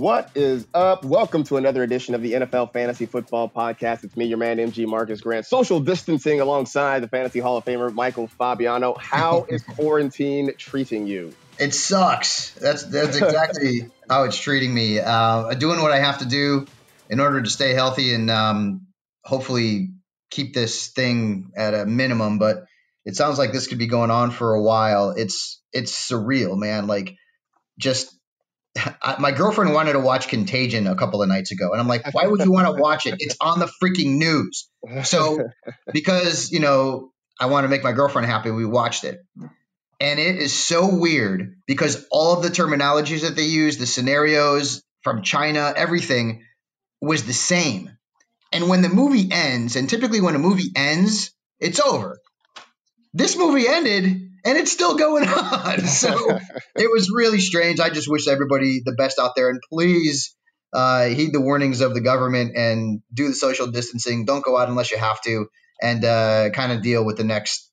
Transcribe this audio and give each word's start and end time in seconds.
What 0.00 0.30
is 0.34 0.66
up? 0.72 1.04
Welcome 1.04 1.44
to 1.44 1.58
another 1.58 1.82
edition 1.82 2.14
of 2.14 2.22
the 2.22 2.32
NFL 2.32 2.72
Fantasy 2.72 3.04
Football 3.04 3.50
Podcast. 3.50 4.02
It's 4.02 4.16
me, 4.16 4.24
your 4.24 4.38
man, 4.38 4.56
MG 4.56 4.86
Marcus 4.86 5.20
Grant. 5.20 5.44
Social 5.44 5.78
distancing 5.78 6.40
alongside 6.40 7.02
the 7.02 7.08
Fantasy 7.08 7.38
Hall 7.38 7.58
of 7.58 7.66
Famer, 7.66 7.92
Michael 7.92 8.26
Fabiano. 8.26 8.94
How 8.94 9.44
is 9.50 9.62
quarantine 9.62 10.54
treating 10.56 11.06
you? 11.06 11.34
It 11.58 11.74
sucks. 11.74 12.52
That's 12.52 12.84
that's 12.84 13.18
exactly 13.18 13.90
how 14.08 14.24
it's 14.24 14.38
treating 14.38 14.72
me. 14.72 15.00
Uh, 15.00 15.52
doing 15.52 15.82
what 15.82 15.92
I 15.92 15.98
have 15.98 16.20
to 16.20 16.24
do 16.24 16.66
in 17.10 17.20
order 17.20 17.42
to 17.42 17.50
stay 17.50 17.74
healthy 17.74 18.14
and 18.14 18.30
um, 18.30 18.86
hopefully 19.22 19.90
keep 20.30 20.54
this 20.54 20.88
thing 20.88 21.50
at 21.54 21.74
a 21.74 21.84
minimum. 21.84 22.38
But 22.38 22.64
it 23.04 23.16
sounds 23.16 23.36
like 23.36 23.52
this 23.52 23.66
could 23.66 23.78
be 23.78 23.86
going 23.86 24.10
on 24.10 24.30
for 24.30 24.54
a 24.54 24.62
while. 24.62 25.10
It's 25.10 25.60
it's 25.74 25.92
surreal, 25.92 26.56
man. 26.56 26.86
Like 26.86 27.16
just 27.78 28.16
I, 28.76 29.16
my 29.18 29.32
girlfriend 29.32 29.74
wanted 29.74 29.94
to 29.94 30.00
watch 30.00 30.28
Contagion 30.28 30.86
a 30.86 30.94
couple 30.94 31.22
of 31.22 31.28
nights 31.28 31.50
ago, 31.50 31.72
and 31.72 31.80
I'm 31.80 31.88
like, 31.88 32.14
why 32.14 32.26
would 32.26 32.40
you 32.44 32.52
want 32.52 32.66
to 32.66 32.80
watch 32.80 33.06
it? 33.06 33.16
It's 33.18 33.36
on 33.40 33.58
the 33.58 33.70
freaking 33.82 34.18
news. 34.18 34.68
So 35.04 35.50
because 35.92 36.52
you 36.52 36.60
know 36.60 37.12
I 37.38 37.46
want 37.46 37.64
to 37.64 37.68
make 37.68 37.82
my 37.82 37.92
girlfriend 37.92 38.26
happy, 38.26 38.50
we 38.50 38.64
watched 38.64 39.04
it, 39.04 39.20
and 40.00 40.20
it 40.20 40.36
is 40.36 40.52
so 40.52 40.94
weird 40.94 41.56
because 41.66 42.06
all 42.10 42.36
of 42.36 42.42
the 42.42 42.48
terminologies 42.48 43.22
that 43.22 43.34
they 43.34 43.46
use, 43.46 43.76
the 43.76 43.86
scenarios 43.86 44.82
from 45.02 45.22
China, 45.22 45.72
everything 45.74 46.44
was 47.00 47.24
the 47.24 47.32
same. 47.32 47.90
And 48.52 48.68
when 48.68 48.82
the 48.82 48.88
movie 48.88 49.28
ends, 49.30 49.76
and 49.76 49.88
typically 49.88 50.20
when 50.20 50.34
a 50.34 50.38
movie 50.38 50.70
ends, 50.74 51.32
it's 51.58 51.80
over. 51.80 52.18
This 53.12 53.36
movie 53.36 53.66
ended 53.66 54.29
and 54.44 54.58
it's 54.58 54.72
still 54.72 54.96
going 54.96 55.26
on. 55.26 55.80
So 55.86 56.38
it 56.76 56.90
was 56.90 57.10
really 57.14 57.40
strange. 57.40 57.80
I 57.80 57.90
just 57.90 58.08
wish 58.08 58.28
everybody 58.28 58.80
the 58.84 58.92
best 58.92 59.18
out 59.18 59.32
there 59.36 59.50
and 59.50 59.60
please 59.70 60.34
uh, 60.72 61.06
heed 61.06 61.32
the 61.32 61.40
warnings 61.40 61.80
of 61.80 61.94
the 61.94 62.00
government 62.00 62.56
and 62.56 63.02
do 63.12 63.28
the 63.28 63.34
social 63.34 63.66
distancing. 63.66 64.24
Don't 64.24 64.44
go 64.44 64.56
out 64.56 64.68
unless 64.68 64.90
you 64.90 64.98
have 64.98 65.20
to 65.22 65.46
and 65.82 66.04
uh, 66.04 66.50
kind 66.50 66.72
of 66.72 66.82
deal 66.82 67.04
with 67.04 67.16
the 67.16 67.24
next 67.24 67.70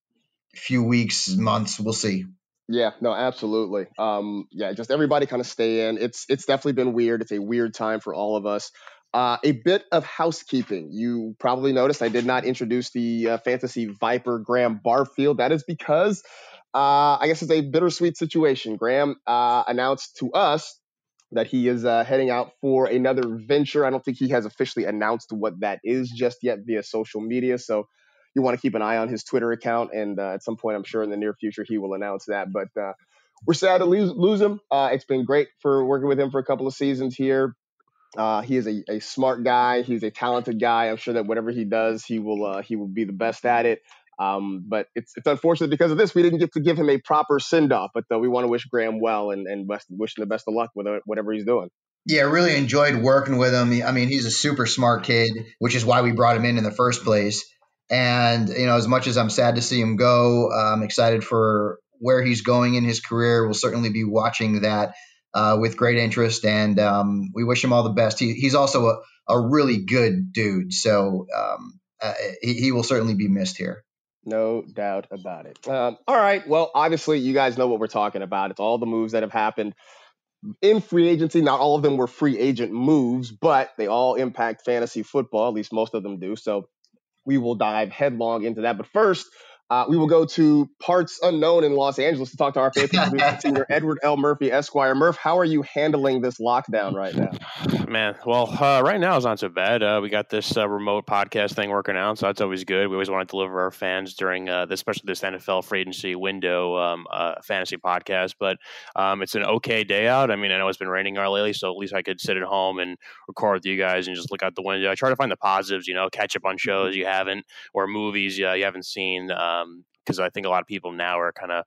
few 0.56 0.84
weeks, 0.84 1.30
months. 1.30 1.80
We'll 1.80 1.94
see. 1.94 2.26
Yeah, 2.70 2.92
no, 3.00 3.14
absolutely. 3.14 3.88
Um, 3.98 4.48
yeah, 4.52 4.74
just 4.74 4.92
everybody 4.92 5.26
kind 5.26 5.40
of 5.40 5.48
stay 5.48 5.88
in. 5.88 5.98
It's 5.98 6.26
it's 6.28 6.46
definitely 6.46 6.74
been 6.74 6.94
weird. 6.94 7.22
It's 7.22 7.32
a 7.32 7.40
weird 7.40 7.74
time 7.74 8.02
for 8.02 8.14
all 8.14 8.36
of 8.36 8.46
us. 8.46 8.72
Uh, 9.14 9.38
a 9.44 9.54
bit 9.54 9.86
of 9.92 10.04
housekeeping. 10.04 10.90
You 10.92 11.36
probably 11.40 11.72
noticed 11.72 12.02
I 12.02 12.10
did 12.10 12.26
not 12.26 12.44
introduce 12.44 12.92
the 12.92 13.30
uh, 13.30 13.38
fantasy 13.38 13.86
Viper 13.86 14.40
Graham 14.40 14.82
Barfield. 14.84 15.38
That 15.38 15.54
is 15.54 15.64
because 15.64 16.24
uh, 16.74 17.18
I 17.20 17.28
guess 17.28 17.42
it's 17.42 17.52
a 17.52 17.62
bittersweet 17.62 18.18
situation. 18.18 18.76
Graham 18.76 19.16
uh, 19.26 19.64
announced 19.68 20.18
to 20.18 20.32
us 20.32 20.80
that 21.32 21.48
he 21.48 21.68
is 21.68 21.84
uh, 21.84 22.04
heading 22.04 22.30
out 22.30 22.52
for 22.62 22.88
another 22.88 23.24
venture. 23.28 23.86
I 23.86 23.90
don't 23.90 24.04
think 24.04 24.18
he 24.18 24.30
has 24.30 24.46
officially 24.46 24.86
announced 24.86 25.32
what 25.32 25.60
that 25.60 25.80
is 25.84 26.10
just 26.10 26.38
yet 26.42 26.60
via 26.66 26.84
social 26.84 27.22
media. 27.22 27.58
So 27.58 27.88
you 28.36 28.42
want 28.42 28.56
to 28.58 28.62
keep 28.62 28.76
an 28.76 28.82
eye 28.82 28.98
on 28.98 29.10
his 29.10 29.24
Twitter 29.24 29.52
account, 29.52 29.92
and 29.94 30.20
uh, 30.20 30.34
at 30.34 30.44
some 30.44 30.58
point, 30.58 30.78
I'm 30.78 30.84
sure 30.84 31.04
in 31.04 31.10
the 31.10 31.18
near 31.18 31.34
future, 31.34 31.66
he 31.68 31.78
will 31.78 31.94
announce 31.94 32.26
that. 32.26 32.52
But 32.52 32.68
we're 33.46 33.54
sad 33.54 33.80
to 33.80 33.86
lose, 33.86 34.12
lose 34.12 34.42
him. 34.42 34.60
it's 34.72 35.06
been 35.06 35.26
great 35.26 35.48
for 35.62 35.86
working 35.86 36.08
with 36.08 36.20
him 36.20 36.32
for 36.32 36.40
a 36.40 36.46
couple 36.46 36.68
of 36.68 36.74
seasons 36.74 37.16
here. 37.16 37.56
Uh, 38.16 38.42
he 38.42 38.56
is 38.58 38.68
a, 38.68 38.84
a 38.90 39.00
smart 39.00 39.44
guy. 39.44 39.82
He's 39.82 40.04
a 40.04 40.12
talented 40.12 40.60
guy. 40.60 40.86
I'm 40.86 40.98
sure 40.98 41.16
that 41.16 41.26
whatever 41.26 41.52
he 41.52 41.66
does, 41.66 42.06
he 42.06 42.20
will 42.20 42.46
uh, 42.46 42.62
he 42.62 42.76
will 42.76 42.88
be 42.88 43.04
the 43.04 43.14
best 43.14 43.46
at 43.46 43.66
it. 43.66 43.82
Um, 44.20 44.66
but 44.68 44.88
it's 44.96 45.14
it's 45.16 45.28
unfortunate 45.28 45.70
because 45.70 45.92
of 45.92 45.98
this 45.98 46.16
we 46.16 46.24
didn't 46.24 46.40
get 46.40 46.54
to 46.54 46.60
give 46.60 46.78
him 46.78 46.90
a 46.90 46.98
proper 47.00 47.40
send 47.40 47.72
off. 47.72 47.92
But 47.94 48.06
we 48.20 48.28
want 48.28 48.46
to 48.46 48.48
wish 48.50 48.66
Graham 48.66 49.00
well 49.00 49.32
and 49.32 49.48
and 49.48 49.68
best, 49.68 49.88
wish 49.90 50.18
him 50.18 50.24
the 50.24 50.28
best 50.28 50.46
of 50.48 50.54
luck 50.54 50.72
with 50.76 50.88
whatever 51.06 51.32
he's 51.34 51.46
doing. 51.46 51.70
Yeah, 52.06 52.22
really 52.22 52.56
enjoyed 52.56 52.96
working 52.96 53.38
with 53.38 53.54
him. 53.54 53.70
I 53.86 53.92
mean, 53.92 54.08
he's 54.08 54.26
a 54.26 54.32
super 54.32 54.66
smart 54.66 55.04
kid, 55.04 55.32
which 55.60 55.76
is 55.76 55.84
why 55.84 56.02
we 56.02 56.14
brought 56.14 56.38
him 56.38 56.46
in 56.46 56.58
in 56.58 56.64
the 56.64 56.72
first 56.72 57.04
place. 57.04 57.46
And 57.90 58.50
you 58.50 58.66
know, 58.66 58.78
as 58.78 58.88
much 58.88 59.08
as 59.08 59.18
I'm 59.18 59.30
sad 59.30 59.56
to 59.56 59.62
see 59.62 59.80
him 59.80 59.98
go, 59.98 60.52
I'm 60.52 60.84
excited 60.84 61.24
for 61.24 61.80
where 62.00 62.24
he's 62.24 62.42
going 62.42 62.76
in 62.76 62.84
his 62.84 63.02
career. 63.02 63.46
We'll 63.46 63.54
certainly 63.54 63.90
be 63.90 64.04
watching 64.04 64.62
that 64.62 64.96
uh, 65.34 65.58
with 65.60 65.78
great 65.78 65.98
interest, 65.98 66.46
and 66.46 66.80
um, 66.80 67.32
we 67.34 67.44
wish 67.44 67.64
him 67.64 67.74
all 67.74 67.84
the 67.84 67.90
best. 67.90 68.20
He, 68.20 68.34
he's 68.34 68.56
also 68.56 68.88
a, 68.88 68.98
a 69.30 69.40
really 69.40 69.86
good 69.86 70.32
dude, 70.34 70.74
so 70.74 71.28
um, 71.36 71.80
uh, 72.02 72.14
he, 72.42 72.54
he, 72.56 72.72
will 72.72 72.84
certainly 72.84 73.16
be 73.16 73.28
missed 73.28 73.58
here. 73.58 73.84
No 74.28 74.62
doubt 74.62 75.08
about 75.10 75.46
it. 75.46 75.66
Um, 75.70 75.98
all 76.06 76.18
right. 76.18 76.46
Well, 76.46 76.70
obviously, 76.76 77.18
you 77.20 77.34
guys 77.34 77.58
know 77.58 77.70
what 77.70 77.80
we're 77.80 77.88
talking 77.88 78.22
about. 78.22 78.52
It's 78.52 78.60
all 78.60 78.78
the 78.78 78.86
moves 78.86 79.14
that 79.14 79.24
have 79.24 79.32
happened 79.32 79.74
in 80.62 80.82
free 80.82 81.08
agency. 81.08 81.40
Not 81.40 81.62
all 81.62 81.78
of 81.78 81.82
them 81.82 81.96
were 81.96 82.08
free 82.08 82.38
agent 82.38 82.74
moves, 82.74 83.32
but 83.32 83.72
they 83.78 83.88
all 83.88 84.16
impact 84.16 84.66
fantasy 84.66 85.02
football. 85.02 85.48
At 85.48 85.54
least 85.54 85.72
most 85.72 85.94
of 85.94 86.04
them 86.04 86.20
do. 86.20 86.36
So 86.36 86.68
we 87.26 87.38
will 87.38 87.56
dive 87.56 87.90
headlong 87.90 88.44
into 88.44 88.62
that. 88.62 88.76
But 88.76 88.88
first, 88.88 89.28
uh, 89.70 89.86
we 89.90 89.98
will 89.98 90.08
go 90.08 90.26
to 90.26 90.70
parts 90.80 91.20
unknown 91.22 91.64
in 91.64 91.74
Los 91.74 92.00
Angeles 92.00 92.32
to 92.32 92.38
talk 92.38 92.54
to 92.54 92.60
our 92.62 92.72
faithful 92.72 93.00
producer, 93.10 93.38
senior 93.42 93.66
Edward 93.70 94.00
L. 94.02 94.16
Murphy, 94.16 94.52
Esquire. 94.52 94.96
Murph, 94.96 95.18
how 95.18 95.38
are 95.40 95.46
you 95.46 95.62
handling 95.62 96.22
this 96.22 96.38
lockdown 96.40 96.94
right 96.94 97.14
now? 97.14 97.32
Man, 97.88 98.16
well, 98.26 98.50
uh, 98.50 98.82
right 98.82 99.00
now 99.00 99.18
it's 99.18 99.26
not 99.26 99.40
so 99.40 99.50
bad. 99.50 99.84
Uh, 99.84 100.00
we 100.02 100.10
got 100.10 100.30
this 100.30 100.56
uh, 100.56 100.68
remote 100.68 101.06
podcast 101.06 101.54
thing 101.54 101.70
working 101.70 101.98
out, 101.98 102.18
so 102.18 102.28
that's 102.28 102.40
always 102.40 102.64
good. 102.64 102.88
We 102.88 102.96
always 102.96 103.10
want 103.10 103.28
to 103.28 103.32
deliver 103.32 103.62
our 103.62 103.72
fans 103.72 104.14
during, 104.14 104.48
uh, 104.48 104.66
this, 104.66 104.80
especially 104.80 105.04
this 105.06 105.22
NFL 105.22 105.66
free 105.66 105.82
agency 105.82 106.16
window 106.16 106.78
um, 106.78 107.06
uh, 107.12 107.36
fantasy 107.44 107.78
podcast. 107.78 108.36
But 108.40 108.58
um, 108.96 109.22
it's 109.22 109.36
an 109.36 109.44
okay 109.44 109.84
day 109.84 110.08
out. 110.08 110.32
I 110.32 110.38
mean, 110.38 110.52
I 110.52 110.58
know 110.58 110.68
it's 110.70 110.78
been 110.78 110.88
raining 110.88 111.18
out 111.18 111.32
lately, 111.32 111.54
so 111.54 111.70
at 111.70 111.78
least 111.78 111.94
I 111.94 112.02
could 112.02 112.22
sit 112.22 112.38
at 112.38 112.44
home 112.44 112.80
and 112.80 112.98
record 113.28 113.56
with 113.56 113.66
you 113.66 113.78
guys 113.78 114.08
and 114.08 114.16
just 114.16 114.32
look 114.32 114.44
out 114.44 114.56
the 114.56 114.62
window. 114.62 114.90
I 114.90 114.96
try 114.96 115.10
to 115.10 115.16
find 115.16 115.32
the 115.32 115.38
positives, 115.38 115.88
you 115.88 115.94
know, 115.94 116.10
catch 116.10 116.36
up 116.38 116.46
on 116.46 116.58
shows 116.58 116.96
you 116.96 117.06
haven't 117.06 117.46
or 117.74 117.88
movies 117.88 118.38
you 118.38 118.46
haven't 118.46 118.86
seen 118.86 119.30
because 120.06 120.20
um, 120.20 120.26
I 120.26 120.30
think 120.30 120.46
a 120.46 120.50
lot 120.50 120.62
of 120.62 120.68
people 120.68 120.92
now 120.92 121.20
are 121.20 121.32
kind 121.32 121.52
of 121.52 121.66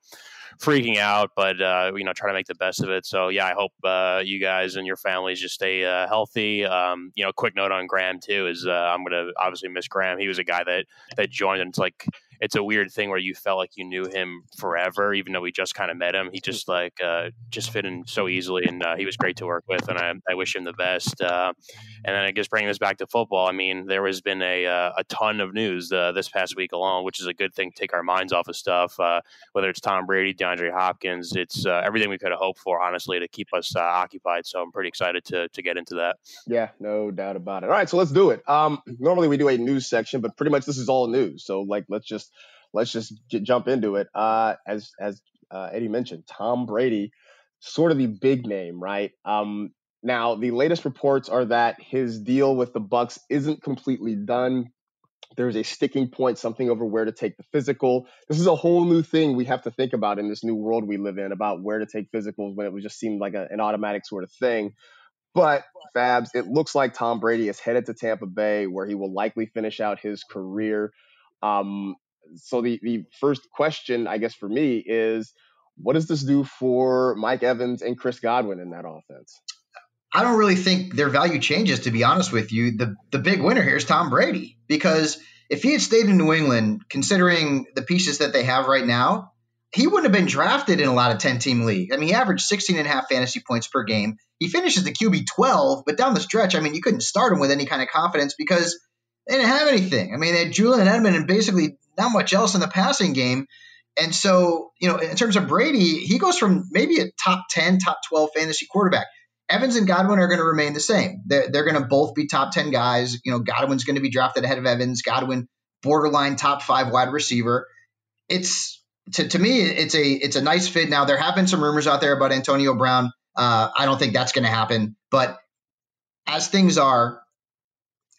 freaking 0.60 0.96
out, 0.98 1.30
but 1.36 1.60
uh, 1.60 1.92
you 1.94 2.04
know, 2.04 2.12
try 2.12 2.28
to 2.28 2.34
make 2.34 2.46
the 2.46 2.54
best 2.54 2.82
of 2.82 2.90
it. 2.90 3.06
So 3.06 3.28
yeah, 3.28 3.46
I 3.46 3.52
hope 3.52 3.72
uh, 3.84 4.22
you 4.24 4.40
guys 4.40 4.76
and 4.76 4.86
your 4.86 4.96
families 4.96 5.40
just 5.40 5.54
stay 5.54 5.84
uh, 5.84 6.06
healthy. 6.06 6.64
Um, 6.64 7.12
you 7.14 7.24
know, 7.24 7.32
quick 7.32 7.54
note 7.56 7.72
on 7.72 7.86
Graham 7.86 8.18
too 8.22 8.46
is 8.46 8.66
uh, 8.66 8.70
I'm 8.70 9.04
gonna 9.04 9.30
obviously 9.38 9.68
miss 9.68 9.88
Graham. 9.88 10.18
He 10.18 10.28
was 10.28 10.38
a 10.38 10.44
guy 10.44 10.64
that 10.64 10.86
that 11.16 11.30
joined, 11.30 11.60
and 11.60 11.70
it's 11.70 11.78
like 11.78 12.06
it's 12.40 12.56
a 12.56 12.62
weird 12.62 12.90
thing 12.90 13.10
where 13.10 13.18
you 13.18 13.34
felt 13.34 13.58
like 13.58 13.76
you 13.76 13.84
knew 13.84 14.06
him 14.06 14.44
forever, 14.56 15.12
even 15.12 15.32
though 15.32 15.42
we 15.42 15.52
just 15.52 15.74
kind 15.74 15.90
of 15.90 15.96
met 15.98 16.14
him. 16.14 16.30
He 16.32 16.40
just 16.40 16.68
like 16.68 16.94
uh, 17.04 17.30
just 17.50 17.70
fit 17.70 17.84
in 17.84 18.04
so 18.06 18.28
easily, 18.28 18.64
and 18.66 18.82
uh, 18.82 18.96
he 18.96 19.04
was 19.04 19.16
great 19.16 19.36
to 19.36 19.46
work 19.46 19.64
with, 19.68 19.88
and 19.88 19.98
I, 19.98 20.12
I 20.28 20.34
wish 20.34 20.56
him 20.56 20.64
the 20.64 20.72
best. 20.72 21.20
Uh, 21.20 21.52
and 22.04 22.14
then 22.14 22.22
I 22.22 22.30
guess 22.30 22.48
bringing 22.48 22.68
this 22.68 22.78
back 22.78 22.96
to 22.98 23.06
football, 23.06 23.46
I 23.46 23.52
mean, 23.52 23.86
there 23.86 24.06
has 24.06 24.22
been 24.22 24.40
a 24.40 24.66
uh, 24.66 24.92
a 24.96 25.04
ton 25.04 25.40
of 25.40 25.52
news 25.52 25.92
uh, 25.92 26.12
this 26.12 26.28
past 26.28 26.56
week 26.56 26.72
alone, 26.72 27.04
which 27.04 27.20
is 27.20 27.26
a 27.26 27.34
good 27.34 27.54
thing 27.54 27.70
to 27.72 27.78
take 27.78 27.92
our 27.92 28.02
minds 28.02 28.32
off 28.32 28.48
of 28.48 28.56
stuff. 28.56 28.98
Uh, 28.98 29.20
whether 29.52 29.68
it's 29.68 29.80
Tom 29.80 30.06
Brady, 30.06 30.32
DeAndre 30.32 30.72
Hopkins, 30.72 31.36
it's 31.36 31.66
everything 31.66 32.08
we 32.08 32.18
could 32.18 32.30
have 32.30 32.40
hoped 32.40 32.60
for, 32.60 32.80
honestly, 32.80 33.20
to 33.20 33.28
keep 33.28 33.48
us 33.52 33.76
occupied. 33.76 34.46
So 34.46 34.62
I'm 34.62 34.72
pretty 34.72 34.88
excited 34.88 35.24
to 35.26 35.48
to 35.48 35.62
get 35.62 35.76
into 35.76 35.96
that. 35.96 36.16
Yeah, 36.46 36.70
no 36.80 37.10
doubt 37.10 37.36
about 37.36 37.64
it. 37.64 37.66
All 37.66 37.76
right, 37.76 37.88
so 37.88 37.98
let's 37.98 38.12
do 38.12 38.30
it. 38.30 38.48
Um, 38.48 38.80
normally 38.98 39.28
we 39.28 39.36
do 39.36 39.48
a 39.48 39.58
news 39.58 39.88
section, 39.88 40.22
but 40.22 40.36
pretty 40.38 40.50
much 40.50 40.64
this 40.64 40.78
is 40.78 40.88
all 40.88 41.06
news. 41.06 41.44
So 41.44 41.60
like, 41.60 41.84
let's 41.90 42.06
just 42.06 42.29
let's 42.72 42.92
just 42.92 43.14
get, 43.30 43.42
jump 43.42 43.68
into 43.68 43.96
it. 43.96 44.08
Uh, 44.14 44.54
as 44.66 44.90
as 45.00 45.20
uh, 45.50 45.68
Eddie 45.72 45.88
mentioned, 45.88 46.24
Tom 46.26 46.66
Brady, 46.66 47.12
sort 47.60 47.92
of 47.92 47.98
the 47.98 48.06
big 48.06 48.46
name, 48.46 48.82
right? 48.82 49.12
Um, 49.24 49.70
now 50.02 50.34
the 50.36 50.50
latest 50.50 50.84
reports 50.84 51.28
are 51.28 51.44
that 51.46 51.80
his 51.80 52.20
deal 52.20 52.54
with 52.54 52.72
the 52.72 52.80
Bucs 52.80 53.18
isn't 53.28 53.62
completely 53.62 54.14
done. 54.14 54.70
There's 55.36 55.56
a 55.56 55.62
sticking 55.62 56.08
point, 56.08 56.38
something 56.38 56.68
over 56.68 56.84
where 56.84 57.04
to 57.04 57.12
take 57.12 57.36
the 57.36 57.44
physical. 57.52 58.08
This 58.28 58.40
is 58.40 58.46
a 58.46 58.56
whole 58.56 58.84
new 58.84 59.02
thing 59.02 59.36
we 59.36 59.44
have 59.44 59.62
to 59.62 59.70
think 59.70 59.92
about 59.92 60.18
in 60.18 60.28
this 60.28 60.42
new 60.42 60.56
world 60.56 60.88
we 60.88 60.96
live 60.96 61.18
in 61.18 61.30
about 61.30 61.62
where 61.62 61.78
to 61.78 61.86
take 61.86 62.10
physicals 62.10 62.56
when 62.56 62.66
it 62.66 62.72
was 62.72 62.82
just 62.82 62.98
seemed 62.98 63.20
like 63.20 63.34
a, 63.34 63.46
an 63.50 63.60
automatic 63.60 64.06
sort 64.06 64.24
of 64.24 64.32
thing. 64.32 64.72
But 65.32 65.62
Fabs, 65.94 66.30
it 66.34 66.46
looks 66.48 66.74
like 66.74 66.94
Tom 66.94 67.20
Brady 67.20 67.48
is 67.48 67.60
headed 67.60 67.86
to 67.86 67.94
Tampa 67.94 68.26
Bay, 68.26 68.66
where 68.66 68.86
he 68.86 68.96
will 68.96 69.12
likely 69.12 69.46
finish 69.46 69.78
out 69.78 70.00
his 70.00 70.24
career. 70.24 70.92
Um, 71.42 71.94
so 72.36 72.62
the, 72.62 72.78
the 72.82 73.04
first 73.20 73.48
question, 73.50 74.06
I 74.06 74.18
guess, 74.18 74.34
for 74.34 74.48
me 74.48 74.82
is 74.84 75.32
what 75.76 75.94
does 75.94 76.06
this 76.06 76.22
do 76.22 76.44
for 76.44 77.14
Mike 77.16 77.42
Evans 77.42 77.82
and 77.82 77.98
Chris 77.98 78.20
Godwin 78.20 78.60
in 78.60 78.70
that 78.70 78.84
offense? 78.86 79.40
I 80.12 80.22
don't 80.22 80.38
really 80.38 80.56
think 80.56 80.94
their 80.94 81.08
value 81.08 81.38
changes, 81.38 81.80
to 81.80 81.90
be 81.90 82.04
honest 82.04 82.32
with 82.32 82.52
you. 82.52 82.76
The 82.76 82.96
the 83.12 83.20
big 83.20 83.40
winner 83.40 83.62
here 83.62 83.76
is 83.76 83.84
Tom 83.84 84.10
Brady 84.10 84.58
because 84.66 85.18
if 85.48 85.62
he 85.62 85.72
had 85.72 85.80
stayed 85.80 86.06
in 86.06 86.16
New 86.16 86.32
England, 86.32 86.82
considering 86.88 87.66
the 87.74 87.82
pieces 87.82 88.18
that 88.18 88.32
they 88.32 88.44
have 88.44 88.66
right 88.66 88.84
now, 88.84 89.32
he 89.72 89.86
wouldn't 89.86 90.04
have 90.04 90.12
been 90.12 90.26
drafted 90.26 90.80
in 90.80 90.88
a 90.88 90.94
lot 90.94 91.12
of 91.12 91.18
10 91.18 91.38
team 91.38 91.62
league. 91.62 91.92
I 91.92 91.96
mean, 91.96 92.08
he 92.08 92.14
averaged 92.14 92.42
16 92.42 92.76
and 92.76 92.86
a 92.86 92.90
half 92.90 93.08
fantasy 93.08 93.40
points 93.46 93.68
per 93.68 93.84
game. 93.84 94.16
He 94.38 94.48
finishes 94.48 94.84
the 94.84 94.92
QB 94.92 95.26
12, 95.34 95.84
but 95.86 95.96
down 95.96 96.14
the 96.14 96.20
stretch, 96.20 96.54
I 96.54 96.60
mean, 96.60 96.74
you 96.74 96.82
couldn't 96.82 97.02
start 97.02 97.32
him 97.32 97.38
with 97.38 97.50
any 97.50 97.66
kind 97.66 97.82
of 97.82 97.88
confidence 97.88 98.34
because 98.36 98.78
they 99.28 99.36
didn't 99.36 99.50
have 99.50 99.68
anything. 99.68 100.12
I 100.12 100.16
mean, 100.16 100.34
they 100.34 100.44
had 100.44 100.52
Julian 100.52 100.86
Edelman 100.86 101.14
and 101.14 101.26
basically 101.26 101.76
not 102.00 102.12
much 102.12 102.32
else 102.32 102.54
in 102.54 102.60
the 102.60 102.68
passing 102.68 103.12
game. 103.12 103.46
And 104.00 104.14
so, 104.14 104.70
you 104.80 104.88
know, 104.88 104.96
in 104.96 105.16
terms 105.16 105.36
of 105.36 105.46
Brady, 105.48 105.98
he 105.98 106.18
goes 106.18 106.38
from 106.38 106.64
maybe 106.70 107.00
a 107.00 107.10
top 107.22 107.44
10, 107.50 107.78
top 107.78 107.98
12 108.08 108.30
fantasy 108.34 108.66
quarterback. 108.70 109.06
Evans 109.48 109.76
and 109.76 109.86
Godwin 109.86 110.20
are 110.20 110.28
going 110.28 110.38
to 110.38 110.44
remain 110.44 110.72
the 110.72 110.80
same. 110.80 111.22
They're, 111.26 111.48
they're 111.50 111.64
going 111.64 111.80
to 111.80 111.88
both 111.88 112.14
be 112.14 112.26
top 112.26 112.52
10 112.52 112.70
guys. 112.70 113.18
You 113.24 113.32
know, 113.32 113.40
Godwin's 113.40 113.84
going 113.84 113.96
to 113.96 114.02
be 114.02 114.10
drafted 114.10 114.44
ahead 114.44 114.58
of 114.58 114.64
Evans. 114.64 115.02
Godwin, 115.02 115.48
borderline 115.82 116.36
top 116.36 116.62
five 116.62 116.92
wide 116.92 117.12
receiver. 117.12 117.66
It's 118.28 118.80
to, 119.14 119.28
to 119.28 119.38
me, 119.38 119.60
it's 119.60 119.94
a 119.96 120.06
it's 120.08 120.36
a 120.36 120.42
nice 120.42 120.68
fit. 120.68 120.88
Now 120.88 121.04
there 121.04 121.16
have 121.16 121.34
been 121.34 121.48
some 121.48 121.62
rumors 121.62 121.88
out 121.88 122.00
there 122.00 122.12
about 122.16 122.30
Antonio 122.30 122.74
Brown. 122.74 123.10
Uh, 123.36 123.70
I 123.76 123.86
don't 123.86 123.98
think 123.98 124.12
that's 124.12 124.32
going 124.32 124.44
to 124.44 124.50
happen. 124.50 124.96
But 125.10 125.36
as 126.28 126.46
things 126.46 126.78
are, 126.78 127.20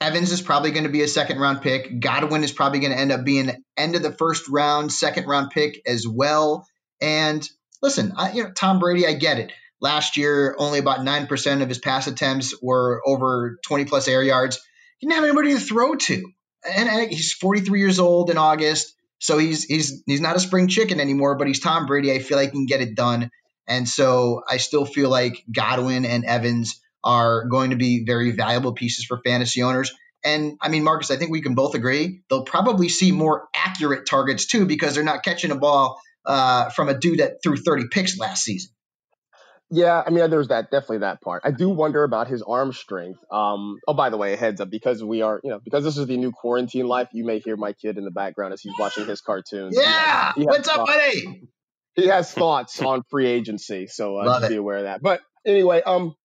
Evans 0.01 0.31
is 0.31 0.42
probably 0.42 0.71
going 0.71 0.86
to 0.86 0.89
be 0.89 1.03
a 1.03 1.07
second 1.07 1.39
round 1.39 1.62
pick. 1.62 2.00
Godwin 2.00 2.44
is 2.44 2.51
probably 2.51 2.80
going 2.80 2.92
to 2.92 2.98
end 2.98 3.12
up 3.12 3.24
being 3.24 3.51
end 3.77 3.95
of 3.95 4.01
the 4.01 4.12
first 4.12 4.50
round, 4.50 4.92
second 4.92 5.27
round 5.27 5.51
pick 5.51 5.80
as 5.86 6.07
well. 6.07 6.65
And 7.00 7.48
listen, 7.83 8.14
I, 8.18 8.31
you 8.31 8.44
know, 8.44 8.52
Tom 8.52 8.80
Brady, 8.80 9.06
I 9.06 9.14
get 9.14 9.37
it. 9.37 9.52
Last 9.80 10.18
year, 10.18 10.56
only 10.57 10.80
about 10.80 10.99
9% 10.99 11.61
of 11.61 11.69
his 11.69 11.78
pass 11.78 12.07
attempts 12.07 12.56
were 12.61 13.02
over 13.06 13.59
20 13.66 13.85
plus 13.85 14.07
air 14.07 14.23
yards. 14.23 14.59
He 14.97 15.07
didn't 15.07 15.18
have 15.18 15.25
anybody 15.25 15.54
to 15.54 15.59
throw 15.59 15.95
to. 15.95 16.23
And, 16.64 16.90
and 16.90 17.11
he's 17.11 17.33
43 17.33 17.80
years 17.80 17.99
old 17.99 18.31
in 18.31 18.37
August. 18.37 18.95
So 19.19 19.37
he's 19.37 19.66
he's 19.66 20.02
he's 20.07 20.21
not 20.21 20.35
a 20.35 20.40
spring 20.40 20.68
chicken 20.68 20.99
anymore, 20.99 21.37
but 21.37 21.47
he's 21.47 21.59
Tom 21.59 21.85
Brady. 21.85 22.11
I 22.11 22.19
feel 22.19 22.37
like 22.37 22.49
he 22.49 22.57
can 22.57 22.66
get 22.66 22.81
it 22.81 22.95
done. 22.95 23.30
And 23.68 23.87
so 23.87 24.42
I 24.49 24.57
still 24.57 24.85
feel 24.85 25.09
like 25.09 25.44
Godwin 25.52 26.06
and 26.06 26.25
Evans 26.25 26.81
are 27.04 27.45
going 27.45 27.71
to 27.71 27.75
be 27.75 28.04
very 28.06 28.31
valuable 28.31 28.73
pieces 28.73 29.06
for 29.06 29.19
fantasy 29.23 29.61
owners. 29.64 29.94
And 30.23 30.57
I 30.61 30.69
mean, 30.69 30.83
Marcus, 30.83 31.11
I 31.11 31.18
think 31.18 31.31
we 31.31 31.42
can 31.42 31.56
both 31.56 31.75
agree 31.75 32.21
they'll 32.30 32.44
probably 32.44 32.90
see 32.90 33.11
more 33.11 33.47
accurate 33.56 34.06
targets 34.07 34.45
too 34.45 34.66
because 34.66 34.95
they're 34.95 35.04
not 35.04 35.23
catching 35.23 35.51
a 35.51 35.56
ball 35.56 35.99
uh, 36.25 36.69
from 36.69 36.90
a 36.90 36.94
dude 36.94 37.19
that 37.19 37.42
threw 37.44 37.57
30 37.57 37.87
picks 37.90 38.18
last 38.19 38.44
season. 38.44 38.71
Yeah, 39.73 40.04
I 40.06 40.09
mean, 40.09 40.30
there's 40.30 40.49
that 40.49 40.69
definitely 40.69 40.99
that 40.99 41.21
part. 41.21 41.44
I 41.45 41.51
do 41.51 41.69
wonder 41.69 42.04
about 42.04 42.28
his 42.28 42.42
arm 42.42 42.73
strength. 42.73 43.23
Um, 43.31 43.78
oh, 43.87 43.94
by 43.94 44.09
the 44.09 44.18
way, 44.18 44.33
a 44.33 44.37
heads 44.37 44.59
up 44.59 44.69
because 44.69 45.01
we 45.01 45.21
are, 45.21 45.40
you 45.45 45.49
know, 45.49 45.61
because 45.63 45.85
this 45.85 45.97
is 45.97 46.07
the 46.07 46.18
new 46.18 46.33
quarantine 46.33 46.87
life. 46.87 47.07
You 47.13 47.23
may 47.23 47.40
hear 47.40 47.56
my 47.56 47.71
kid 47.71 47.97
in 47.97 48.04
the 48.04 48.11
background 48.11 48.51
as 48.51 48.59
he's 48.61 48.73
watching 48.78 49.06
his 49.06 49.21
cartoons. 49.21 49.78
Yeah, 49.80 49.83
he 49.83 49.87
has, 49.87 50.35
he 50.35 50.44
what's 50.44 50.68
up, 50.68 50.85
buddy? 50.85 51.44
He 51.95 52.07
has 52.07 52.33
thoughts 52.33 52.81
on 52.81 53.04
free 53.09 53.28
agency, 53.28 53.87
so 53.87 54.18
uh, 54.18 54.40
just 54.40 54.49
be 54.49 54.57
aware 54.57 54.78
of 54.78 54.83
that. 54.83 55.01
But 55.01 55.21
anyway, 55.45 55.81
um, 55.81 56.16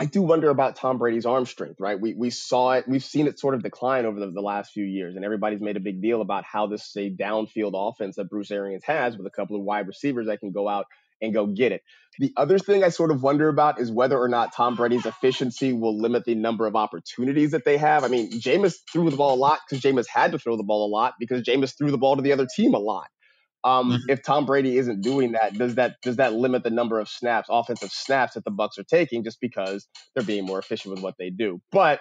I 0.00 0.06
do 0.06 0.22
wonder 0.22 0.48
about 0.48 0.76
Tom 0.76 0.96
Brady's 0.96 1.26
arm 1.26 1.44
strength, 1.44 1.78
right? 1.78 2.00
We 2.00 2.14
we 2.14 2.30
saw 2.30 2.72
it, 2.72 2.88
we've 2.88 3.04
seen 3.04 3.26
it 3.26 3.38
sort 3.38 3.54
of 3.54 3.62
decline 3.62 4.06
over 4.06 4.18
the, 4.18 4.30
the 4.30 4.40
last 4.40 4.72
few 4.72 4.84
years, 4.84 5.14
and 5.14 5.26
everybody's 5.26 5.60
made 5.60 5.76
a 5.76 5.80
big 5.80 6.00
deal 6.00 6.22
about 6.22 6.42
how 6.50 6.66
this 6.68 6.86
is 6.88 6.96
a 6.96 7.10
downfield 7.10 7.72
offense 7.74 8.16
that 8.16 8.30
Bruce 8.30 8.50
Arians 8.50 8.82
has 8.86 9.18
with 9.18 9.26
a 9.26 9.30
couple 9.30 9.56
of 9.56 9.62
wide 9.62 9.86
receivers 9.86 10.26
that 10.28 10.40
can 10.40 10.52
go 10.52 10.70
out 10.70 10.86
and 11.20 11.34
go 11.34 11.46
get 11.46 11.72
it. 11.72 11.82
The 12.18 12.32
other 12.38 12.58
thing 12.58 12.82
I 12.82 12.88
sort 12.88 13.10
of 13.10 13.22
wonder 13.22 13.50
about 13.50 13.78
is 13.78 13.92
whether 13.92 14.18
or 14.18 14.28
not 14.28 14.54
Tom 14.54 14.74
Brady's 14.74 15.04
efficiency 15.04 15.74
will 15.74 16.00
limit 16.00 16.24
the 16.24 16.34
number 16.34 16.66
of 16.66 16.76
opportunities 16.76 17.50
that 17.50 17.66
they 17.66 17.76
have. 17.76 18.02
I 18.02 18.08
mean, 18.08 18.30
Jameis 18.40 18.76
threw 18.90 19.10
the 19.10 19.18
ball 19.18 19.34
a 19.34 19.36
lot 19.36 19.58
because 19.68 19.82
Jameis 19.84 20.06
had 20.08 20.32
to 20.32 20.38
throw 20.38 20.56
the 20.56 20.62
ball 20.62 20.86
a 20.86 20.90
lot 20.90 21.12
because 21.20 21.42
Jameis 21.42 21.76
threw 21.76 21.90
the 21.90 21.98
ball 21.98 22.16
to 22.16 22.22
the 22.22 22.32
other 22.32 22.46
team 22.56 22.72
a 22.72 22.78
lot. 22.78 23.08
Um, 23.62 23.90
mm-hmm. 23.90 24.10
If 24.10 24.22
Tom 24.22 24.46
Brady 24.46 24.78
isn't 24.78 25.02
doing 25.02 25.32
that, 25.32 25.54
does 25.54 25.74
that 25.74 25.96
does 26.02 26.16
that 26.16 26.32
limit 26.32 26.62
the 26.62 26.70
number 26.70 26.98
of 26.98 27.08
snaps, 27.08 27.48
offensive 27.50 27.90
snaps 27.90 28.34
that 28.34 28.44
the 28.44 28.50
Bucs 28.50 28.78
are 28.78 28.84
taking, 28.84 29.24
just 29.24 29.40
because 29.40 29.86
they're 30.14 30.24
being 30.24 30.46
more 30.46 30.58
efficient 30.58 30.94
with 30.94 31.02
what 31.02 31.14
they 31.18 31.30
do? 31.30 31.60
But 31.70 32.00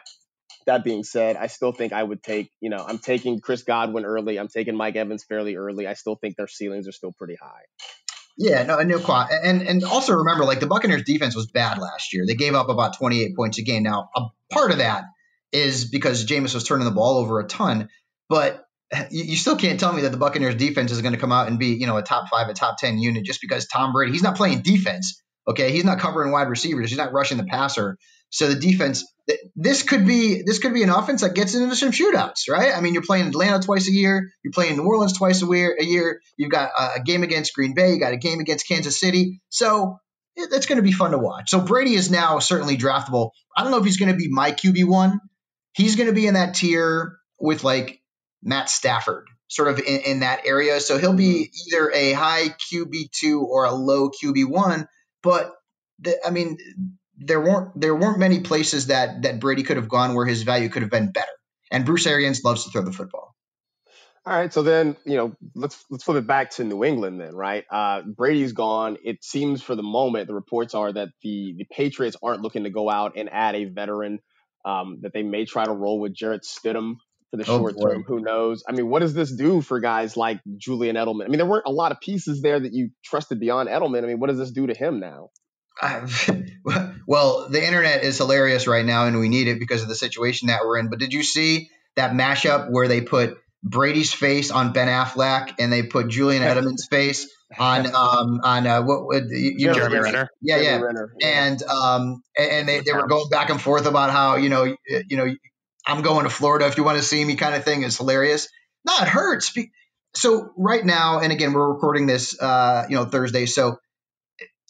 that 0.66 0.84
being 0.84 1.04
said, 1.04 1.36
I 1.36 1.48
still 1.48 1.72
think 1.72 1.94
I 1.94 2.02
would 2.02 2.24
take, 2.24 2.50
you 2.62 2.70
know, 2.70 2.84
I'm 2.86 2.98
taking 2.98 3.40
Chris 3.42 3.64
Godwin 3.64 4.06
early. 4.06 4.40
I'm 4.40 4.48
taking 4.48 4.76
Mike 4.76 4.96
Evans 4.96 5.24
fairly 5.24 5.56
early. 5.56 5.88
I 5.88 5.94
still 5.94 6.16
think 6.16 6.36
their 6.38 6.48
ceilings 6.48 6.88
are 6.88 6.92
still 6.92 7.12
pretty 7.12 7.36
high. 7.42 7.64
Yeah, 8.38 8.64
no, 8.64 8.80
no. 8.80 9.28
And 9.44 9.62
and 9.64 9.84
also 9.84 10.14
remember, 10.14 10.46
like 10.46 10.62
the 10.62 10.68
Buccaneers 10.68 11.04
defense 11.04 11.36
was 11.36 11.48
bad 11.52 11.78
last 11.78 12.14
year. 12.14 12.24
They 12.26 12.36
gave 12.36 12.56
up 12.56 12.70
about 12.70 12.98
28 12.98 13.36
points 13.36 13.58
a 13.58 13.64
game. 13.64 13.84
Now, 13.84 14.10
a 14.16 14.28
part 14.50 14.72
of 14.72 14.78
that 14.78 15.04
is 15.52 15.90
because 15.90 16.26
Jameis 16.26 16.54
was 16.54 16.64
turning 16.64 16.86
the 16.86 16.92
ball 16.92 17.18
over 17.18 17.40
a 17.40 17.48
ton, 17.48 17.90
but 18.30 18.64
you, 19.12 19.36
still 19.36 19.56
can't 19.56 19.80
tell 19.80 19.94
me 19.94 20.02
that 20.02 20.12
the 20.12 20.18
Buccaneers 20.18 20.56
defense 20.56 20.92
is 20.92 21.02
going 21.02 21.14
to 21.14 21.20
come 21.20 21.32
out 21.32 21.48
and 21.48 21.60
be, 21.60 21.76
you 21.76 21.88
know, 21.88 21.98
a 21.98 22.04
top 22.04 22.30
five, 22.30 22.50
a 22.50 22.54
top 22.54 22.78
10 22.78 22.98
unit 22.98 23.24
just 23.24 23.42
because 23.42 23.68
Tom 23.68 23.94
Brady, 23.94 24.12
he's 24.12 24.24
not 24.24 24.36
playing 24.36 24.62
defense. 24.62 25.22
Okay. 25.48 25.72
He's 25.72 25.86
not 25.86 26.00
covering 26.00 26.32
wide 26.32 26.50
receivers. 26.50 26.90
He's 26.90 26.98
not 26.98 27.14
rushing 27.14 27.38
the 27.38 27.44
passer. 27.44 27.98
So 28.32 28.48
the 28.48 28.60
defense, 28.60 29.06
this 29.56 29.84
could 29.84 30.06
be 30.06 30.44
this 30.44 30.60
could 30.60 30.74
be 30.74 30.84
an 30.84 30.90
offense 30.90 31.22
that 31.22 31.36
gets 31.36 31.56
into 31.56 31.76
some 31.76 31.92
shootouts, 31.92 32.50
right? 32.50 32.76
I 32.76 32.82
mean, 32.82 32.94
you're 32.94 33.04
playing 33.04 33.28
Atlanta 33.28 33.60
twice 33.60 33.88
a 33.88 33.92
year, 33.92 34.32
you're 34.44 34.52
playing 34.52 34.78
New 34.78 34.84
Orleans 34.84 35.18
twice 35.18 35.42
a 35.42 35.48
year. 35.48 35.76
A 35.80 35.84
year, 35.84 36.22
you've 36.38 36.52
got 36.52 36.72
a 36.96 37.02
game 37.02 37.24
against 37.24 37.54
Green 37.54 37.74
Bay, 37.74 37.94
you 37.94 38.00
got 38.00 38.14
a 38.14 38.18
game 38.18 38.40
against 38.40 38.68
Kansas 38.68 39.00
City. 39.00 39.42
So 39.50 40.00
that's 40.52 40.68
going 40.68 40.78
to 40.78 40.84
be 40.84 40.92
fun 40.92 41.12
to 41.12 41.18
watch. 41.18 41.50
So 41.50 41.60
Brady 41.60 41.96
is 41.96 42.10
now 42.10 42.40
certainly 42.40 42.78
draftable. 42.78 43.32
I 43.56 43.64
don't 43.64 43.72
know 43.72 43.80
if 43.80 43.86
he's 43.86 43.98
going 43.98 44.12
to 44.12 44.18
be 44.18 44.30
my 44.30 44.52
QB 44.52 44.86
one. 44.86 45.20
He's 45.74 45.96
going 45.96 46.08
to 46.08 46.14
be 46.14 46.28
in 46.28 46.36
that 46.36 46.56
tier 46.56 47.18
with 47.40 47.64
like 47.64 47.99
Matt 48.44 48.70
Stafford, 48.70 49.28
sort 49.48 49.68
of 49.70 49.80
in, 49.80 50.02
in 50.02 50.20
that 50.22 50.46
area. 50.46 50.80
So 50.80 50.98
he'll 50.98 51.14
be 51.14 51.52
either 51.68 51.92
a 51.92 52.14
high 52.14 52.50
QB 52.72 53.12
two 53.12 53.42
or 53.42 53.66
a 53.66 53.74
low 53.74 54.10
QB 54.10 54.50
one. 54.50 54.88
But 55.22 55.54
the, 56.00 56.18
I 56.26 56.32
mean, 56.32 56.58
there 57.18 57.42
weren't 57.42 57.80
there 57.80 57.96
weren't 57.96 58.20
many 58.20 58.40
places 58.40 58.88
that 58.88 59.24
that 59.24 59.40
Brady 59.40 59.64
could 59.64 59.78
have 59.78 59.90
gone 59.90 60.16
where 60.16 60.26
his 60.26 60.44
value 60.44 60.70
could 60.70 60.82
have 60.82 60.92
been 60.92 61.12
better. 61.12 61.28
And 61.72 61.86
Bruce 61.86 62.08
Arians 62.08 62.44
loves 62.44 62.64
to 62.64 62.72
throw 62.72 62.84
the 62.84 62.94
football. 62.94 63.36
All 64.26 64.36
right, 64.36 64.54
so 64.54 64.64
then 64.64 64.96
you 65.06 65.18
know 65.18 65.36
let's 65.56 65.84
let's 65.90 66.04
flip 66.04 66.18
it 66.18 66.28
back 66.28 66.52
to 66.52 66.64
New 66.64 66.84
England 66.84 67.20
then, 67.20 67.36
right? 67.36 67.66
Uh, 67.70 68.02
Brady's 68.04 68.54
gone. 68.54 68.98
It 69.04 69.24
seems 69.24 69.62
for 69.62 69.76
the 69.76 69.84
moment 69.84 70.28
the 70.28 70.34
reports 70.34 70.76
are 70.76 70.92
that 70.92 71.10
the 71.24 71.56
the 71.58 71.66
Patriots 71.72 72.18
aren't 72.22 72.42
looking 72.42 72.64
to 72.66 72.70
go 72.70 72.90
out 72.90 73.14
and 73.18 73.30
add 73.32 73.56
a 73.56 73.66
veteran. 73.66 74.20
Um, 74.66 75.00
that 75.04 75.14
they 75.14 75.24
may 75.24 75.46
try 75.46 75.64
to 75.64 75.72
roll 75.72 76.02
with 76.02 76.14
Jarrett 76.14 76.44
Stidham 76.44 76.96
for 77.32 77.38
the 77.38 77.44
oh, 77.44 77.60
short 77.60 77.76
boy. 77.76 77.94
term. 77.94 78.04
Who 78.08 78.20
knows? 78.20 78.64
I 78.68 78.72
mean, 78.72 78.90
what 78.90 79.00
does 79.00 79.14
this 79.14 79.32
do 79.32 79.62
for 79.62 79.80
guys 79.80 80.18
like 80.18 80.40
Julian 80.58 80.96
Edelman? 80.96 81.26
I 81.26 81.28
mean, 81.28 81.38
there 81.38 81.46
weren't 81.46 81.66
a 81.68 81.72
lot 81.72 81.92
of 81.92 82.00
pieces 82.00 82.42
there 82.42 82.60
that 82.60 82.74
you 82.74 82.90
trusted 83.04 83.40
beyond 83.40 83.70
Edelman. 83.70 84.04
I 84.04 84.08
mean, 84.08 84.20
what 84.20 84.28
does 84.28 84.40
this 84.40 84.52
do 84.52 84.68
to 84.68 84.74
him 84.74 85.00
now? 85.00 85.30
well, 87.08 87.48
the 87.50 87.66
internet 87.66 88.04
is 88.04 88.18
hilarious 88.18 88.68
right 88.68 88.86
now, 88.86 89.06
and 89.06 89.20
we 89.20 89.30
need 89.30 89.48
it 89.48 89.60
because 89.60 89.82
of 89.82 89.88
the 89.88 89.96
situation 89.96 90.48
that 90.48 90.62
we're 90.66 90.78
in. 90.78 90.90
But 90.90 91.00
did 91.00 91.14
you 91.14 91.24
see 91.24 91.70
that 91.96 92.12
mashup 92.12 92.70
where 92.70 92.88
they 92.88 93.02
put 93.02 93.38
Brady's 93.64 94.14
face 94.14 94.52
on 94.52 94.74
Ben 94.74 94.88
Affleck 94.88 95.54
and 95.60 95.72
they 95.72 95.84
put 95.84 96.08
Julian 96.10 96.44
Edelman's 96.44 96.88
face 96.88 97.30
on 97.58 97.88
um 97.88 98.42
on 98.44 98.68
uh, 98.68 98.82
what 98.84 99.08
would 99.08 99.30
you 99.30 99.68
know 99.68 99.74
Jeremy 99.74 100.00
Renner? 100.00 100.30
Yeah, 100.42 100.58
yeah. 100.58 100.80
Renner, 100.80 101.14
yeah. 101.20 101.46
And 101.46 101.64
um 101.64 102.24
and 102.38 102.68
they, 102.68 102.82
they 102.82 102.94
were 102.94 103.08
going 103.08 103.30
back 103.30 103.50
and 103.50 103.60
forth 103.60 103.86
about 103.86 104.12
how 104.12 104.36
you 104.36 104.50
know 104.50 104.76
you 104.88 105.18
know 105.18 105.28
I'm 105.86 106.02
going 106.02 106.24
to 106.24 106.30
Florida 106.30 106.68
if 106.68 106.78
you 106.78 106.84
want 106.84 106.98
to 106.98 107.04
see 107.04 107.24
me 107.24 107.36
kind 107.36 107.56
of 107.56 107.64
thing 107.64 107.84
is 107.84 107.98
hilarious. 107.98 108.48
No, 108.86 108.94
it 109.02 109.08
hurts. 109.08 109.56
So 110.16 110.52
right 110.58 110.86
now, 110.86 111.20
and 111.20 111.32
again, 111.32 111.54
we're 111.54 111.72
recording 111.72 112.06
this 112.06 112.40
uh 112.40 112.86
you 112.90 112.96
know 112.96 113.06
Thursday, 113.06 113.46
so 113.46 113.80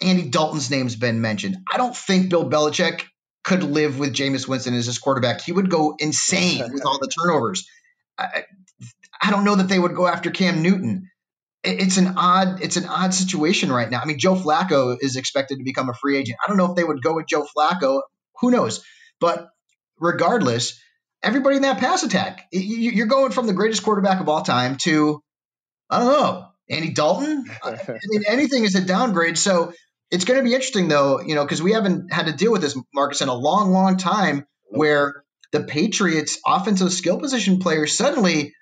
Andy 0.02 0.30
Dalton's 0.30 0.70
name's 0.70 0.96
been 0.96 1.22
mentioned. 1.22 1.58
I 1.72 1.78
don't 1.78 1.96
think 1.96 2.30
Bill 2.30 2.50
Belichick 2.50 3.04
could 3.44 3.64
live 3.64 4.00
with 4.00 4.14
Jameis 4.14 4.48
Winston 4.48 4.74
as 4.74 4.86
his 4.86 5.00
quarterback. 5.00 5.42
He 5.42 5.52
would 5.52 5.70
go 5.70 5.96
insane 5.98 6.62
with 6.72 6.86
all 6.86 7.00
the 7.00 7.08
turnovers. 7.08 7.68
I, 8.18 8.44
I 9.22 9.32
don't 9.32 9.44
know 9.44 9.56
that 9.56 9.68
they 9.68 9.80
would 9.80 9.96
go 9.96 10.08
after 10.08 10.30
Cam 10.30 10.62
Newton. 10.62 11.10
It's 11.64 11.98
an 11.98 12.14
odd, 12.16 12.62
it's 12.62 12.78
an 12.78 12.86
odd 12.86 13.14
situation 13.14 13.72
right 13.72 13.90
now. 13.90 14.00
I 14.00 14.06
mean, 14.06 14.18
Joe 14.18 14.36
Flacco 14.36 14.98
is 15.00 15.18
expected 15.18 15.58
to 15.58 15.64
become 15.64 15.90
a 15.90 15.94
free 15.94 16.18
agent. 16.18 16.38
I 16.44 16.48
don't 16.48 16.58
know 16.58 16.70
if 16.70 16.76
they 16.76 16.84
would 16.84 17.02
go 17.02 17.16
with 17.16 17.28
Joe 17.28 17.46
Flacco. 17.46 18.02
Who 18.40 18.52
knows? 18.52 18.84
But 19.20 19.50
regardless, 20.00 20.80
everybody 21.24 21.58
in 21.58 21.62
that 21.64 21.80
pass 21.80 22.04
attack, 22.04 22.48
you're 22.52 23.08
going 23.08 23.32
from 23.32 23.48
the 23.48 23.54
greatest 23.54 23.84
quarterback 23.84 24.22
of 24.22 24.30
all 24.30 24.42
time 24.42 24.78
to, 24.78 25.22
I 25.90 26.00
don't 26.00 26.08
know, 26.08 26.48
Andy 26.70 26.92
Dalton. 26.92 27.46
I 27.64 27.78
mean, 28.10 28.24
anything 28.28 28.64
is 28.64 28.76
a 28.76 28.82
downgrade. 28.82 29.38
So 29.38 29.74
it's 30.12 30.26
going 30.26 30.40
to 30.40 30.44
be 30.44 30.54
interesting 30.54 30.88
though, 30.88 31.22
you 31.22 31.36
know, 31.36 31.44
because 31.44 31.62
we 31.62 31.74
haven't 31.74 32.12
had 32.12 32.28
to 32.28 32.34
deal 32.34 32.52
with 32.52 32.62
this, 32.62 32.78
Marcus, 32.94 33.22
in 33.22 33.30
a 33.30 33.34
long, 33.34 33.72
long 33.72 33.98
time 33.98 34.46
where 34.66 35.24
the 35.52 35.64
Patriots 35.64 36.40
offensive 36.46 36.94
skill 36.94 37.20
position 37.20 37.60
players 37.60 37.98
suddenly 37.98 38.54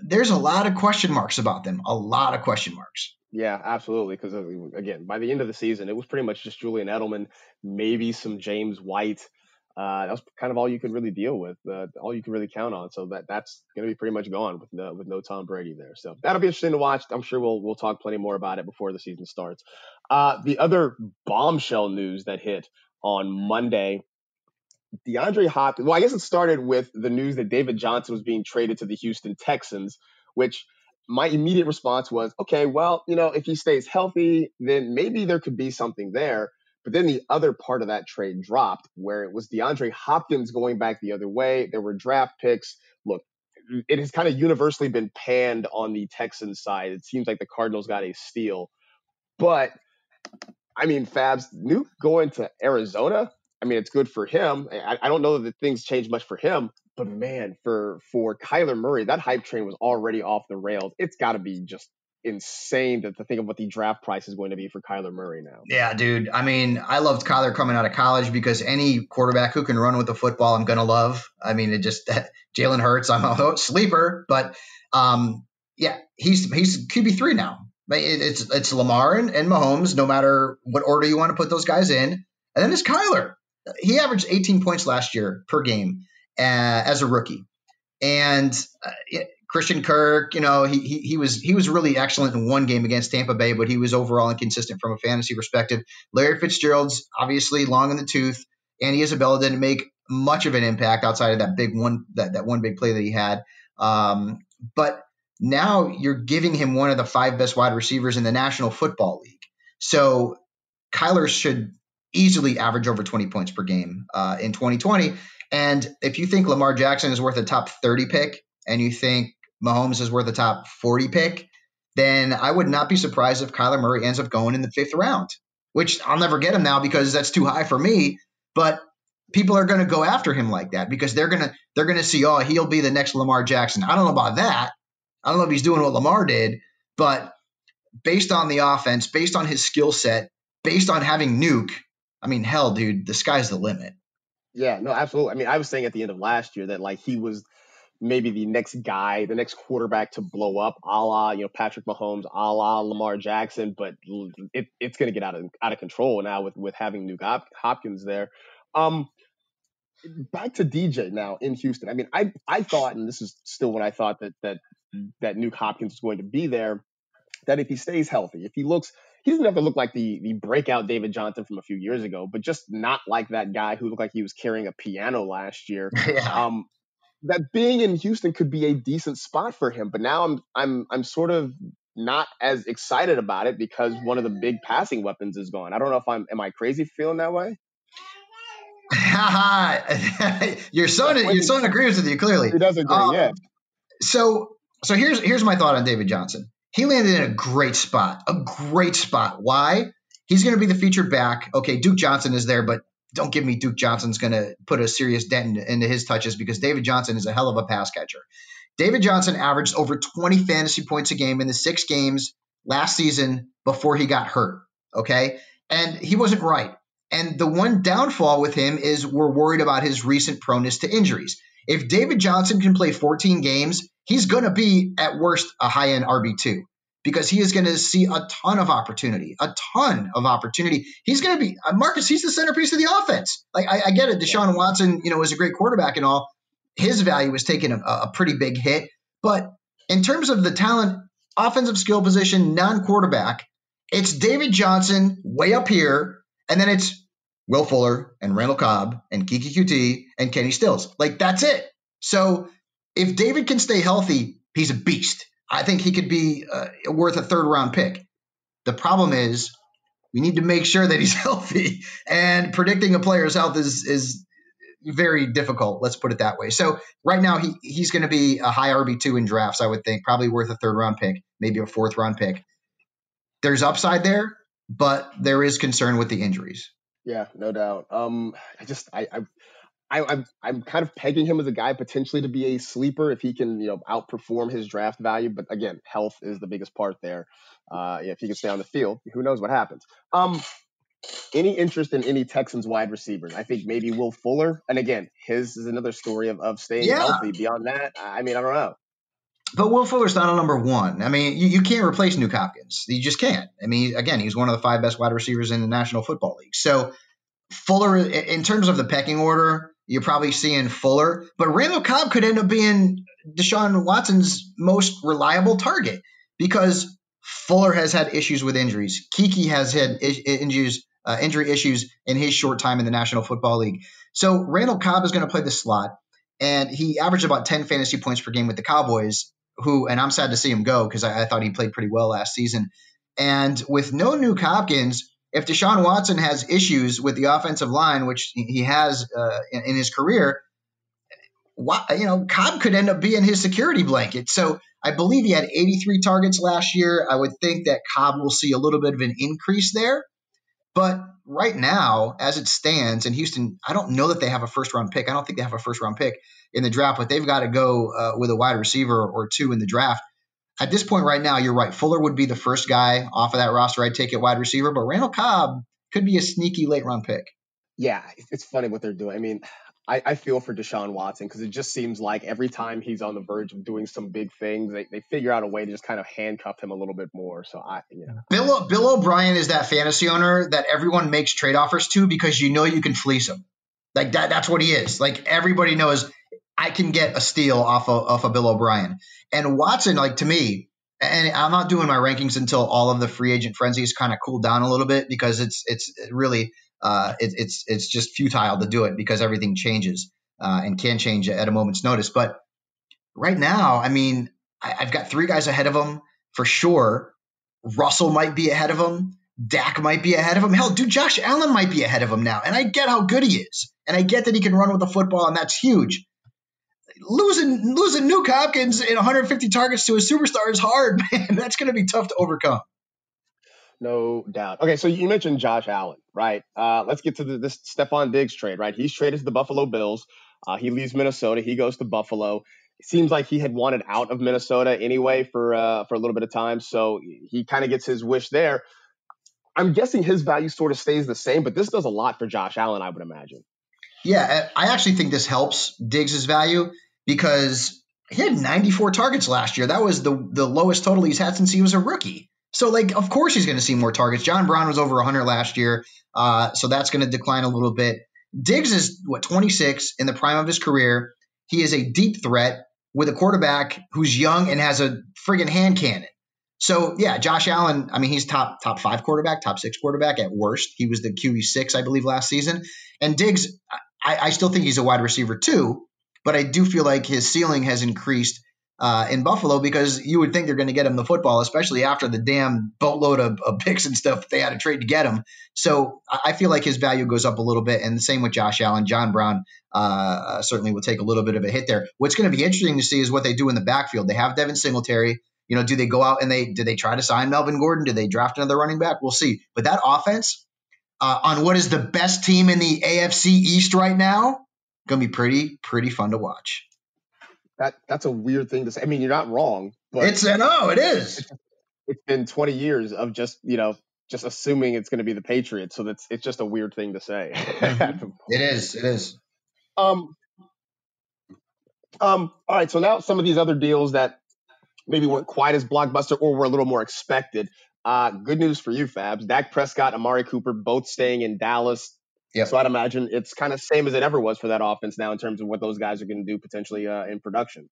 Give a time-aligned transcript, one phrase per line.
[0.00, 3.14] there's a lot of question marks about them, a lot of question marks.
[3.30, 4.16] Yeah, absolutely.
[4.16, 6.88] Because uh, again, by the end of the season, it was pretty much just Julian
[6.88, 7.28] Edelman,
[7.62, 9.26] maybe some James White.
[9.76, 12.32] Uh, that was kind of all you could really deal with, uh, all you could
[12.32, 12.90] really count on.
[12.90, 15.74] So that that's going to be pretty much gone with no with no Tom Brady
[15.74, 15.94] there.
[15.94, 17.04] So that'll be interesting to watch.
[17.10, 19.64] I'm sure we'll we'll talk plenty more about it before the season starts.
[20.10, 22.68] Uh, the other bombshell news that hit
[23.02, 24.02] on Monday
[25.06, 25.86] DeAndre Hopkins.
[25.86, 28.86] Well, I guess it started with the news that David Johnson was being traded to
[28.86, 29.98] the Houston Texans,
[30.34, 30.66] which
[31.08, 35.40] my immediate response was, okay, well, you know, if he stays healthy, then maybe there
[35.40, 36.50] could be something there.
[36.84, 40.78] But then the other part of that trade dropped, where it was DeAndre Hopkins going
[40.78, 41.68] back the other way.
[41.70, 42.76] There were draft picks.
[43.06, 43.22] Look,
[43.88, 46.92] it has kind of universally been panned on the Texans side.
[46.92, 48.70] It seems like the Cardinals got a steal.
[49.38, 49.72] But
[50.76, 53.30] I mean, Fabs, Nuke going to Arizona,
[53.62, 54.68] I mean, it's good for him.
[54.72, 58.76] I, I don't know that things change much for him, but man, for for Kyler
[58.76, 60.92] Murray, that hype train was already off the rails.
[60.98, 61.88] It's got to be just
[62.24, 65.12] insane to, to think of what the draft price is going to be for Kyler
[65.12, 65.62] Murray now.
[65.66, 66.28] Yeah, dude.
[66.28, 69.96] I mean, I loved Kyler coming out of college because any quarterback who can run
[69.96, 71.28] with the football, I'm gonna love.
[71.42, 72.10] I mean, it just
[72.58, 74.56] Jalen Hurts, I'm a sleeper, but
[74.92, 77.66] um, yeah, he's he's QB three now.
[77.88, 81.64] It's it's Lamar and, and Mahomes, no matter what order you want to put those
[81.64, 82.24] guys in, and
[82.64, 83.34] then it's Kyler
[83.78, 86.04] he averaged 18 points last year per game
[86.38, 86.42] uh,
[86.86, 87.44] as a rookie.
[88.00, 88.52] And
[88.84, 89.18] uh,
[89.52, 92.86] Christian Kirk, you know, he, he, he was he was really excellent in one game
[92.86, 95.82] against Tampa Bay, but he was overall inconsistent from a fantasy perspective.
[96.10, 98.42] Larry Fitzgerald's obviously long in the tooth.
[98.80, 102.46] Andy Isabella didn't make much of an impact outside of that big one that, that
[102.46, 103.42] one big play that he had.
[103.78, 104.38] Um,
[104.74, 105.02] but
[105.38, 109.20] now you're giving him one of the five best wide receivers in the National Football
[109.22, 109.42] League.
[109.80, 110.36] So
[110.94, 111.72] Kyler should
[112.14, 115.12] easily average over 20 points per game uh, in 2020.
[115.50, 119.34] And if you think Lamar Jackson is worth a top 30 pick and you think
[119.64, 121.48] Mahomes is worth a top 40 pick,
[121.96, 124.94] then I would not be surprised if Kyler Murray ends up going in the fifth
[124.94, 125.30] round,
[125.72, 128.18] which I'll never get him now because that's too high for me.
[128.54, 128.80] But
[129.32, 131.98] people are going to go after him like that because they're going to they're going
[131.98, 133.82] to see oh he'll be the next Lamar Jackson.
[133.82, 134.72] I don't know about that.
[135.24, 136.60] I don't know if he's doing what Lamar did,
[136.96, 137.32] but
[138.04, 140.30] based on the offense, based on his skill set,
[140.64, 141.70] based on having Nuke,
[142.20, 143.94] I mean, hell, dude, the sky's the limit.
[144.54, 145.32] Yeah, no, absolutely.
[145.32, 147.44] I mean, I was saying at the end of last year that like he was
[148.02, 151.86] maybe the next guy, the next quarterback to blow up, a la you know Patrick
[151.86, 153.74] Mahomes, a la Lamar Jackson.
[153.78, 153.94] But
[154.52, 157.42] it, it's going to get out of out of control now with with having Nuke
[157.56, 158.30] Hopkins there.
[158.74, 159.08] Um,
[160.32, 161.88] back to DJ now in Houston.
[161.88, 164.58] I mean, I I thought, and this is still what I thought that that
[165.20, 166.84] that Nuke Hopkins was going to be there.
[167.46, 168.92] That if he stays healthy, if he looks,
[169.24, 172.02] he doesn't have to look like the the breakout David Johnson from a few years
[172.02, 175.24] ago, but just not like that guy who looked like he was carrying a piano
[175.24, 175.90] last year.
[176.06, 176.44] Yeah.
[176.44, 176.66] Um,
[177.24, 179.90] that being in Houston could be a decent spot for him.
[179.90, 181.52] But now I'm I'm I'm sort of
[181.94, 185.72] not as excited about it because one of the big passing weapons is gone.
[185.72, 187.58] I don't know if I'm am I crazy feeling that way?
[190.72, 192.50] your son, your son agrees with you clearly.
[192.50, 192.94] He does agree.
[192.94, 193.32] Um, yeah.
[194.00, 196.50] So, so here's here's my thought on David Johnson.
[196.74, 199.38] He landed in a great spot, a great spot.
[199.40, 199.92] Why?
[200.26, 201.50] He's going to be the featured back.
[201.54, 202.82] Okay, Duke Johnson is there, but
[203.14, 206.58] don't give me Duke Johnson's going to put a serious dent into his touches because
[206.58, 208.20] David Johnson is a hell of a pass catcher.
[208.78, 213.50] David Johnson averaged over 20 fantasy points a game in the six games last season
[213.64, 214.62] before he got hurt.
[214.94, 215.38] Okay.
[215.68, 216.74] And he wasn't right.
[217.10, 221.40] And the one downfall with him is we're worried about his recent proneness to injuries.
[221.68, 225.90] If David Johnson can play 14 games, he's going to be at worst a high
[225.90, 226.62] end RB2
[227.02, 230.86] because he is going to see a ton of opportunity, a ton of opportunity.
[231.04, 232.08] He's going to be uh, Marcus.
[232.08, 233.44] He's the centerpiece of the offense.
[233.54, 234.20] Like I, I, get it.
[234.20, 236.30] Deshaun Watson, you know, is a great quarterback and all.
[236.76, 238.88] His value was taking a, a pretty big hit,
[239.22, 239.52] but
[239.88, 240.98] in terms of the talent,
[241.36, 243.46] offensive skill position, non-quarterback,
[243.92, 247.04] it's David Johnson way up here, and then it's
[247.46, 250.94] Will Fuller and Randall Cobb and Keke Coutee and Kenny Stills.
[250.98, 251.68] Like that's it.
[252.00, 252.48] So
[252.96, 255.26] if David can stay healthy, he's a beast.
[255.52, 258.04] I think he could be uh, worth a third round pick.
[258.64, 259.52] The problem is
[260.14, 264.26] we need to make sure that he's healthy, and predicting a player's health is is
[264.84, 265.82] very difficult.
[265.82, 266.50] Let's put it that way.
[266.50, 269.60] So right now he he's going to be a high RB two in drafts.
[269.60, 272.42] I would think probably worth a third round pick, maybe a fourth round pick.
[273.42, 274.36] There's upside there,
[274.70, 276.70] but there is concern with the injuries.
[277.04, 277.86] Yeah, no doubt.
[277.90, 279.18] Um, I just I, I
[279.92, 283.10] I, I'm I'm kind of pegging him as a guy potentially to be a sleeper
[283.10, 285.28] if he can you know outperform his draft value.
[285.28, 287.26] But again, health is the biggest part there.
[287.70, 289.84] Uh, if he can stay on the field, who knows what happens.
[290.12, 290.40] Um,
[291.34, 293.34] any interest in any Texans wide receivers?
[293.34, 296.98] I think maybe Will Fuller, and again, his is another story of of staying yeah.
[296.98, 297.32] healthy.
[297.32, 298.74] Beyond that, I mean, I don't know.
[299.54, 301.02] But Will Fuller's not a number one.
[301.02, 302.86] I mean, you, you can't replace Nuke Hopkins.
[302.88, 303.50] You just can't.
[303.62, 306.36] I mean, again, he's one of the five best wide receivers in the National Football
[306.40, 306.54] League.
[306.54, 306.94] So
[307.52, 311.26] Fuller, in terms of the pecking order, you're probably seeing Fuller.
[311.38, 313.04] But Randall Cobb could end up being
[313.36, 316.02] Deshaun Watson's most reliable target
[316.38, 319.08] because Fuller has had issues with injuries.
[319.16, 323.58] Keke has had injuries, uh, injury issues in his short time in the National Football
[323.58, 323.82] League.
[324.12, 325.90] So Randall Cobb is going to play the slot,
[326.40, 330.10] and he averaged about 10 fantasy points per game with the Cowboys who, and I'm
[330.10, 332.70] sad to see him go because I, I, thought he played pretty well last season.
[333.18, 338.32] And with no Nuke Hopkins, if Deshaun Watson has issues with the offensive line, which
[338.34, 340.40] he has uh, in, in, his career,
[341.56, 344.28] you know, Cobb could end up being his security blanket.
[344.28, 347.06] So I believe he had 83 targets last year.
[347.08, 350.04] I would think that Cobb will see a little bit of an increase there.
[350.74, 354.46] But right now, as it stands in Houston, I don't know that they have a
[354.46, 355.08] first round pick.
[355.08, 356.14] I don't think they have a first round pick
[356.52, 359.52] in the draft, but they've got to go uh, with a wide receiver or two
[359.52, 360.02] in the draft.
[360.62, 361.74] At this point, right now, you're right.
[361.74, 364.70] Fuller would be the first guy off of that roster I'd take at wide receiver,
[364.70, 367.26] but Randall Cobb could be a sneaky late round pick.
[367.76, 369.16] Yeah, it's funny what they're doing.
[369.16, 369.40] I mean,
[369.88, 373.16] I, I feel for Deshaun Watson because it just seems like every time he's on
[373.16, 375.82] the verge of doing some big things, they, they figure out a way to just
[375.82, 377.42] kind of handcuff him a little bit more.
[377.42, 378.20] So I, you know.
[378.30, 382.50] Bill Bill O'Brien is that fantasy owner that everyone makes trade offers to because you
[382.50, 383.44] know you can fleece him.
[383.96, 385.00] Like that, that's what he is.
[385.00, 386.08] Like everybody knows
[386.56, 388.98] I can get a steal off of, off of Bill O'Brien.
[389.32, 390.68] And Watson, like to me,
[391.00, 394.18] and I'm not doing my rankings until all of the free agent frenzies kind of
[394.24, 398.58] cool down a little bit because it's it's really uh, it, it's it's just futile
[398.58, 402.10] to do it because everything changes uh, and can change at a moment's notice.
[402.10, 402.38] But
[403.16, 407.12] right now, I mean, I, have got three guys ahead of him for sure.
[407.64, 409.18] Russell might be ahead of him.
[409.44, 410.52] Dak might be ahead of him.
[410.52, 412.42] Hell, dude, Josh Allen might be ahead of him now.
[412.44, 414.80] And I get how good he is, and I get that he can run with
[414.80, 416.04] the football, and that's huge.
[417.08, 421.28] Losing losing Nuke Hopkins in 150 targets to a superstar is hard, man.
[421.32, 422.60] That's going to be tough to overcome.
[423.80, 424.60] No doubt.
[424.60, 426.44] Okay, so you mentioned Josh Allen, right?
[426.56, 428.74] Uh, let's get to the, this Stefon Diggs trade, right?
[428.74, 430.06] He's traded to the Buffalo Bills.
[430.46, 431.40] Uh, he leaves Minnesota.
[431.40, 432.44] He goes to Buffalo.
[432.78, 436.14] It seems like he had wanted out of Minnesota anyway for uh, for a little
[436.14, 438.62] bit of time, so he kind of gets his wish there.
[439.56, 442.26] I'm guessing his value sort of stays the same, but this does a lot for
[442.26, 443.44] Josh Allen, I would imagine.
[444.04, 446.70] Yeah, I actually think this helps Diggs' value
[447.06, 449.66] because he had 94 targets last year.
[449.66, 452.30] That was the the lowest total he's had since he was a rookie.
[452.52, 454.24] So, like, of course he's going to see more targets.
[454.24, 455.84] John Brown was over 100 last year,
[456.14, 458.00] uh, so that's going to decline a little bit.
[458.38, 461.14] Diggs is what 26 in the prime of his career.
[461.46, 465.78] He is a deep threat with a quarterback who's young and has a friggin' hand
[465.78, 466.08] cannon.
[466.58, 467.90] So yeah, Josh Allen.
[467.92, 470.74] I mean, he's top top five quarterback, top six quarterback at worst.
[470.76, 472.62] He was the QB six, I believe, last season.
[473.00, 473.48] And Diggs,
[474.02, 475.86] I, I still think he's a wide receiver too,
[476.24, 478.40] but I do feel like his ceiling has increased
[478.78, 481.84] uh, in Buffalo because you would think they're going to get him the football, especially
[481.84, 485.06] after the damn boatload of, of picks and stuff they had to trade to get
[485.06, 485.22] him.
[485.54, 488.32] So I feel like his value goes up a little bit, and the same with
[488.32, 488.86] Josh Allen.
[488.86, 491.86] John Brown uh, certainly will take a little bit of a hit there.
[491.98, 494.08] What's going to be interesting to see is what they do in the backfield.
[494.08, 495.20] They have Devin Singletary.
[495.48, 497.84] You know, do they go out and they do they try to sign Melvin Gordon?
[497.84, 499.02] Do they draft another running back?
[499.02, 499.42] We'll see.
[499.54, 500.46] But that offense
[501.00, 504.41] uh, on what is the best team in the AFC East right now,
[504.88, 506.66] gonna be pretty pretty fun to watch.
[507.58, 508.82] That that's a weird thing to say.
[508.82, 511.30] I mean, you're not wrong, but it's no, oh, it is.
[511.88, 513.76] It's been 20 years of just you know
[514.10, 516.92] just assuming it's going to be the Patriots, so that's it's just a weird thing
[516.92, 517.32] to say.
[518.28, 518.74] it is.
[518.74, 519.18] It is.
[519.76, 520.14] Um.
[522.00, 522.32] Um.
[522.48, 522.70] All right.
[522.70, 524.20] So now some of these other deals that
[524.86, 527.48] maybe weren't quite as blockbuster or were a little more expected.
[527.84, 529.26] Uh, good news for you, Fabs.
[529.26, 531.96] Dak Prescott, Amari Cooper, both staying in Dallas.
[532.34, 532.48] Yep.
[532.48, 535.12] So I'd imagine it's kind of same as it ever was for that offense now
[535.12, 537.68] in terms of what those guys are going to do potentially uh, in production.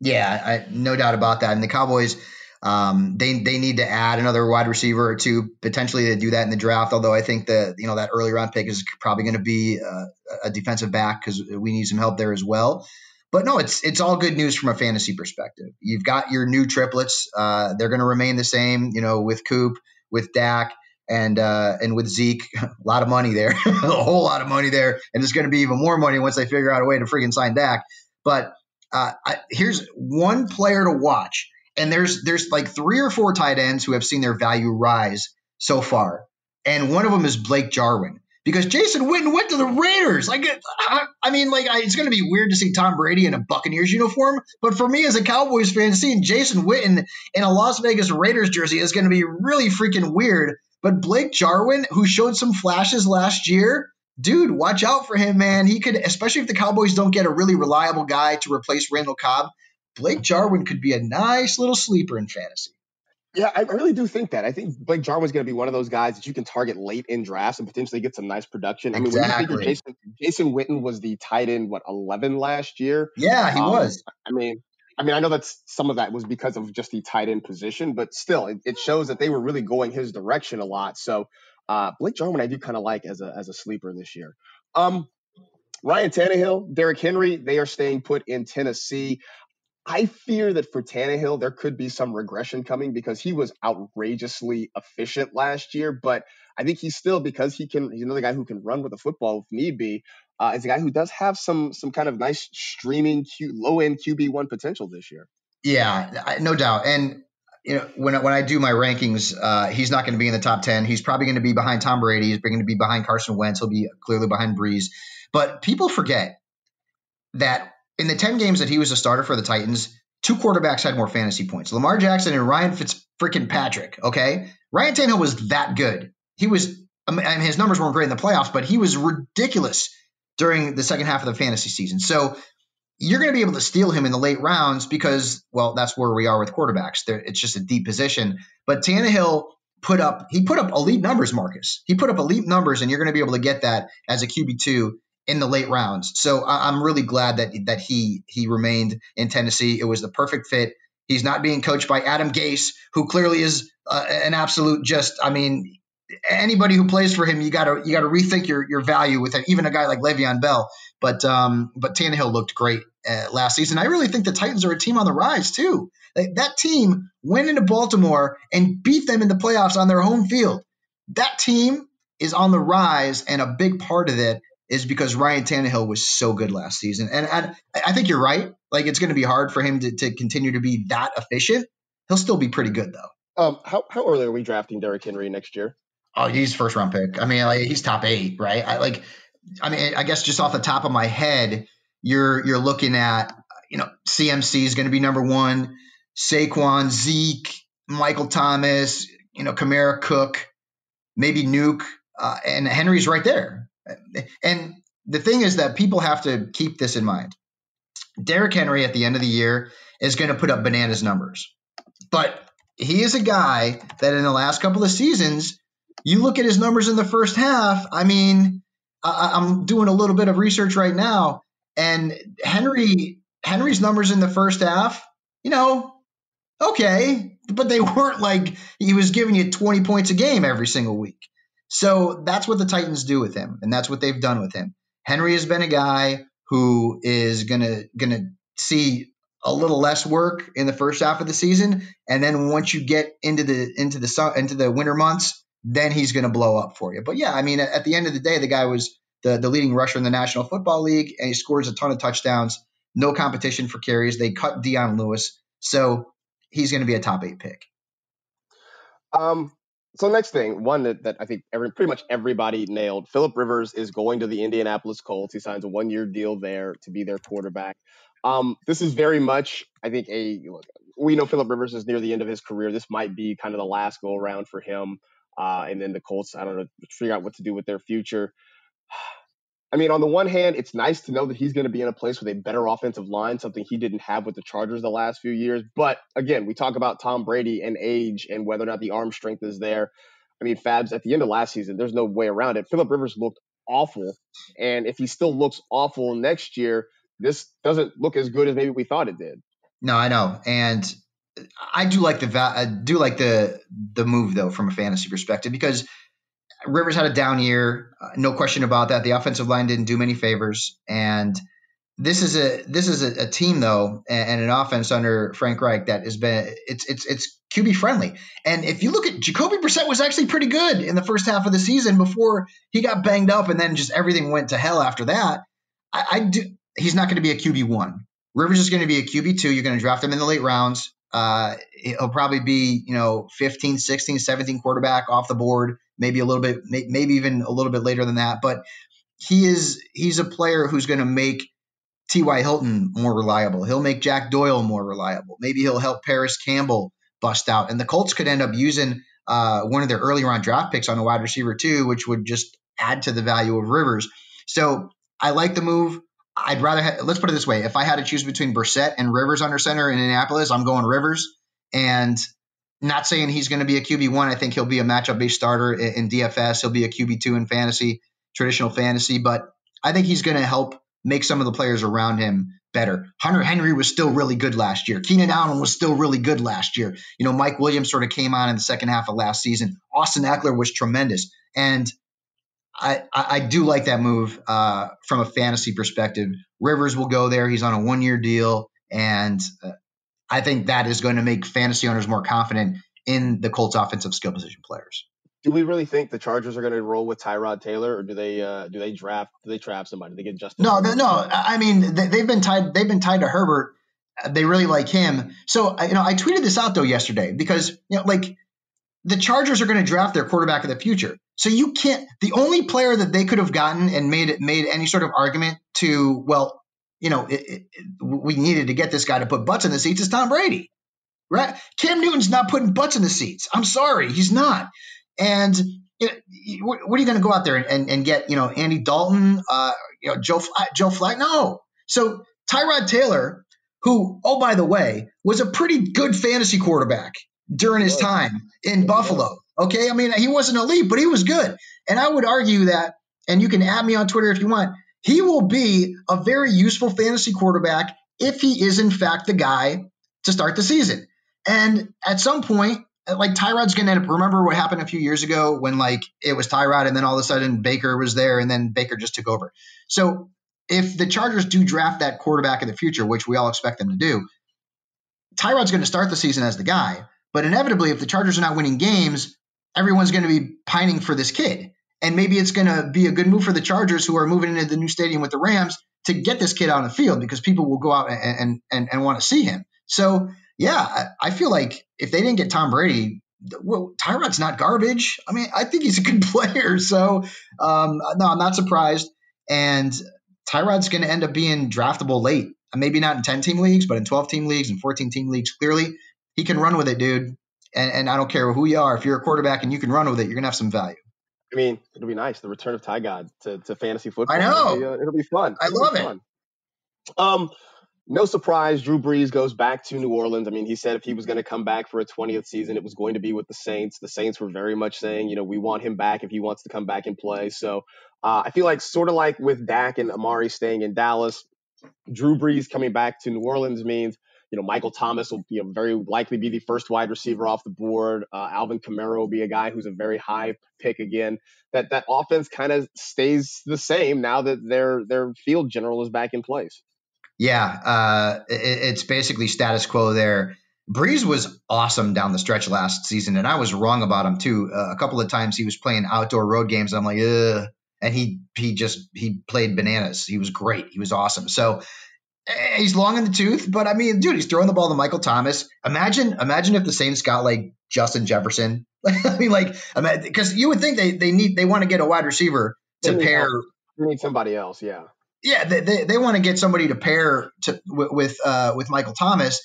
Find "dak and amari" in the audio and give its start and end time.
519.66-520.48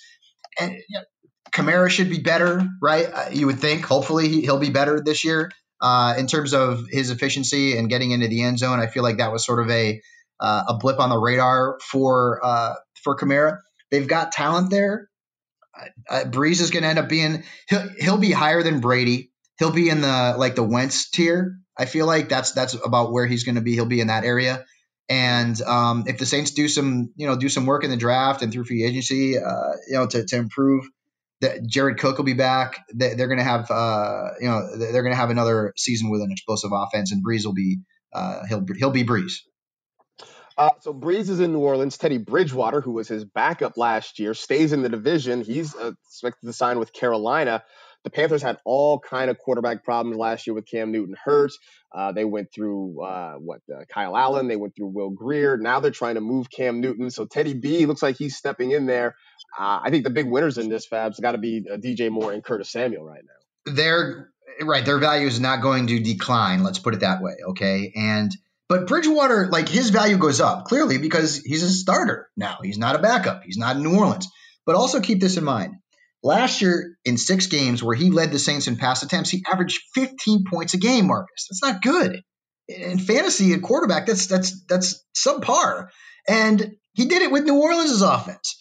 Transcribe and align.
and 0.59 0.73
you 0.73 0.99
know, 0.99 1.03
Kamara 1.51 1.89
should 1.89 2.09
be 2.09 2.19
better, 2.19 2.67
right? 2.81 3.05
Uh, 3.05 3.29
you 3.31 3.45
would 3.45 3.59
think. 3.59 3.85
Hopefully, 3.85 4.27
he, 4.27 4.41
he'll 4.41 4.59
be 4.59 4.71
better 4.71 5.01
this 5.03 5.23
year 5.23 5.51
uh, 5.81 6.15
in 6.17 6.27
terms 6.27 6.53
of 6.53 6.85
his 6.89 7.11
efficiency 7.11 7.77
and 7.77 7.89
getting 7.89 8.11
into 8.11 8.27
the 8.27 8.43
end 8.43 8.59
zone. 8.59 8.79
I 8.79 8.87
feel 8.87 9.03
like 9.03 9.17
that 9.17 9.31
was 9.31 9.45
sort 9.45 9.59
of 9.59 9.69
a 9.69 10.01
uh, 10.39 10.63
a 10.69 10.77
blip 10.77 10.99
on 10.99 11.09
the 11.09 11.17
radar 11.17 11.77
for 11.81 12.39
uh, 12.43 12.73
for 13.03 13.17
Kamara. 13.17 13.59
They've 13.91 14.07
got 14.07 14.31
talent 14.31 14.69
there. 14.69 15.09
Uh, 16.09 16.23
Brees 16.25 16.61
is 16.61 16.69
going 16.69 16.83
to 16.83 16.89
end 16.89 16.99
up 16.99 17.09
being 17.09 17.43
he'll, 17.67 17.87
he'll 17.99 18.17
be 18.17 18.31
higher 18.31 18.61
than 18.63 18.79
Brady. 18.79 19.31
He'll 19.59 19.71
be 19.71 19.89
in 19.89 20.01
the 20.01 20.35
like 20.37 20.55
the 20.55 20.63
Wentz 20.63 21.09
tier. 21.09 21.57
I 21.77 21.85
feel 21.85 22.05
like 22.05 22.29
that's 22.29 22.51
that's 22.51 22.73
about 22.73 23.11
where 23.11 23.25
he's 23.25 23.43
going 23.43 23.55
to 23.55 23.61
be. 23.61 23.73
He'll 23.73 23.85
be 23.85 24.01
in 24.01 24.07
that 24.07 24.23
area. 24.23 24.65
And 25.09 25.61
um, 25.61 26.05
if 26.07 26.17
the 26.17 26.25
Saints 26.25 26.51
do 26.51 26.67
some, 26.67 27.11
you 27.15 27.27
know, 27.27 27.35
do 27.35 27.49
some 27.49 27.65
work 27.65 27.83
in 27.83 27.89
the 27.89 27.97
draft 27.97 28.41
and 28.41 28.53
through 28.53 28.63
free 28.63 28.85
agency, 28.85 29.37
uh, 29.37 29.73
you 29.87 29.95
know, 29.95 30.07
to, 30.07 30.25
to 30.25 30.35
improve, 30.37 30.85
that 31.41 31.67
Jared 31.67 31.99
Cook 31.99 32.17
will 32.17 32.25
be 32.25 32.33
back. 32.33 32.79
They, 32.93 33.15
they're 33.15 33.27
going 33.27 33.39
to 33.39 33.43
have, 33.43 33.69
uh, 33.69 34.29
you 34.39 34.47
know, 34.47 34.77
they're 34.77 35.03
going 35.03 35.13
to 35.13 35.19
have 35.19 35.29
another 35.29 35.73
season 35.75 36.09
with 36.09 36.21
an 36.21 36.31
explosive 36.31 36.71
offense, 36.73 37.11
and 37.11 37.23
Brees 37.23 37.45
will 37.45 37.53
be, 37.53 37.79
uh, 38.13 38.45
he'll 38.47 38.65
he'll 38.77 38.91
be 38.91 39.03
Brees. 39.03 39.33
Uh, 40.57 40.69
so 40.81 40.93
Brees 40.93 41.29
is 41.29 41.39
in 41.39 41.53
New 41.53 41.59
Orleans. 41.59 41.97
Teddy 41.97 42.17
Bridgewater, 42.17 42.81
who 42.81 42.91
was 42.91 43.07
his 43.07 43.25
backup 43.25 43.77
last 43.77 44.19
year, 44.19 44.33
stays 44.33 44.73
in 44.73 44.81
the 44.81 44.89
division. 44.89 45.43
He's 45.43 45.75
uh, 45.75 45.91
expected 46.07 46.45
to 46.45 46.53
sign 46.53 46.79
with 46.79 46.93
Carolina. 46.93 47.63
The 48.03 48.09
Panthers 48.09 48.41
had 48.41 48.57
all 48.65 48.99
kind 48.99 49.31
of 49.31 49.37
quarterback 49.37 49.83
problems 49.83 50.17
last 50.17 50.45
year 50.45 50.53
with 50.53 50.65
Cam 50.65 50.91
Newton 50.91 51.15
hurt. 51.23 51.51
Uh, 51.93 52.11
they 52.11 52.25
went 52.25 52.51
through 52.53 53.01
uh, 53.01 53.35
what 53.35 53.61
uh, 53.73 53.85
Kyle 53.89 54.17
Allen. 54.17 54.47
They 54.47 54.57
went 54.57 54.75
through 54.75 54.87
Will 54.87 55.09
Grier. 55.09 55.57
Now 55.57 55.79
they're 55.79 55.91
trying 55.91 56.15
to 56.15 56.21
move 56.21 56.49
Cam 56.49 56.81
Newton. 56.81 57.09
So 57.09 57.25
Teddy 57.25 57.53
B 57.53 57.85
looks 57.85 58.03
like 58.03 58.17
he's 58.17 58.35
stepping 58.35 58.71
in 58.71 58.85
there. 58.85 59.15
Uh, 59.57 59.79
I 59.81 59.89
think 59.89 60.03
the 60.03 60.09
big 60.09 60.29
winners 60.29 60.57
in 60.57 60.67
this 60.69 60.85
Fab's 60.85 61.19
got 61.19 61.31
to 61.31 61.37
be 61.37 61.61
DJ 61.61 62.09
Moore 62.09 62.33
and 62.33 62.43
Curtis 62.43 62.71
Samuel 62.71 63.05
right 63.05 63.23
now. 63.23 63.73
They're 63.73 64.29
right. 64.61 64.83
Their 64.83 64.99
value 64.99 65.27
is 65.27 65.39
not 65.39 65.61
going 65.61 65.87
to 65.87 65.99
decline. 65.99 66.63
Let's 66.63 66.79
put 66.79 66.93
it 66.93 66.99
that 67.01 67.21
way. 67.21 67.35
Okay. 67.49 67.93
And 67.95 68.31
but 68.73 68.87
Bridgewater, 68.87 69.49
like 69.51 69.69
his 69.69 69.91
value 69.91 70.17
goes 70.17 70.41
up 70.41 70.65
clearly 70.65 70.97
because 70.97 71.37
he's 71.37 71.61
a 71.61 71.69
starter 71.69 72.27
now. 72.35 72.57
He's 72.63 72.79
not 72.79 72.95
a 72.95 72.99
backup. 72.99 73.43
He's 73.43 73.57
not 73.57 73.75
in 73.75 73.83
New 73.83 73.95
Orleans. 73.95 74.27
But 74.65 74.73
also 74.73 74.99
keep 74.99 75.19
this 75.19 75.37
in 75.37 75.43
mind. 75.43 75.75
Last 76.23 76.59
year, 76.59 76.97
in 77.05 77.17
six 77.17 77.45
games 77.45 77.83
where 77.83 77.95
he 77.95 78.09
led 78.09 78.31
the 78.31 78.39
Saints 78.39 78.67
in 78.67 78.77
pass 78.77 79.03
attempts, 79.03 79.29
he 79.29 79.43
averaged 79.47 79.79
15 79.93 80.45
points 80.49 80.73
a 80.73 80.77
game. 80.77 81.05
Marcus, 81.05 81.45
that's 81.47 81.61
not 81.61 81.83
good 81.83 82.23
in 82.67 82.97
fantasy 82.97 83.53
and 83.53 83.61
quarterback. 83.61 84.07
That's 84.07 84.25
that's 84.25 84.65
that's 84.65 85.05
subpar. 85.15 85.89
And 86.27 86.75
he 86.93 87.05
did 87.05 87.21
it 87.21 87.31
with 87.31 87.43
New 87.43 87.61
Orleans' 87.61 88.01
offense. 88.01 88.57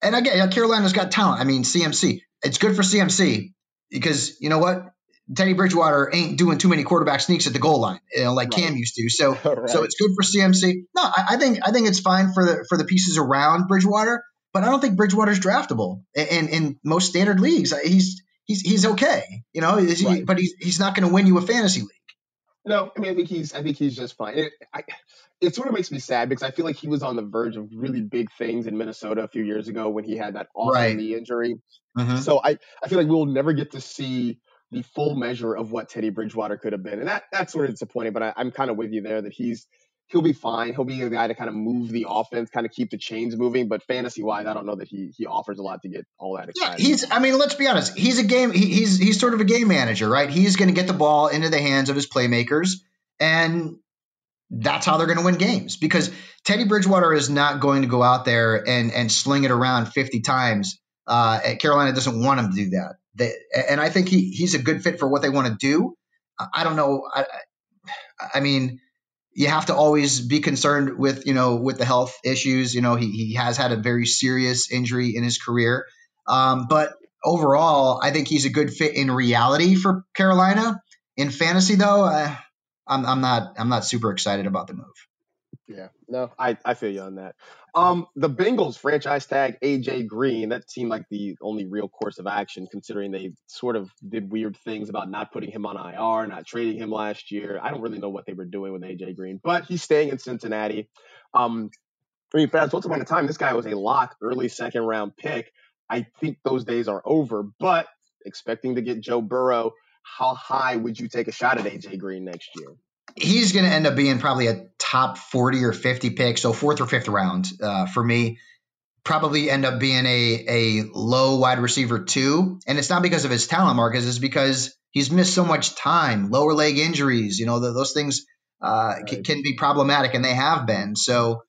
And 0.00 0.14
again, 0.14 0.48
Carolina's 0.52 0.92
got 0.92 1.10
talent. 1.10 1.40
I 1.40 1.44
mean, 1.44 1.64
CMC. 1.64 2.20
It's 2.44 2.58
good 2.58 2.76
for 2.76 2.82
CMC 2.82 3.52
because 3.90 4.40
you 4.40 4.48
know 4.48 4.60
what? 4.60 4.84
Teddy 5.34 5.54
Bridgewater 5.54 6.10
ain't 6.12 6.38
doing 6.38 6.58
too 6.58 6.68
many 6.68 6.84
quarterback 6.84 7.20
sneaks 7.20 7.46
at 7.46 7.52
the 7.52 7.58
goal 7.58 7.80
line, 7.80 8.00
you 8.14 8.24
know, 8.24 8.34
like 8.34 8.50
right. 8.50 8.62
Cam 8.62 8.76
used 8.76 8.94
to. 8.94 9.08
So, 9.08 9.32
right. 9.44 9.68
so 9.68 9.82
it's 9.82 9.96
good 9.96 10.12
for 10.14 10.22
CMC. 10.22 10.84
No, 10.94 11.02
I, 11.02 11.26
I, 11.30 11.36
think 11.36 11.58
I 11.66 11.72
think 11.72 11.88
it's 11.88 12.00
fine 12.00 12.32
for 12.32 12.44
the 12.44 12.64
for 12.68 12.78
the 12.78 12.84
pieces 12.84 13.18
around 13.18 13.66
Bridgewater, 13.66 14.22
but 14.52 14.62
I 14.62 14.66
don't 14.66 14.80
think 14.80 14.96
Bridgewater's 14.96 15.40
draftable 15.40 16.02
in 16.14 16.48
in 16.48 16.78
most 16.84 17.10
standard 17.10 17.40
leagues. 17.40 17.76
He's 17.82 18.22
he's 18.44 18.60
he's 18.60 18.86
okay, 18.86 19.42
you 19.52 19.60
know, 19.60 19.76
right. 19.76 19.88
he, 19.88 20.22
but 20.22 20.38
he's 20.38 20.54
he's 20.60 20.80
not 20.80 20.94
going 20.94 21.08
to 21.08 21.12
win 21.12 21.26
you 21.26 21.38
a 21.38 21.42
fantasy 21.42 21.80
league. 21.80 21.90
No, 22.64 22.90
I 22.96 23.00
mean 23.00 23.10
I 23.10 23.14
think 23.14 23.28
he's 23.28 23.52
I 23.52 23.62
think 23.62 23.76
he's 23.76 23.96
just 23.96 24.16
fine. 24.16 24.38
It, 24.38 24.52
I, 24.72 24.84
it 25.40 25.54
sort 25.54 25.68
of 25.68 25.74
makes 25.74 25.90
me 25.90 25.98
sad 25.98 26.28
because 26.28 26.42
I 26.42 26.50
feel 26.50 26.64
like 26.64 26.76
he 26.76 26.88
was 26.88 27.02
on 27.02 27.16
the 27.16 27.22
verge 27.22 27.56
of 27.56 27.68
really 27.74 28.00
big 28.00 28.28
things 28.38 28.66
in 28.66 28.78
Minnesota 28.78 29.22
a 29.22 29.28
few 29.28 29.44
years 29.44 29.68
ago 29.68 29.88
when 29.88 30.04
he 30.04 30.16
had 30.16 30.34
that 30.34 30.48
awful 30.54 30.94
knee 30.94 31.14
injury. 31.14 31.56
Mm-hmm. 31.98 32.18
So 32.18 32.40
I, 32.42 32.58
I 32.82 32.88
feel 32.88 32.98
like 32.98 33.08
we'll 33.08 33.26
never 33.26 33.52
get 33.52 33.72
to 33.72 33.80
see 33.80 34.38
the 34.76 34.82
full 34.82 35.14
measure 35.16 35.56
of 35.56 35.72
what 35.72 35.88
Teddy 35.88 36.10
Bridgewater 36.10 36.58
could 36.58 36.72
have 36.72 36.82
been. 36.82 36.98
And 36.98 37.08
that 37.08 37.24
that's 37.32 37.52
sort 37.52 37.64
of 37.64 37.72
disappointing, 37.72 38.12
but 38.12 38.22
I, 38.22 38.32
I'm 38.36 38.50
kind 38.50 38.70
of 38.70 38.76
with 38.76 38.92
you 38.92 39.00
there 39.00 39.22
that 39.22 39.32
he's 39.32 39.66
he'll 40.08 40.22
be 40.22 40.34
fine. 40.34 40.74
He'll 40.74 40.84
be 40.84 41.00
a 41.00 41.08
guy 41.08 41.28
to 41.28 41.34
kind 41.34 41.48
of 41.48 41.54
move 41.54 41.90
the 41.90 42.06
offense, 42.08 42.50
kind 42.50 42.66
of 42.66 42.72
keep 42.72 42.90
the 42.90 42.98
chains 42.98 43.36
moving. 43.36 43.68
But 43.68 43.82
fantasy 43.82 44.22
wise, 44.22 44.46
I 44.46 44.52
don't 44.52 44.66
know 44.66 44.76
that 44.76 44.88
he 44.88 45.12
he 45.16 45.26
offers 45.26 45.58
a 45.58 45.62
lot 45.62 45.82
to 45.82 45.88
get 45.88 46.06
all 46.18 46.36
that 46.36 46.50
excited. 46.50 46.78
Yeah, 46.78 46.86
he's. 46.86 47.10
I 47.10 47.18
mean, 47.20 47.38
let's 47.38 47.54
be 47.54 47.66
honest. 47.66 47.96
He's 47.96 48.18
a 48.18 48.24
game. 48.24 48.52
He, 48.52 48.66
he's 48.66 48.98
he's 48.98 49.18
sort 49.18 49.32
of 49.32 49.40
a 49.40 49.44
game 49.44 49.68
manager, 49.68 50.08
right? 50.08 50.28
He's 50.28 50.56
going 50.56 50.68
to 50.68 50.74
get 50.74 50.86
the 50.86 50.92
ball 50.92 51.28
into 51.28 51.48
the 51.48 51.60
hands 51.60 51.88
of 51.88 51.96
his 51.96 52.06
playmakers, 52.06 52.72
and 53.18 53.76
that's 54.50 54.84
how 54.84 54.98
they're 54.98 55.06
going 55.06 55.18
to 55.18 55.24
win 55.24 55.36
games. 55.36 55.78
Because 55.78 56.12
Teddy 56.44 56.64
Bridgewater 56.64 57.14
is 57.14 57.30
not 57.30 57.60
going 57.60 57.80
to 57.80 57.88
go 57.88 58.02
out 58.02 58.26
there 58.26 58.56
and 58.68 58.92
and 58.92 59.10
sling 59.10 59.44
it 59.44 59.50
around 59.50 59.86
50 59.86 60.20
times. 60.20 60.78
Uh, 61.06 61.40
Carolina 61.60 61.92
doesn't 61.92 62.20
want 62.20 62.40
him 62.40 62.50
to 62.50 62.56
do 62.56 62.70
that. 62.70 62.96
They, 63.16 63.34
and 63.68 63.80
I 63.80 63.90
think 63.90 64.08
he 64.08 64.30
he's 64.30 64.54
a 64.54 64.58
good 64.58 64.82
fit 64.82 64.98
for 64.98 65.08
what 65.08 65.22
they 65.22 65.30
want 65.30 65.48
to 65.48 65.56
do. 65.58 65.94
I 66.52 66.64
don't 66.64 66.76
know. 66.76 67.08
I, 67.12 67.24
I 68.34 68.40
mean, 68.40 68.80
you 69.32 69.48
have 69.48 69.66
to 69.66 69.74
always 69.74 70.20
be 70.20 70.40
concerned 70.40 70.98
with 70.98 71.26
you 71.26 71.34
know 71.34 71.56
with 71.56 71.78
the 71.78 71.84
health 71.84 72.18
issues. 72.24 72.74
You 72.74 72.82
know, 72.82 72.96
he 72.96 73.10
he 73.10 73.34
has 73.34 73.56
had 73.56 73.72
a 73.72 73.76
very 73.76 74.06
serious 74.06 74.70
injury 74.70 75.16
in 75.16 75.24
his 75.24 75.38
career, 75.38 75.86
um, 76.26 76.66
but 76.68 76.92
overall, 77.24 78.00
I 78.02 78.12
think 78.12 78.28
he's 78.28 78.44
a 78.44 78.50
good 78.50 78.72
fit 78.72 78.94
in 78.94 79.10
reality 79.10 79.74
for 79.74 80.04
Carolina. 80.14 80.80
In 81.16 81.30
fantasy, 81.30 81.76
though, 81.76 82.04
I, 82.04 82.38
I'm 82.86 83.04
I'm 83.06 83.20
not 83.20 83.54
I'm 83.58 83.68
not 83.68 83.84
super 83.84 84.12
excited 84.12 84.46
about 84.46 84.66
the 84.68 84.74
move. 84.74 84.86
Yeah, 85.68 85.88
no, 86.08 86.30
I, 86.38 86.56
I 86.64 86.74
feel 86.74 86.90
you 86.90 87.00
on 87.00 87.16
that. 87.16 87.34
Um, 87.76 88.06
the 88.16 88.30
Bengals 88.30 88.78
franchise 88.78 89.26
tag 89.26 89.58
AJ 89.62 90.06
Green. 90.06 90.48
That 90.48 90.70
seemed 90.70 90.88
like 90.88 91.04
the 91.10 91.36
only 91.42 91.66
real 91.66 91.90
course 91.90 92.18
of 92.18 92.26
action, 92.26 92.66
considering 92.70 93.10
they 93.10 93.34
sort 93.48 93.76
of 93.76 93.90
did 94.08 94.32
weird 94.32 94.56
things 94.56 94.88
about 94.88 95.10
not 95.10 95.30
putting 95.30 95.50
him 95.50 95.66
on 95.66 95.76
IR, 95.76 96.26
not 96.26 96.46
trading 96.46 96.78
him 96.78 96.90
last 96.90 97.30
year. 97.30 97.60
I 97.62 97.70
don't 97.70 97.82
really 97.82 97.98
know 97.98 98.08
what 98.08 98.24
they 98.24 98.32
were 98.32 98.46
doing 98.46 98.72
with 98.72 98.80
AJ 98.80 99.14
Green, 99.14 99.38
but 99.44 99.66
he's 99.66 99.82
staying 99.82 100.08
in 100.08 100.18
Cincinnati. 100.18 100.88
Um, 101.34 101.70
I 102.34 102.38
mean, 102.38 102.48
fast 102.48 102.72
once 102.72 102.86
upon 102.86 103.02
a 103.02 103.04
time, 103.04 103.26
this 103.26 103.36
guy 103.36 103.52
was 103.52 103.66
a 103.66 103.76
lock, 103.76 104.16
early 104.22 104.48
second 104.48 104.82
round 104.82 105.14
pick. 105.14 105.52
I 105.90 106.06
think 106.18 106.38
those 106.44 106.64
days 106.64 106.88
are 106.88 107.02
over, 107.04 107.44
but 107.60 107.86
expecting 108.24 108.76
to 108.76 108.80
get 108.80 109.02
Joe 109.02 109.20
Burrow, 109.20 109.72
how 110.02 110.34
high 110.34 110.76
would 110.76 110.98
you 110.98 111.08
take 111.08 111.28
a 111.28 111.32
shot 111.32 111.58
at 111.58 111.66
AJ 111.66 111.98
Green 111.98 112.24
next 112.24 112.48
year? 112.56 112.70
He's 113.16 113.52
going 113.52 113.64
to 113.64 113.70
end 113.70 113.86
up 113.86 113.96
being 113.96 114.18
probably 114.18 114.46
a 114.46 114.66
top 114.78 115.18
40 115.18 115.64
or 115.64 115.72
50 115.72 116.10
pick. 116.10 116.38
So 116.38 116.52
fourth 116.52 116.80
or 116.80 116.86
fifth 116.86 117.08
round 117.08 117.46
uh, 117.62 117.86
for 117.86 118.04
me. 118.04 118.38
Probably 119.04 119.48
end 119.50 119.64
up 119.64 119.78
being 119.78 120.04
a, 120.04 120.44
a 120.48 120.82
low 120.92 121.36
wide 121.36 121.60
receiver 121.60 122.00
too. 122.00 122.58
And 122.66 122.78
it's 122.78 122.90
not 122.90 123.02
because 123.02 123.24
of 123.24 123.30
his 123.30 123.46
talent, 123.46 123.76
Marcus. 123.76 124.06
It's 124.06 124.18
because 124.18 124.76
he's 124.90 125.10
missed 125.10 125.32
so 125.32 125.44
much 125.44 125.76
time, 125.76 126.30
lower 126.30 126.54
leg 126.54 126.78
injuries. 126.78 127.38
You 127.38 127.46
know, 127.46 127.60
the, 127.60 127.72
those 127.72 127.92
things 127.92 128.26
uh, 128.60 128.94
right. 128.96 129.06
can, 129.06 129.22
can, 129.22 129.42
be 129.42 129.54
problematic, 129.54 130.14
and 130.14 130.24
they 130.24 130.34
have 130.34 130.66
been. 130.66 130.96
So 130.96 131.42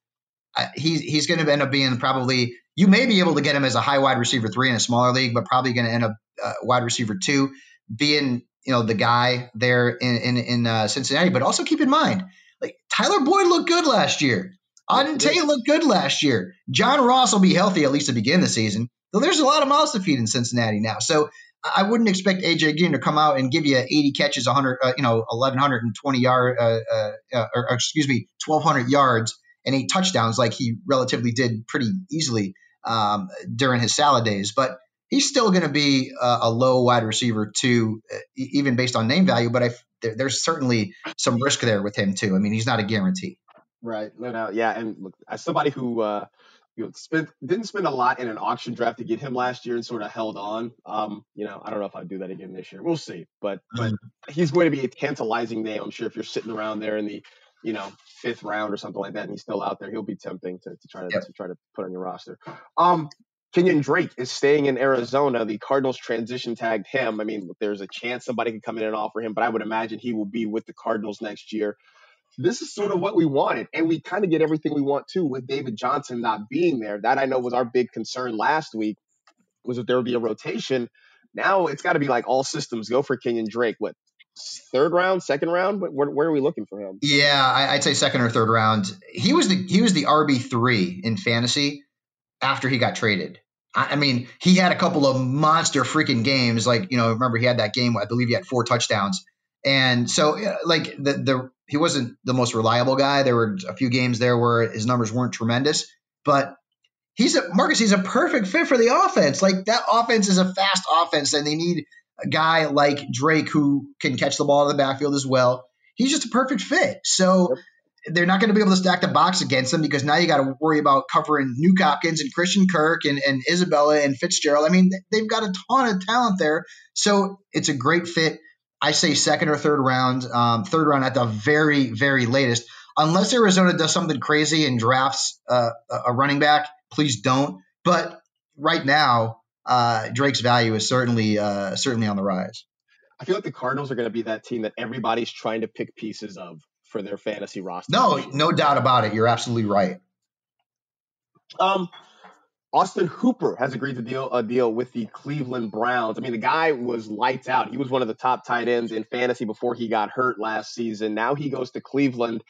uh, 0.56 0.68
he's 0.76 1.02
he's 1.02 1.26
going 1.26 1.44
to 1.44 1.52
end 1.52 1.62
up 1.62 1.72
being 1.72 1.98
probably. 1.98 2.54
You 2.76 2.88
may 2.88 3.08
be 3.08 3.20
able 3.22 3.36
to 3.36 3.42
get 3.42 3.56
him 3.56 3.66
as 3.66 3.74
a 3.74 3.82
high 3.82 3.98
wide 3.98 4.20
receiver 4.20 4.50
three 4.50 4.70
in 4.70 4.76
a 4.76 4.80
smaller 4.80 5.12
league, 5.12 5.34
but 5.34 5.46
probably 5.46 5.74
going 5.74 5.88
to 5.88 5.92
end 5.92 6.04
up 6.04 6.16
uh, 6.44 6.54
wide 6.62 6.84
receiver 6.84 7.16
two, 7.16 7.54
being 7.94 8.44
you 8.68 8.74
know 8.74 8.84
the 8.84 8.94
guy 8.94 9.50
there 9.56 9.90
in 9.90 10.18
in, 10.18 10.38
in 10.38 10.68
uh, 10.68 10.88
Cincinnati, 10.88 11.30
but 11.30 11.42
also 11.42 11.64
keep 11.64 11.82
in 11.82 11.90
mind 11.90 12.26
like 12.62 12.76
Tyler 12.92 13.22
Boyd 13.22 13.48
looked 13.48 13.70
good 13.70 13.88
last 13.88 14.22
year. 14.22 14.54
Auden 14.90 15.20
Tate 15.20 15.44
looked 15.44 15.66
good 15.66 15.84
last 15.84 16.24
year. 16.24 16.54
John 16.70 17.04
Ross 17.04 17.34
will 17.34 17.42
be 17.42 17.54
healthy 17.54 17.84
at 17.84 17.92
least 17.92 18.08
to 18.08 18.14
begin 18.14 18.40
the 18.40 18.48
season. 18.48 18.90
Though 19.12 19.20
there's 19.20 19.40
a 19.40 19.46
lot 19.46 19.62
of 19.62 19.68
mouths 19.68 19.92
to 19.94 20.00
feed 20.00 20.20
in 20.20 20.28
Cincinnati 20.28 20.80
now, 20.80 21.00
so 21.00 21.30
I 21.64 21.84
wouldn't 21.84 22.10
expect 22.10 22.44
AJ 22.44 22.78
Green 22.78 22.92
to 22.92 23.00
come 23.00 23.18
out 23.18 23.40
and 23.40 23.52
give 23.52 23.66
you 23.66 23.78
80 23.78 24.12
catches, 24.14 24.46
100, 24.46 24.80
uh, 24.82 24.94
you 24.96 25.04
know, 25.04 25.24
1120 25.28 26.20
yard, 26.20 26.58
uh, 26.60 26.80
uh, 26.92 27.12
uh, 27.34 27.48
or, 27.56 27.72
or, 27.72 27.76
excuse 27.76 28.08
me, 28.08 28.28
1200 28.46 28.90
yards 28.90 29.38
and 29.66 29.76
eight 29.76 29.90
touchdowns 29.92 30.38
like 30.38 30.54
he 30.54 30.76
relatively 30.88 31.32
did 31.32 31.68
pretty 31.68 31.92
easily 32.12 32.54
um, 32.86 33.30
during 33.54 33.82
his 33.82 33.96
salad 33.96 34.24
days. 34.24 34.54
But 34.56 34.78
he's 35.10 35.28
still 35.28 35.52
going 35.52 35.64
to 35.64 35.70
be 35.70 36.12
a, 36.20 36.38
a, 36.44 36.52
low 36.52 36.84
wide 36.84 37.04
receiver 37.04 37.52
too, 37.56 38.02
even 38.36 38.76
based 38.76 38.96
on 38.96 39.08
name 39.08 39.26
value. 39.26 39.50
But 39.50 39.64
I, 39.64 39.70
there, 40.02 40.16
there's 40.16 40.44
certainly 40.44 40.94
some 41.18 41.42
risk 41.42 41.62
there 41.62 41.82
with 41.82 41.96
him 41.96 42.14
too. 42.14 42.36
I 42.36 42.40
mean, 42.40 42.54
he's 42.54 42.66
not 42.66 42.80
a 42.80 42.84
guarantee. 42.84 43.38
Right. 43.82 44.12
No 44.18 44.32
doubt. 44.32 44.54
Yeah. 44.54 44.78
And 44.78 44.96
look, 45.00 45.14
as 45.28 45.44
somebody 45.44 45.70
who, 45.70 46.02
uh, 46.02 46.26
you 46.76 46.86
know, 46.86 46.92
spent 46.96 47.30
didn't 47.44 47.66
spend 47.66 47.88
a 47.88 47.92
lot 47.92 48.20
in 48.20 48.28
an 48.30 48.38
auction 48.38 48.76
draft 48.76 49.00
to 49.00 49.04
get 49.04 49.20
him 49.20 49.34
last 49.34 49.66
year 49.66 49.76
and 49.76 49.86
sort 49.86 50.04
of 50.04 50.12
held 50.12 50.38
on. 50.38 50.72
Um, 50.86 51.26
you 51.34 51.46
know, 51.46 51.60
I 51.64 51.72
don't 51.72 51.80
know 51.80 51.88
if 51.88 51.96
I'd 51.96 52.08
do 52.08 52.20
that 52.20 52.30
again 52.30 52.54
this 52.54 52.72
year. 52.72 52.84
We'll 52.84 52.98
see. 52.98 53.26
But 53.42 53.62
but 53.74 53.92
mm-hmm. 53.92 54.32
he's 54.32 54.52
going 54.52 54.70
to 54.70 54.78
be 54.78 54.84
a 54.84 54.88
tantalizing 54.88 55.64
name. 55.64 55.82
I'm 55.82 55.90
sure 55.90 56.08
if 56.08 56.16
you're 56.16 56.24
sitting 56.24 56.52
around 56.52 56.80
there 56.80 56.98
in 56.98 57.08
the, 57.08 57.24
you 57.64 57.74
know, 57.74 57.92
fifth 58.22 58.44
round 58.44 58.72
or 58.74 58.78
something 58.78 59.02
like 59.02 59.14
that, 59.14 59.24
and 59.24 59.32
he's 59.32 59.42
still 59.42 59.64
out 59.64 59.80
there, 59.80 59.90
he'll 59.90 60.04
be 60.04 60.16
tempting 60.16 60.60
to, 60.60 60.70
to 60.70 60.88
try 60.88 61.02
to, 61.02 61.10
yep. 61.12 61.26
to 61.26 61.34
try 61.34 61.48
to 61.48 61.56
put 61.76 61.86
on 61.86 61.92
your 61.92 62.02
roster. 62.02 62.38
Um, 62.78 63.10
Kenyon 63.54 63.82
Drake 63.82 64.12
is 64.18 64.30
staying 64.30 64.66
in 64.66 64.78
Arizona. 64.78 65.46
The 65.46 65.58
Cardinals 65.58 65.98
transition 65.98 66.56
tagged 66.56 66.86
him. 66.88 67.20
I 67.22 67.24
mean, 67.24 67.50
there's 67.60 67.82
a 67.82 67.88
chance 67.92 68.26
somebody 68.26 68.52
could 68.52 68.64
come 68.64 68.78
in 68.78 68.84
and 68.84 68.96
offer 68.96 69.22
him, 69.22 69.34
but 69.34 69.44
I 69.44 69.50
would 69.50 69.62
imagine 69.62 70.00
he 70.00 70.14
will 70.14 70.26
be 70.26 70.46
with 70.46 70.66
the 70.66 70.74
Cardinals 70.74 71.22
next 71.22 71.54
year 71.54 71.78
this 72.38 72.62
is 72.62 72.74
sort 72.74 72.92
of 72.92 73.00
what 73.00 73.16
we 73.16 73.26
wanted. 73.26 73.68
And 73.74 73.88
we 73.88 74.00
kind 74.00 74.24
of 74.24 74.30
get 74.30 74.42
everything 74.42 74.74
we 74.74 74.82
want 74.82 75.08
too 75.08 75.26
with 75.26 75.48
David 75.48 75.76
Johnson 75.76 76.22
not 76.22 76.50
being 76.50 76.80
there. 76.80 77.00
That 77.02 77.18
I 77.18 77.26
know 77.26 77.40
was 77.40 77.54
our 77.54 77.66
big 77.66 77.92
concern 77.92 78.38
last 78.38 78.76
week 78.76 78.98
was 79.64 79.78
that 79.78 79.88
there 79.88 79.96
would 79.96 80.06
be 80.06 80.14
a 80.14 80.20
rotation. 80.20 80.90
Now 81.34 81.68
it's 81.68 81.82
got 81.82 81.94
to 81.94 82.00
be 82.00 82.08
like 82.08 82.28
all 82.28 82.44
systems 82.44 82.90
go 82.90 83.02
for 83.02 83.18
Kenyon 83.18 83.48
Drake. 83.50 83.76
What 83.80 83.96
third 84.72 84.94
round, 84.94 85.24
second 85.24 85.50
round? 85.50 85.82
Where, 85.82 86.10
where 86.10 86.28
are 86.28 86.32
we 86.32 86.40
looking 86.40 86.68
for 86.68 86.80
him? 86.80 87.00
Yeah, 87.02 87.44
I, 87.44 87.74
would 87.74 87.84
say 87.84 87.96
second 87.96 88.22
or 88.22 88.30
third 88.30 88.50
round. 88.50 88.92
He 89.12 89.34
was 89.34 89.48
the 89.48 89.56
he 89.68 89.82
was 89.82 89.94
the 89.94 90.04
RB 90.04 90.40
three 90.40 91.02
in 91.04 91.18
fantasy 91.18 91.84
after 92.42 92.70
he 92.70 92.78
got 92.78 92.96
traded. 92.96 93.40
I, 93.76 93.94
I 93.94 93.96
mean, 93.96 94.28
he 94.42 94.56
had 94.56 94.72
a 94.72 94.76
couple 94.76 95.06
of 95.06 95.22
monster 95.22 95.84
freaking 95.84 96.24
games. 96.24 96.68
Like 96.68 96.92
you 96.92 96.98
know, 96.98 97.12
remember 97.14 97.38
he 97.38 97.46
had 97.46 97.60
that 97.60 97.74
game. 97.74 97.96
I 97.98 98.06
believe 98.06 98.28
he 98.28 98.34
had 98.34 98.46
four 98.46 98.64
touchdowns. 98.64 99.26
And 99.66 100.10
so, 100.10 100.38
like 100.66 100.96
the 100.98 101.14
the 101.14 101.52
he 101.68 101.78
wasn't 101.78 102.18
the 102.24 102.34
most 102.34 102.54
reliable 102.54 102.96
guy. 102.96 103.24
There 103.24 103.36
were 103.36 103.58
a 103.68 103.76
few 103.76 103.90
games 103.90 104.20
there 104.20 104.38
where 104.38 104.70
his 104.70 104.86
numbers 104.86 105.12
weren't 105.12 105.34
tremendous, 105.34 105.92
but 106.24 106.56
he's 107.16 107.36
a 107.36 107.54
Marcus. 107.54 107.80
He's 107.80 107.92
a 107.92 107.98
perfect 108.00 108.48
fit 108.48 108.68
for 108.68 108.78
the 108.78 108.96
offense. 109.06 109.42
Like 109.42 109.66
that 109.66 109.84
offense 109.92 110.30
is 110.30 110.38
a 110.38 110.54
fast 110.54 110.84
offense, 110.92 111.34
and 111.34 111.46
they 111.46 111.56
need 111.56 111.86
a 112.24 112.28
guy 112.28 112.66
like 112.66 113.12
Drake 113.12 113.50
who 113.50 113.90
can 114.00 114.18
catch 114.18 114.38
the 114.38 114.46
ball 114.46 114.70
in 114.70 114.76
the 114.76 114.82
backfield 114.82 115.16
as 115.16 115.26
well. 115.26 115.66
He's 115.96 116.12
just 116.12 116.26
a 116.26 116.30
perfect 116.30 116.62
fit. 116.62 117.00
So. 117.04 117.56
They're 118.08 118.26
not 118.26 118.40
going 118.40 118.50
to 118.50 118.54
be 118.54 118.62
able 118.62 118.72
to 118.72 118.78
stack 118.78 119.02
the 119.02 119.08
box 119.08 119.42
against 119.42 119.72
them 119.72 119.82
because 119.82 120.04
now 120.04 120.16
you 120.18 120.28
got 120.28 120.38
to 120.38 120.56
worry 120.60 120.80
about 120.80 121.06
covering 121.12 121.56
Nuk 121.62 121.82
Hopkins 121.82 122.22
and 122.22 122.34
Christian 122.34 122.68
Kirk 122.68 123.06
and, 123.06 123.20
and 123.20 123.42
Isabella 123.50 124.00
and 124.00 124.18
Fitzgerald. 124.18 124.66
I 124.66 124.70
mean, 124.70 124.92
they've 125.12 125.30
got 125.30 125.44
a 125.44 125.54
ton 125.70 125.96
of 125.96 126.06
talent 126.06 126.40
there. 126.40 126.66
So 126.94 127.40
it's 127.52 127.70
a 127.70 127.74
great 127.74 128.08
fit. 128.08 128.40
I 128.82 128.92
say 128.92 129.14
second 129.16 129.50
or 129.50 129.58
third 129.58 129.80
round, 129.80 130.26
um, 130.26 130.64
third 130.64 130.88
round 130.88 131.04
at 131.04 131.14
the 131.14 131.26
very, 131.26 131.92
very 131.92 132.26
latest. 132.26 132.68
Unless 132.96 133.34
Arizona 133.34 133.78
does 133.78 133.92
something 133.92 134.20
crazy 134.20 134.66
and 134.66 134.80
drafts 134.80 135.40
uh, 135.50 135.70
a 136.06 136.14
running 136.14 136.40
back, 136.40 136.68
please 136.92 137.22
don't. 137.22 137.62
But 137.84 138.20
right 138.58 138.84
now, 138.86 139.42
uh, 139.66 140.10
Drake's 140.14 140.42
value 140.42 140.74
is 140.76 140.88
certainly 140.88 141.38
uh, 141.38 141.76
certainly 141.76 142.08
on 142.08 142.16
the 142.16 142.24
rise. 142.24 142.66
I 143.20 143.26
feel 143.26 143.36
like 143.36 143.44
the 143.44 143.52
Cardinals 143.52 143.92
are 143.92 143.96
going 143.96 144.08
to 144.08 144.14
be 144.14 144.24
that 144.24 144.44
team 144.44 144.62
that 144.64 144.74
everybody's 144.78 145.32
trying 145.32 145.62
to 145.62 145.68
pick 145.68 145.96
pieces 145.96 146.38
of 146.38 146.60
for 146.88 147.02
their 147.02 147.18
fantasy 147.18 147.62
roster. 147.62 147.92
No, 147.92 148.18
no 148.34 148.52
doubt 148.52 148.78
about 148.78 149.06
it. 149.06 149.14
You're 149.14 149.28
absolutely 149.28 149.66
right. 149.66 150.00
Um, 151.60 151.90
Austin 152.74 153.08
Hooper 153.08 153.56
has 153.58 153.74
agreed 153.74 153.96
to 153.96 154.02
deal 154.02 154.32
a 154.32 154.44
deal 154.44 154.72
with 154.72 154.92
the 154.92 155.06
Cleveland 155.08 155.72
Browns. 155.72 156.18
I 156.18 156.22
mean, 156.22 156.34
the 156.34 156.38
guy 156.38 156.74
was 156.74 157.08
lights 157.08 157.48
out. 157.48 157.72
He 157.72 157.78
was 157.78 157.90
one 157.90 158.02
of 158.02 158.08
the 158.08 158.14
top 158.14 158.46
tight 158.46 158.68
ends 158.68 158.92
in 158.92 159.04
fantasy 159.04 159.46
before 159.46 159.74
he 159.74 159.88
got 159.88 160.10
hurt 160.10 160.40
last 160.40 160.74
season. 160.74 161.14
Now 161.14 161.36
he 161.36 161.50
goes 161.50 161.72
to 161.72 161.82
Cleveland. 161.82 162.44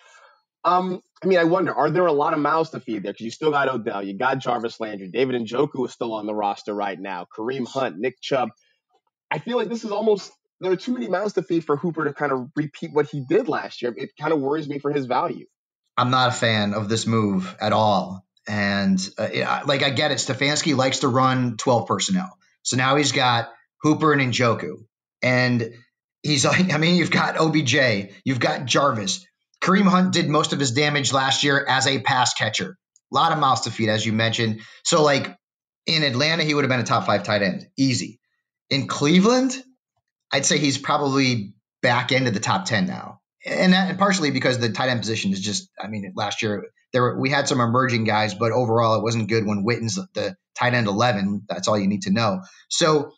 Um, 0.64 1.02
I 1.24 1.28
mean, 1.28 1.40
I 1.40 1.46
wonder, 1.46 1.74
are 1.74 1.90
there 1.90 2.06
a 2.06 2.12
lot 2.12 2.34
of 2.34 2.40
mouths 2.40 2.72
to 2.72 2.80
feed 2.80 3.04
there? 3.04 3.14
Because 3.14 3.24
you 3.24 3.32
still 3.32 3.52
got 3.52 3.70
Odell, 3.70 4.04
you 4.04 4.18
got 4.18 4.40
Jarvis 4.40 4.80
Landry, 4.80 5.08
David 5.08 5.36
and 5.36 5.48
Njoku 5.48 5.86
is 5.86 5.94
still 5.94 6.14
on 6.14 6.26
the 6.26 6.36
roster 6.36 6.74
right 6.74 7.00
now, 7.00 7.26
Kareem 7.36 7.68
Hunt, 7.68 7.98
Nick 7.98 8.20
Chubb. 8.20 8.50
I 9.32 9.40
feel 9.40 9.58
like 9.58 9.70
this 9.70 9.84
is 9.84 9.92
almost 9.92 10.32
there 10.60 10.72
are 10.72 10.76
too 10.78 10.94
many 10.94 11.08
mouths 11.08 11.34
to 11.34 11.44
feed 11.44 11.66
for 11.66 11.78
Hooper 11.78 12.06
to 12.06 12.14
kind 12.14 12.32
of 12.32 12.50
repeat 12.56 12.92
what 12.94 13.08
he 13.10 13.22
did 13.22 13.48
last 13.48 13.82
year. 13.82 13.94
It 13.96 14.12
kind 14.20 14.34
of 14.34 14.40
worries 14.40 14.68
me 14.68 14.80
for 14.80 14.92
his 14.92 15.06
value. 15.06 15.46
I'm 15.98 16.12
not 16.12 16.30
a 16.30 16.32
fan 16.32 16.74
of 16.74 16.90
this 16.90 17.08
move 17.08 17.56
at 17.60 17.74
all. 17.74 18.26
And 18.48 19.00
uh, 19.18 19.62
like 19.66 19.84
I 19.84 19.90
get 19.90 20.12
it, 20.12 20.20
Stefanski 20.20 20.76
likes 20.76 21.00
to 21.00 21.08
run 21.08 21.58
12 21.58 21.88
personnel. 21.88 22.38
So 22.64 22.78
now 22.78 22.96
he's 22.96 23.12
got 23.12 23.50
Hooper 23.82 24.14
and 24.14 24.34
Njoku. 24.34 24.86
And 25.22 25.74
he's 26.24 26.46
like, 26.46 26.74
I 26.74 26.78
mean, 26.78 26.96
you've 26.96 27.12
got 27.12 27.38
OBJ, 27.38 28.12
you've 28.24 28.40
got 28.40 28.66
Jarvis. 28.66 29.26
Kareem 29.62 29.88
Hunt 29.88 30.14
did 30.14 30.30
most 30.30 30.54
of 30.54 30.60
his 30.60 30.72
damage 30.72 31.12
last 31.12 31.44
year 31.44 31.66
as 31.68 31.88
a 31.88 32.00
pass 32.00 32.34
catcher. 32.34 32.78
A 33.12 33.16
lot 33.16 33.32
of 33.32 33.40
mouths 33.40 33.62
to 33.62 33.72
feed, 33.72 33.90
as 33.90 34.06
you 34.06 34.14
mentioned. 34.14 34.62
So, 34.84 35.02
like 35.02 35.36
in 35.88 36.04
Atlanta, 36.04 36.44
he 36.44 36.54
would 36.54 36.64
have 36.64 36.70
been 36.70 36.80
a 36.80 36.84
top 36.84 37.06
five 37.06 37.24
tight 37.24 37.42
end, 37.42 37.68
easy. 37.78 38.20
In 38.70 38.88
Cleveland, 38.88 39.56
I'd 40.32 40.46
say 40.46 40.58
he's 40.58 40.78
probably 40.78 41.54
back 41.82 42.12
into 42.12 42.32
the 42.32 42.40
top 42.40 42.66
10 42.66 42.86
now. 42.86 43.20
And 43.46 43.74
that 43.74 43.90
and 43.90 44.00
partially 44.00 44.32
because 44.32 44.60
the 44.60 44.70
tight 44.70 44.90
end 44.90 45.00
position 45.00 45.32
is 45.32 45.40
just, 45.40 45.70
I 45.80 45.88
mean, 45.88 46.12
last 46.16 46.42
year 46.42 46.66
there 46.92 47.02
were, 47.02 47.20
we 47.20 47.30
had 47.30 47.48
some 47.48 47.62
emerging 47.62 48.04
guys, 48.04 48.34
but 48.34 48.52
overall 48.52 48.96
it 48.96 49.04
wasn't 49.04 49.30
good 49.30 49.46
when 49.46 49.64
Witten's 49.64 49.96
the 49.96 50.36
tight 50.56 50.74
end 50.74 50.88
11. 50.88 51.44
That's 51.48 51.68
all 51.68 51.80
you 51.80 51.88
need 51.88 52.04
to 52.04 52.12
know. 52.12 52.42
So 52.70 53.14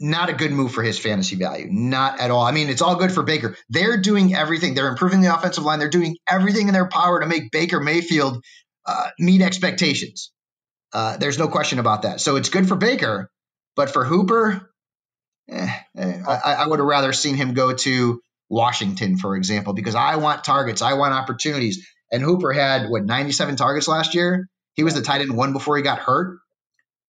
not 0.00 0.28
a 0.28 0.32
good 0.32 0.50
move 0.50 0.72
for 0.72 0.82
his 0.82 0.98
fantasy 0.98 1.36
value. 1.36 1.68
Not 1.70 2.20
at 2.20 2.30
all. 2.30 2.44
I 2.44 2.52
mean, 2.52 2.68
it's 2.68 2.82
all 2.82 2.96
good 2.96 3.12
for 3.12 3.22
Baker. 3.22 3.56
They're 3.68 4.00
doing 4.00 4.34
everything. 4.34 4.74
They're 4.74 4.88
improving 4.88 5.20
the 5.20 5.34
offensive 5.34 5.64
line. 5.64 5.78
They're 5.78 5.88
doing 5.88 6.16
everything 6.28 6.68
in 6.68 6.74
their 6.74 6.88
power 6.88 7.20
to 7.20 7.26
make 7.26 7.52
Baker 7.52 7.80
Mayfield 7.80 8.42
uh, 8.86 9.10
meet 9.18 9.40
expectations. 9.40 10.32
Uh, 10.92 11.16
there's 11.16 11.38
no 11.38 11.48
question 11.48 11.78
about 11.78 12.02
that. 12.02 12.20
So 12.20 12.36
it's 12.36 12.48
good 12.48 12.68
for 12.68 12.76
Baker, 12.76 13.30
but 13.76 13.90
for 13.90 14.04
Hooper, 14.04 14.70
eh, 15.48 15.68
eh, 15.96 16.22
I, 16.26 16.54
I 16.54 16.66
would 16.66 16.78
have 16.78 16.88
rather 16.88 17.12
seen 17.12 17.34
him 17.36 17.54
go 17.54 17.74
to 17.74 18.20
Washington, 18.48 19.16
for 19.16 19.36
example, 19.36 19.72
because 19.72 19.94
I 19.94 20.16
want 20.16 20.44
targets. 20.44 20.82
I 20.82 20.94
want 20.94 21.14
opportunities. 21.14 21.86
And 22.12 22.22
Hooper 22.22 22.52
had 22.52 22.88
what 22.88 23.04
97 23.04 23.56
targets 23.56 23.88
last 23.88 24.14
year. 24.14 24.48
He 24.74 24.84
was 24.84 24.94
the 24.94 25.02
tight 25.02 25.20
end 25.20 25.36
one 25.36 25.52
before 25.52 25.76
he 25.76 25.82
got 25.82 25.98
hurt. 25.98 26.38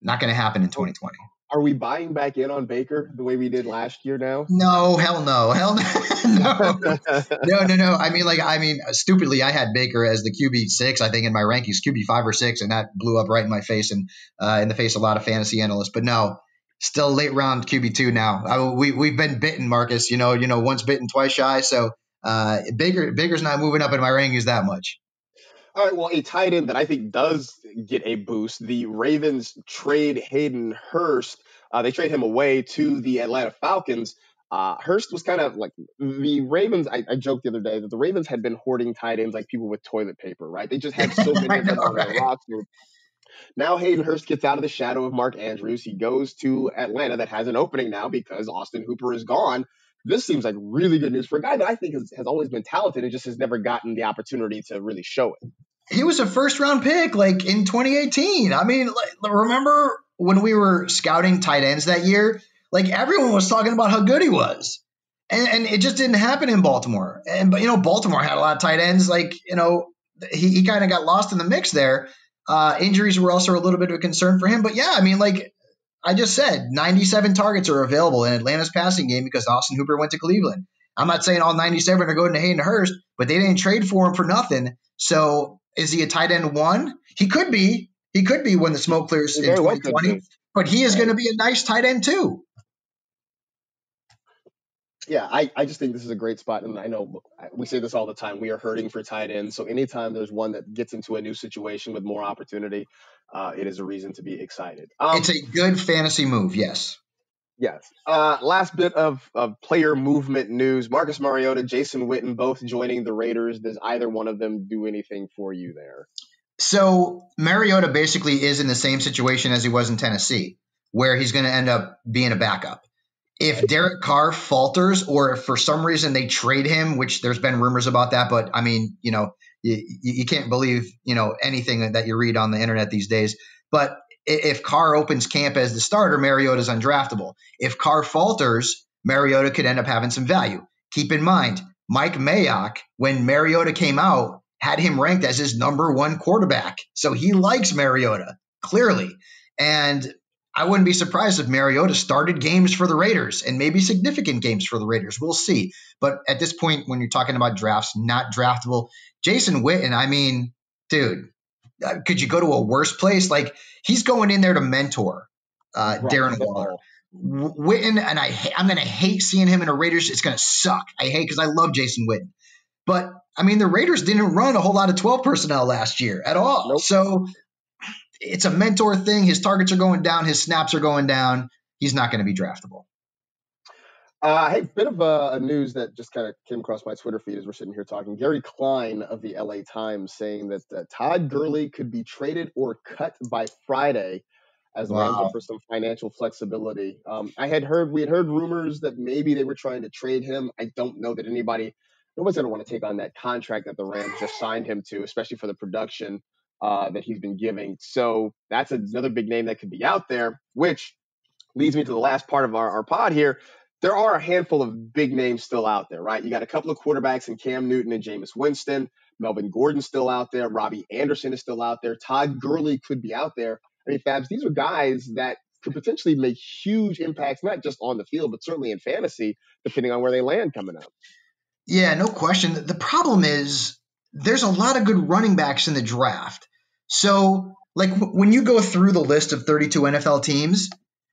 Not 0.02 0.20
going 0.20 0.30
to 0.30 0.36
happen 0.36 0.62
in 0.64 0.70
2020. 0.70 1.18
Are 1.52 1.62
we 1.62 1.74
buying 1.74 2.14
back 2.14 2.38
in 2.38 2.50
on 2.50 2.66
Baker 2.66 3.12
the 3.16 3.24
way 3.24 3.38
we 3.38 3.50
did 3.50 3.66
last 3.66 4.04
year 4.04 4.18
now? 4.18 4.46
No, 4.50 4.98
hell 4.98 5.24
no. 5.24 5.52
Hell 5.52 5.76
no. 5.76 5.84
no. 6.26 6.98
no, 7.44 7.66
no, 7.66 7.76
no. 7.76 7.94
I 7.94 8.10
mean, 8.10 8.26
like, 8.26 8.40
I 8.40 8.58
mean, 8.58 8.80
stupidly, 8.92 9.44
I 9.44 9.52
had 9.52 9.70
Baker 9.74 10.06
as 10.06 10.24
the 10.24 10.32
QB 10.32 10.70
six, 10.70 11.02
I 11.02 11.10
think, 11.10 11.26
in 11.28 11.34
my 11.34 11.42
rankings, 11.42 11.78
QB 11.88 12.04
five 12.08 12.26
or 12.26 12.34
six, 12.34 12.62
and 12.62 12.72
that 12.72 12.90
blew 12.96 13.20
up 13.20 13.30
right 13.30 13.44
in 13.44 13.50
my 13.50 13.62
face 13.62 13.92
and 13.92 14.10
uh, 14.40 14.60
in 14.62 14.68
the 14.68 14.76
face 14.76 14.96
of 14.96 15.02
a 15.02 15.06
lot 15.06 15.18
of 15.18 15.24
fantasy 15.24 15.62
analysts. 15.62 15.92
But 15.94 16.04
no, 16.04 16.40
still 16.80 17.12
late 17.12 17.34
round 17.34 17.68
QB 17.68 17.96
two 17.96 18.12
now. 18.12 18.44
I, 18.46 18.74
we 18.74 18.92
we've 18.92 19.18
been 19.18 19.40
bitten, 19.40 19.68
Marcus. 19.68 20.12
You 20.12 20.18
know, 20.18 20.34
you 20.34 20.48
know, 20.48 20.60
once 20.60 20.84
bitten, 20.84 21.08
twice 21.08 21.32
shy. 21.32 21.62
So 21.62 21.92
uh, 22.24 22.60
Baker 22.76 23.12
Baker's 23.12 23.42
not 23.42 23.60
moving 23.60 23.82
up 23.82 23.94
in 23.94 24.02
my 24.02 24.10
rankings 24.10 24.46
that 24.46 24.66
much. 24.66 25.00
All 25.76 25.84
right, 25.84 25.96
well, 25.96 26.10
a 26.12 26.22
tight 26.22 26.54
end 26.54 26.70
that 26.70 26.78
I 26.78 26.86
think 26.86 27.12
does 27.12 27.54
get 27.86 28.04
a 28.06 28.16
boost. 28.16 28.66
The 28.66 28.86
Ravens 28.86 29.58
trade 29.68 30.18
Hayden 30.18 30.72
Hurst. 30.72 31.38
Uh, 31.70 31.82
they 31.82 31.92
trade 31.92 32.12
him 32.12 32.24
away 32.24 32.62
to 32.62 33.02
the 33.02 33.20
Atlanta 33.20 33.52
Falcons. 33.52 34.16
Uh, 34.50 34.78
Hurst 34.80 35.12
was 35.12 35.24
kind 35.24 35.42
of 35.42 35.58
like 35.58 35.74
the 36.00 36.42
Ravens. 36.42 36.88
I, 36.88 37.04
I, 37.10 37.16
joked 37.18 37.44
the 37.44 37.50
other 37.50 37.60
day 37.60 37.80
that 37.80 37.90
the 37.90 37.98
Ravens 37.98 38.26
had 38.26 38.42
been 38.42 38.56
hoarding 38.64 38.94
tight 38.94 39.20
ends 39.20 39.34
like 39.34 39.48
people 39.48 39.68
with 39.68 39.84
toilet 39.84 40.18
paper, 40.18 40.50
right? 40.50 40.70
They 40.70 40.78
just 40.78 40.96
had 40.96 41.12
so 41.12 41.34
many 41.34 41.60
of 41.60 41.66
them 41.66 41.80
on 41.80 41.96
their 41.96 42.14
roster. 42.22 42.66
Now 43.56 43.78
Hayden 43.78 44.06
Hurst 44.06 44.26
gets 44.28 44.44
out 44.44 44.58
of 44.58 44.62
the 44.62 44.68
shadow 44.68 45.06
of 45.06 45.14
Mark 45.14 45.38
Andrews. 45.38 45.84
He 45.84 45.94
goes 45.94 46.34
to 46.36 46.72
Atlanta 46.76 47.18
that 47.18 47.30
has 47.30 47.48
an 47.48 47.56
opening 47.56 47.90
now 47.90 48.10
because 48.10 48.48
Austin 48.50 48.84
Hooper 48.88 49.14
is 49.14 49.24
gone. 49.24 49.66
This 50.04 50.26
seems 50.26 50.46
like 50.46 50.56
really 50.58 51.00
good 51.00 51.12
news 51.12 51.28
for 51.28 51.40
a 51.40 51.42
guy 51.42 51.58
that 51.58 51.68
I 51.68 51.76
think 51.76 51.96
has, 51.96 52.12
has 52.16 52.28
always 52.28 52.50
been 52.50 52.64
talented 52.64 53.04
and 53.04 53.12
just 53.12 53.26
has 53.26 53.38
never 53.38 53.58
gotten 53.58 53.96
the 53.96 54.04
opportunity 54.04 54.62
to 54.68 54.80
really 54.82 55.04
show 55.04 55.34
it. 55.42 55.50
He 55.90 56.04
was 56.04 56.20
a 56.20 56.28
first 56.28 56.60
round 56.60 56.84
pick 56.84 57.16
like 57.16 57.46
in 57.46 57.66
2018. 57.66 58.54
I 58.54 58.64
mean, 58.64 58.88
like, 58.88 59.32
remember 59.34 60.00
when 60.18 60.42
we 60.42 60.54
were 60.54 60.88
scouting 60.90 61.40
tight 61.40 61.64
ends 61.64 61.86
that 61.86 62.06
year? 62.06 62.42
Like 62.72 62.90
everyone 62.90 63.34
was 63.34 63.50
talking 63.50 63.74
about 63.74 63.92
how 63.92 64.02
good 64.02 64.22
he 64.22 64.30
was. 64.30 64.82
and, 65.30 65.48
and 65.48 65.66
it 65.66 65.82
just 65.82 65.98
didn't 65.98 66.16
happen 66.16 66.50
in 66.50 66.62
Baltimore. 66.62 67.22
And 67.28 67.50
but 67.52 67.62
you 67.62 67.68
know, 67.68 67.78
Baltimore 67.78 68.22
had 68.22 68.38
a 68.38 68.42
lot 68.42 68.56
of 68.56 68.62
tight 68.62 68.80
ends. 68.80 69.10
Like 69.10 69.34
you 69.48 69.56
know, 69.56 69.88
he, 70.32 70.50
he 70.50 70.64
kind 70.66 70.84
of 70.84 70.90
got 70.90 71.04
lost 71.04 71.32
in 71.32 71.38
the 71.38 71.44
mix 71.44 71.72
there. 71.72 72.10
Uh, 72.48 72.78
injuries 72.80 73.20
were 73.20 73.32
also 73.32 73.54
a 73.54 73.60
little 73.60 73.80
bit 73.80 73.90
of 73.90 73.96
a 73.96 74.00
concern 74.00 74.40
for 74.40 74.48
him. 74.48 74.62
But 74.62 74.76
yeah, 74.76 74.94
I 74.96 75.02
mean, 75.02 75.20
like 75.20 75.54
I 76.04 76.14
just 76.14 76.36
said, 76.36 76.68
97 76.70 77.34
targets 77.34 77.70
are 77.70 77.84
available 77.84 78.26
in 78.26 78.34
Atlanta's 78.34 78.70
passing 78.70 79.08
game 79.08 79.24
because 79.24 79.48
Austin 79.48 79.78
Hooper 79.78 79.98
went 79.98 80.12
to 80.12 80.20
Cleveland. 80.20 80.66
I'm 80.98 81.08
not 81.08 81.26
saying 81.26 81.42
all 81.42 81.56
97 81.56 82.08
are 82.08 82.14
going 82.14 82.34
to 82.34 82.40
Hayden 82.40 82.60
Hurst, 82.60 82.94
but 83.18 83.28
they 83.28 83.40
didn't 83.40 83.58
trade 83.58 83.88
for 83.88 84.08
him 84.08 84.14
for 84.14 84.24
nothing. 84.24 84.78
So 84.98 85.60
is 85.76 85.92
he 85.92 86.04
a 86.04 86.08
tight 86.08 86.32
end 86.32 86.54
one? 86.56 86.94
He 87.18 87.28
could 87.28 87.52
be. 87.52 87.90
He 88.14 88.24
could 88.24 88.46
be 88.46 88.56
when 88.56 88.72
the 88.72 88.80
smoke 88.80 89.10
clears 89.10 89.38
in 89.38 89.44
2020. 89.44 90.22
But 90.54 90.70
he 90.70 90.84
is 90.84 90.96
going 90.96 91.10
to 91.10 91.16
be 91.16 91.28
a 91.28 91.36
nice 91.36 91.64
tight 91.64 91.84
end 91.84 92.06
too 92.06 92.45
yeah, 95.08 95.28
I, 95.30 95.52
I 95.56 95.66
just 95.66 95.80
think 95.80 95.94
this 95.94 96.04
is 96.04 96.10
a 96.10 96.16
great 96.16 96.40
spot. 96.40 96.64
And 96.64 96.80
I 96.80 96.88
know 96.88 97.22
we 97.54 97.66
say 97.66 97.80
this 97.80 97.94
all 97.94 98.06
the 98.06 98.14
time. 98.14 98.40
We 98.40 98.50
are 98.50 98.58
hurting 98.58 98.90
for 98.90 99.04
tight 99.04 99.32
ends. 99.32 99.56
So 99.56 99.66
anytime 99.66 100.14
there's 100.14 100.32
one 100.32 100.54
that 100.54 100.74
gets 100.74 100.94
into 100.94 101.16
a 101.16 101.22
new 101.22 101.34
situation 101.34 101.94
with 101.94 102.04
more 102.04 102.24
opportunity, 102.24 102.88
uh, 103.34 103.54
it 103.58 103.68
is 103.68 103.80
a 103.80 103.84
reason 103.84 104.14
to 104.14 104.24
be 104.24 104.40
excited. 104.40 104.90
Um, 105.00 105.18
it's 105.18 105.30
a 105.30 105.42
good 105.42 105.80
fantasy 105.80 106.26
move, 106.26 106.56
yes. 106.56 106.98
Yes. 107.58 107.90
Uh, 108.06 108.38
last 108.42 108.76
bit 108.76 108.94
of, 108.94 109.30
of 109.34 109.62
player 109.62 109.96
movement 109.96 110.50
news 110.50 110.90
Marcus 110.90 111.20
Mariota, 111.20 111.64
Jason 111.64 112.08
Witten, 112.08 112.36
both 112.36 112.64
joining 112.64 113.04
the 113.04 113.14
Raiders. 113.14 113.60
Does 113.60 113.80
either 113.82 114.10
one 114.10 114.28
of 114.28 114.40
them 114.40 114.68
do 114.68 114.86
anything 114.86 115.30
for 115.36 115.54
you 115.54 115.74
there? 115.74 116.08
So 116.60 117.28
Mariota 117.38 117.90
basically 117.90 118.44
is 118.44 118.60
in 118.60 118.68
the 118.68 118.76
same 118.76 119.02
situation 119.02 119.52
as 119.52 119.64
he 119.64 119.70
was 119.70 119.90
in 119.90 119.98
Tennessee, 119.98 120.58
where 120.92 121.16
he's 121.16 121.32
going 121.32 121.46
to 121.46 121.52
end 121.52 121.70
up 121.70 122.00
being 122.10 122.32
a 122.32 122.38
backup 122.38 122.85
if 123.40 123.68
Derek 123.68 124.02
Carr 124.02 124.32
falters 124.32 125.08
or 125.08 125.34
if 125.34 125.44
for 125.44 125.58
some 125.58 125.86
reason 125.86 126.14
they 126.14 126.28
trade 126.28 126.66
him, 126.66 126.98
which 126.98 127.22
there's 127.22 127.40
been 127.40 127.60
rumors 127.60 127.88
about 127.88 128.12
that, 128.12 128.30
but 128.30 128.52
I 128.54 128.62
mean, 128.62 128.98
you 129.02 129.12
know, 129.12 129.32
you, 129.62 129.84
you 130.02 130.26
can't 130.26 130.50
believe, 130.50 130.92
you 131.04 131.16
know, 131.16 131.36
anything 131.42 131.94
that 131.94 132.08
you 132.08 132.16
read 132.18 132.38
on 132.38 132.52
the 132.52 132.62
internet 132.62 132.90
these 132.90 133.08
days. 133.08 133.38
But 133.72 133.98
if 134.26 134.64
Carr 134.64 134.96
opens 134.96 135.28
camp 135.28 135.58
as 135.58 135.74
the 135.74 135.82
starter, 135.82 136.18
Mariota 136.18 136.60
is 136.60 136.70
undraftable. 136.70 137.34
If 137.60 137.78
Carr 137.78 138.04
falters, 138.04 138.86
Mariota 139.04 139.52
could 139.52 139.66
end 139.66 139.80
up 139.80 139.86
having 139.86 140.12
some 140.12 140.26
value. 140.26 140.66
Keep 140.92 141.12
in 141.12 141.22
mind, 141.22 141.62
Mike 141.90 142.16
Mayock, 142.16 142.78
when 142.98 143.26
Mariota 143.26 143.74
came 143.74 144.00
out, 144.00 144.42
had 144.60 144.80
him 144.80 145.00
ranked 145.00 145.26
as 145.26 145.38
his 145.38 145.58
number 145.58 145.92
one 145.92 146.18
quarterback. 146.18 146.80
So 146.94 147.14
he 147.14 147.34
likes 147.34 147.74
Mariota, 147.74 148.38
clearly. 148.62 149.16
And 149.60 150.12
I 150.56 150.64
wouldn't 150.64 150.86
be 150.86 150.94
surprised 150.94 151.40
if 151.40 151.48
Mariota 151.48 151.94
started 151.94 152.40
games 152.40 152.74
for 152.74 152.88
the 152.88 152.96
Raiders 152.96 153.44
and 153.44 153.58
maybe 153.58 153.82
significant 153.82 154.42
games 154.42 154.66
for 154.66 154.80
the 154.80 154.86
Raiders. 154.86 155.20
We'll 155.20 155.34
see. 155.34 155.74
But 156.00 156.20
at 156.30 156.40
this 156.40 156.54
point, 156.54 156.88
when 156.88 157.02
you're 157.02 157.10
talking 157.10 157.36
about 157.36 157.58
drafts, 157.58 157.96
not 157.98 158.34
draftable, 158.34 158.88
Jason 159.22 159.64
Witten, 159.64 159.92
I 159.92 160.06
mean, 160.06 160.54
dude, 160.90 161.28
uh, 161.84 161.96
could 162.08 162.22
you 162.22 162.28
go 162.28 162.40
to 162.40 162.54
a 162.54 162.62
worse 162.62 162.96
place? 162.96 163.30
Like 163.30 163.54
he's 163.84 164.04
going 164.04 164.32
in 164.32 164.40
there 164.40 164.54
to 164.54 164.62
mentor 164.62 165.28
uh, 165.76 166.00
right. 166.02 166.12
Darren 166.12 166.38
Waller. 166.40 166.76
Witten, 167.14 167.98
and 167.98 168.20
I, 168.20 168.34
I'm 168.58 168.68
going 168.68 168.78
to 168.78 168.84
hate 168.84 169.22
seeing 169.22 169.48
him 169.48 169.62
in 169.62 169.70
a 169.70 169.74
Raiders. 169.74 170.10
It's 170.10 170.22
going 170.22 170.36
to 170.36 170.42
suck. 170.42 170.86
I 171.00 171.06
hate 171.06 171.24
because 171.24 171.40
I 171.40 171.46
love 171.46 171.74
Jason 171.74 172.08
Witten. 172.10 172.30
But 172.86 173.10
I 173.38 173.44
mean, 173.44 173.58
the 173.58 173.68
Raiders 173.68 174.04
didn't 174.04 174.34
run 174.36 174.56
a 174.56 174.62
whole 174.62 174.74
lot 174.74 174.90
of 174.90 174.96
12 174.96 175.24
personnel 175.24 175.66
last 175.66 176.00
year 176.00 176.22
at 176.26 176.38
all. 176.38 176.70
Nope. 176.70 176.82
So 176.82 177.28
it's 178.20 178.46
a 178.46 178.52
mentor 178.52 178.96
thing. 178.96 179.24
His 179.24 179.42
targets 179.42 179.72
are 179.72 179.78
going 179.78 180.04
down, 180.04 180.26
his 180.26 180.42
snaps 180.42 180.74
are 180.74 180.80
going 180.80 181.08
down. 181.08 181.50
He's 181.80 181.94
not 181.94 182.12
going 182.12 182.20
to 182.20 182.26
be 182.26 182.34
draftable. 182.34 182.86
Uh, 184.22 184.50
hey, 184.50 184.62
bit 184.62 184.88
of 184.88 185.00
a, 185.02 185.32
a 185.34 185.40
news 185.40 185.74
that 185.74 185.96
just 185.96 186.12
kind 186.12 186.26
of 186.28 186.34
came 186.48 186.60
across 186.60 186.84
my 186.86 186.96
Twitter 186.96 187.20
feed 187.20 187.38
as 187.38 187.46
we're 187.46 187.54
sitting 187.54 187.74
here 187.74 187.84
talking. 187.84 188.16
Gary 188.16 188.42
Klein 188.42 189.04
of 189.04 189.22
the 189.22 189.36
LA 189.38 189.58
Times 189.62 190.14
saying 190.14 190.48
that 190.50 190.64
uh, 190.76 190.84
Todd 190.92 191.30
Gurley 191.30 191.70
could 191.70 191.92
be 191.92 192.04
traded 192.04 192.52
or 192.56 192.80
cut 192.84 193.16
by 193.30 193.46
Friday 193.68 194.24
as 194.76 194.90
wow. 194.90 195.30
for 195.32 195.40
some 195.40 195.60
financial 195.70 196.10
flexibility. 196.10 196.98
Um, 197.06 197.34
I 197.38 197.48
had 197.48 197.64
heard 197.64 197.92
we 197.92 198.02
had 198.02 198.10
heard 198.10 198.28
rumors 198.28 198.80
that 198.80 198.98
maybe 198.98 199.36
they 199.36 199.44
were 199.44 199.56
trying 199.56 199.84
to 199.84 199.90
trade 199.90 200.24
him. 200.24 200.52
I 200.60 200.72
don't 200.76 201.00
know 201.00 201.14
that 201.14 201.28
anybody, 201.28 201.76
nobody's 202.18 202.36
going 202.36 202.46
to 202.46 202.50
want 202.50 202.66
to 202.66 202.72
take 202.72 202.84
on 202.84 202.98
that 202.98 203.16
contract 203.16 203.68
that 203.68 203.78
the 203.78 203.86
Rams 203.86 204.12
just 204.20 204.40
signed 204.40 204.66
him 204.66 204.82
to, 204.88 205.04
especially 205.04 205.38
for 205.38 205.48
the 205.48 205.54
production 205.54 206.24
uh, 206.62 206.90
that 206.90 207.04
he's 207.04 207.20
been 207.20 207.38
giving. 207.38 207.78
So 207.80 208.34
that's 208.50 208.72
another 208.72 209.10
big 209.10 209.28
name 209.28 209.46
that 209.46 209.60
could 209.60 209.70
be 209.70 209.84
out 209.84 210.08
there, 210.08 210.42
which 210.54 210.96
leads 211.56 211.76
me 211.76 211.84
to 211.84 211.92
the 211.92 211.98
last 211.98 212.28
part 212.28 212.46
of 212.46 212.56
our, 212.56 212.70
our 212.70 212.84
pod 212.84 213.14
here. 213.14 213.40
There 213.82 213.96
are 213.96 214.16
a 214.16 214.22
handful 214.22 214.62
of 214.62 214.94
big 214.94 215.14
names 215.14 215.44
still 215.44 215.66
out 215.66 215.88
there, 215.90 216.02
right? 216.02 216.24
You 216.24 216.30
got 216.30 216.44
a 216.44 216.48
couple 216.48 216.72
of 216.72 216.78
quarterbacks 216.80 217.28
in 217.28 217.38
Cam 217.38 217.68
Newton 217.68 217.92
and 217.92 218.04
Jameis 218.04 218.36
Winston. 218.36 218.90
Melvin 219.20 219.52
Gordon's 219.52 219.86
still 219.86 220.10
out 220.10 220.32
there. 220.32 220.50
Robbie 220.50 220.86
Anderson 220.92 221.34
is 221.34 221.40
still 221.40 221.62
out 221.62 221.80
there. 221.84 221.96
Todd 221.96 222.40
Gurley 222.40 222.80
could 222.86 223.02
be 223.02 223.14
out 223.14 223.34
there. 223.38 223.60
I 223.88 223.92
mean, 223.92 224.00
Fabs, 224.06 224.28
these 224.30 224.44
are 224.44 224.50
guys 224.50 225.10
that 225.16 225.38
could 225.64 225.74
potentially 225.74 226.16
make 226.16 226.38
huge 226.38 227.00
impacts, 227.00 227.44
not 227.44 227.64
just 227.64 227.78
on 227.82 227.98
the 227.98 228.06
field, 228.06 228.32
but 228.32 228.44
certainly 228.44 228.72
in 228.72 228.80
fantasy, 228.80 229.38
depending 229.64 229.92
on 229.92 230.02
where 230.02 230.12
they 230.12 230.22
land 230.22 230.54
coming 230.54 230.78
up. 230.78 230.92
Yeah, 231.68 231.94
no 231.96 232.08
question. 232.08 232.54
The 232.66 232.76
problem 232.76 233.24
is 233.24 233.78
there's 234.16 234.44
a 234.44 234.50
lot 234.50 234.78
of 234.78 234.86
good 234.86 235.10
running 235.10 235.36
backs 235.36 235.68
in 235.68 235.74
the 235.74 235.82
draft. 235.82 236.48
So, 236.88 237.56
like 237.76 237.92
when 237.98 238.32
you 238.32 238.44
go 238.44 238.62
through 238.62 238.94
the 238.94 239.02
list 239.02 239.34
of 239.34 239.44
32 239.44 239.82
NFL 239.82 240.24
teams, 240.24 240.70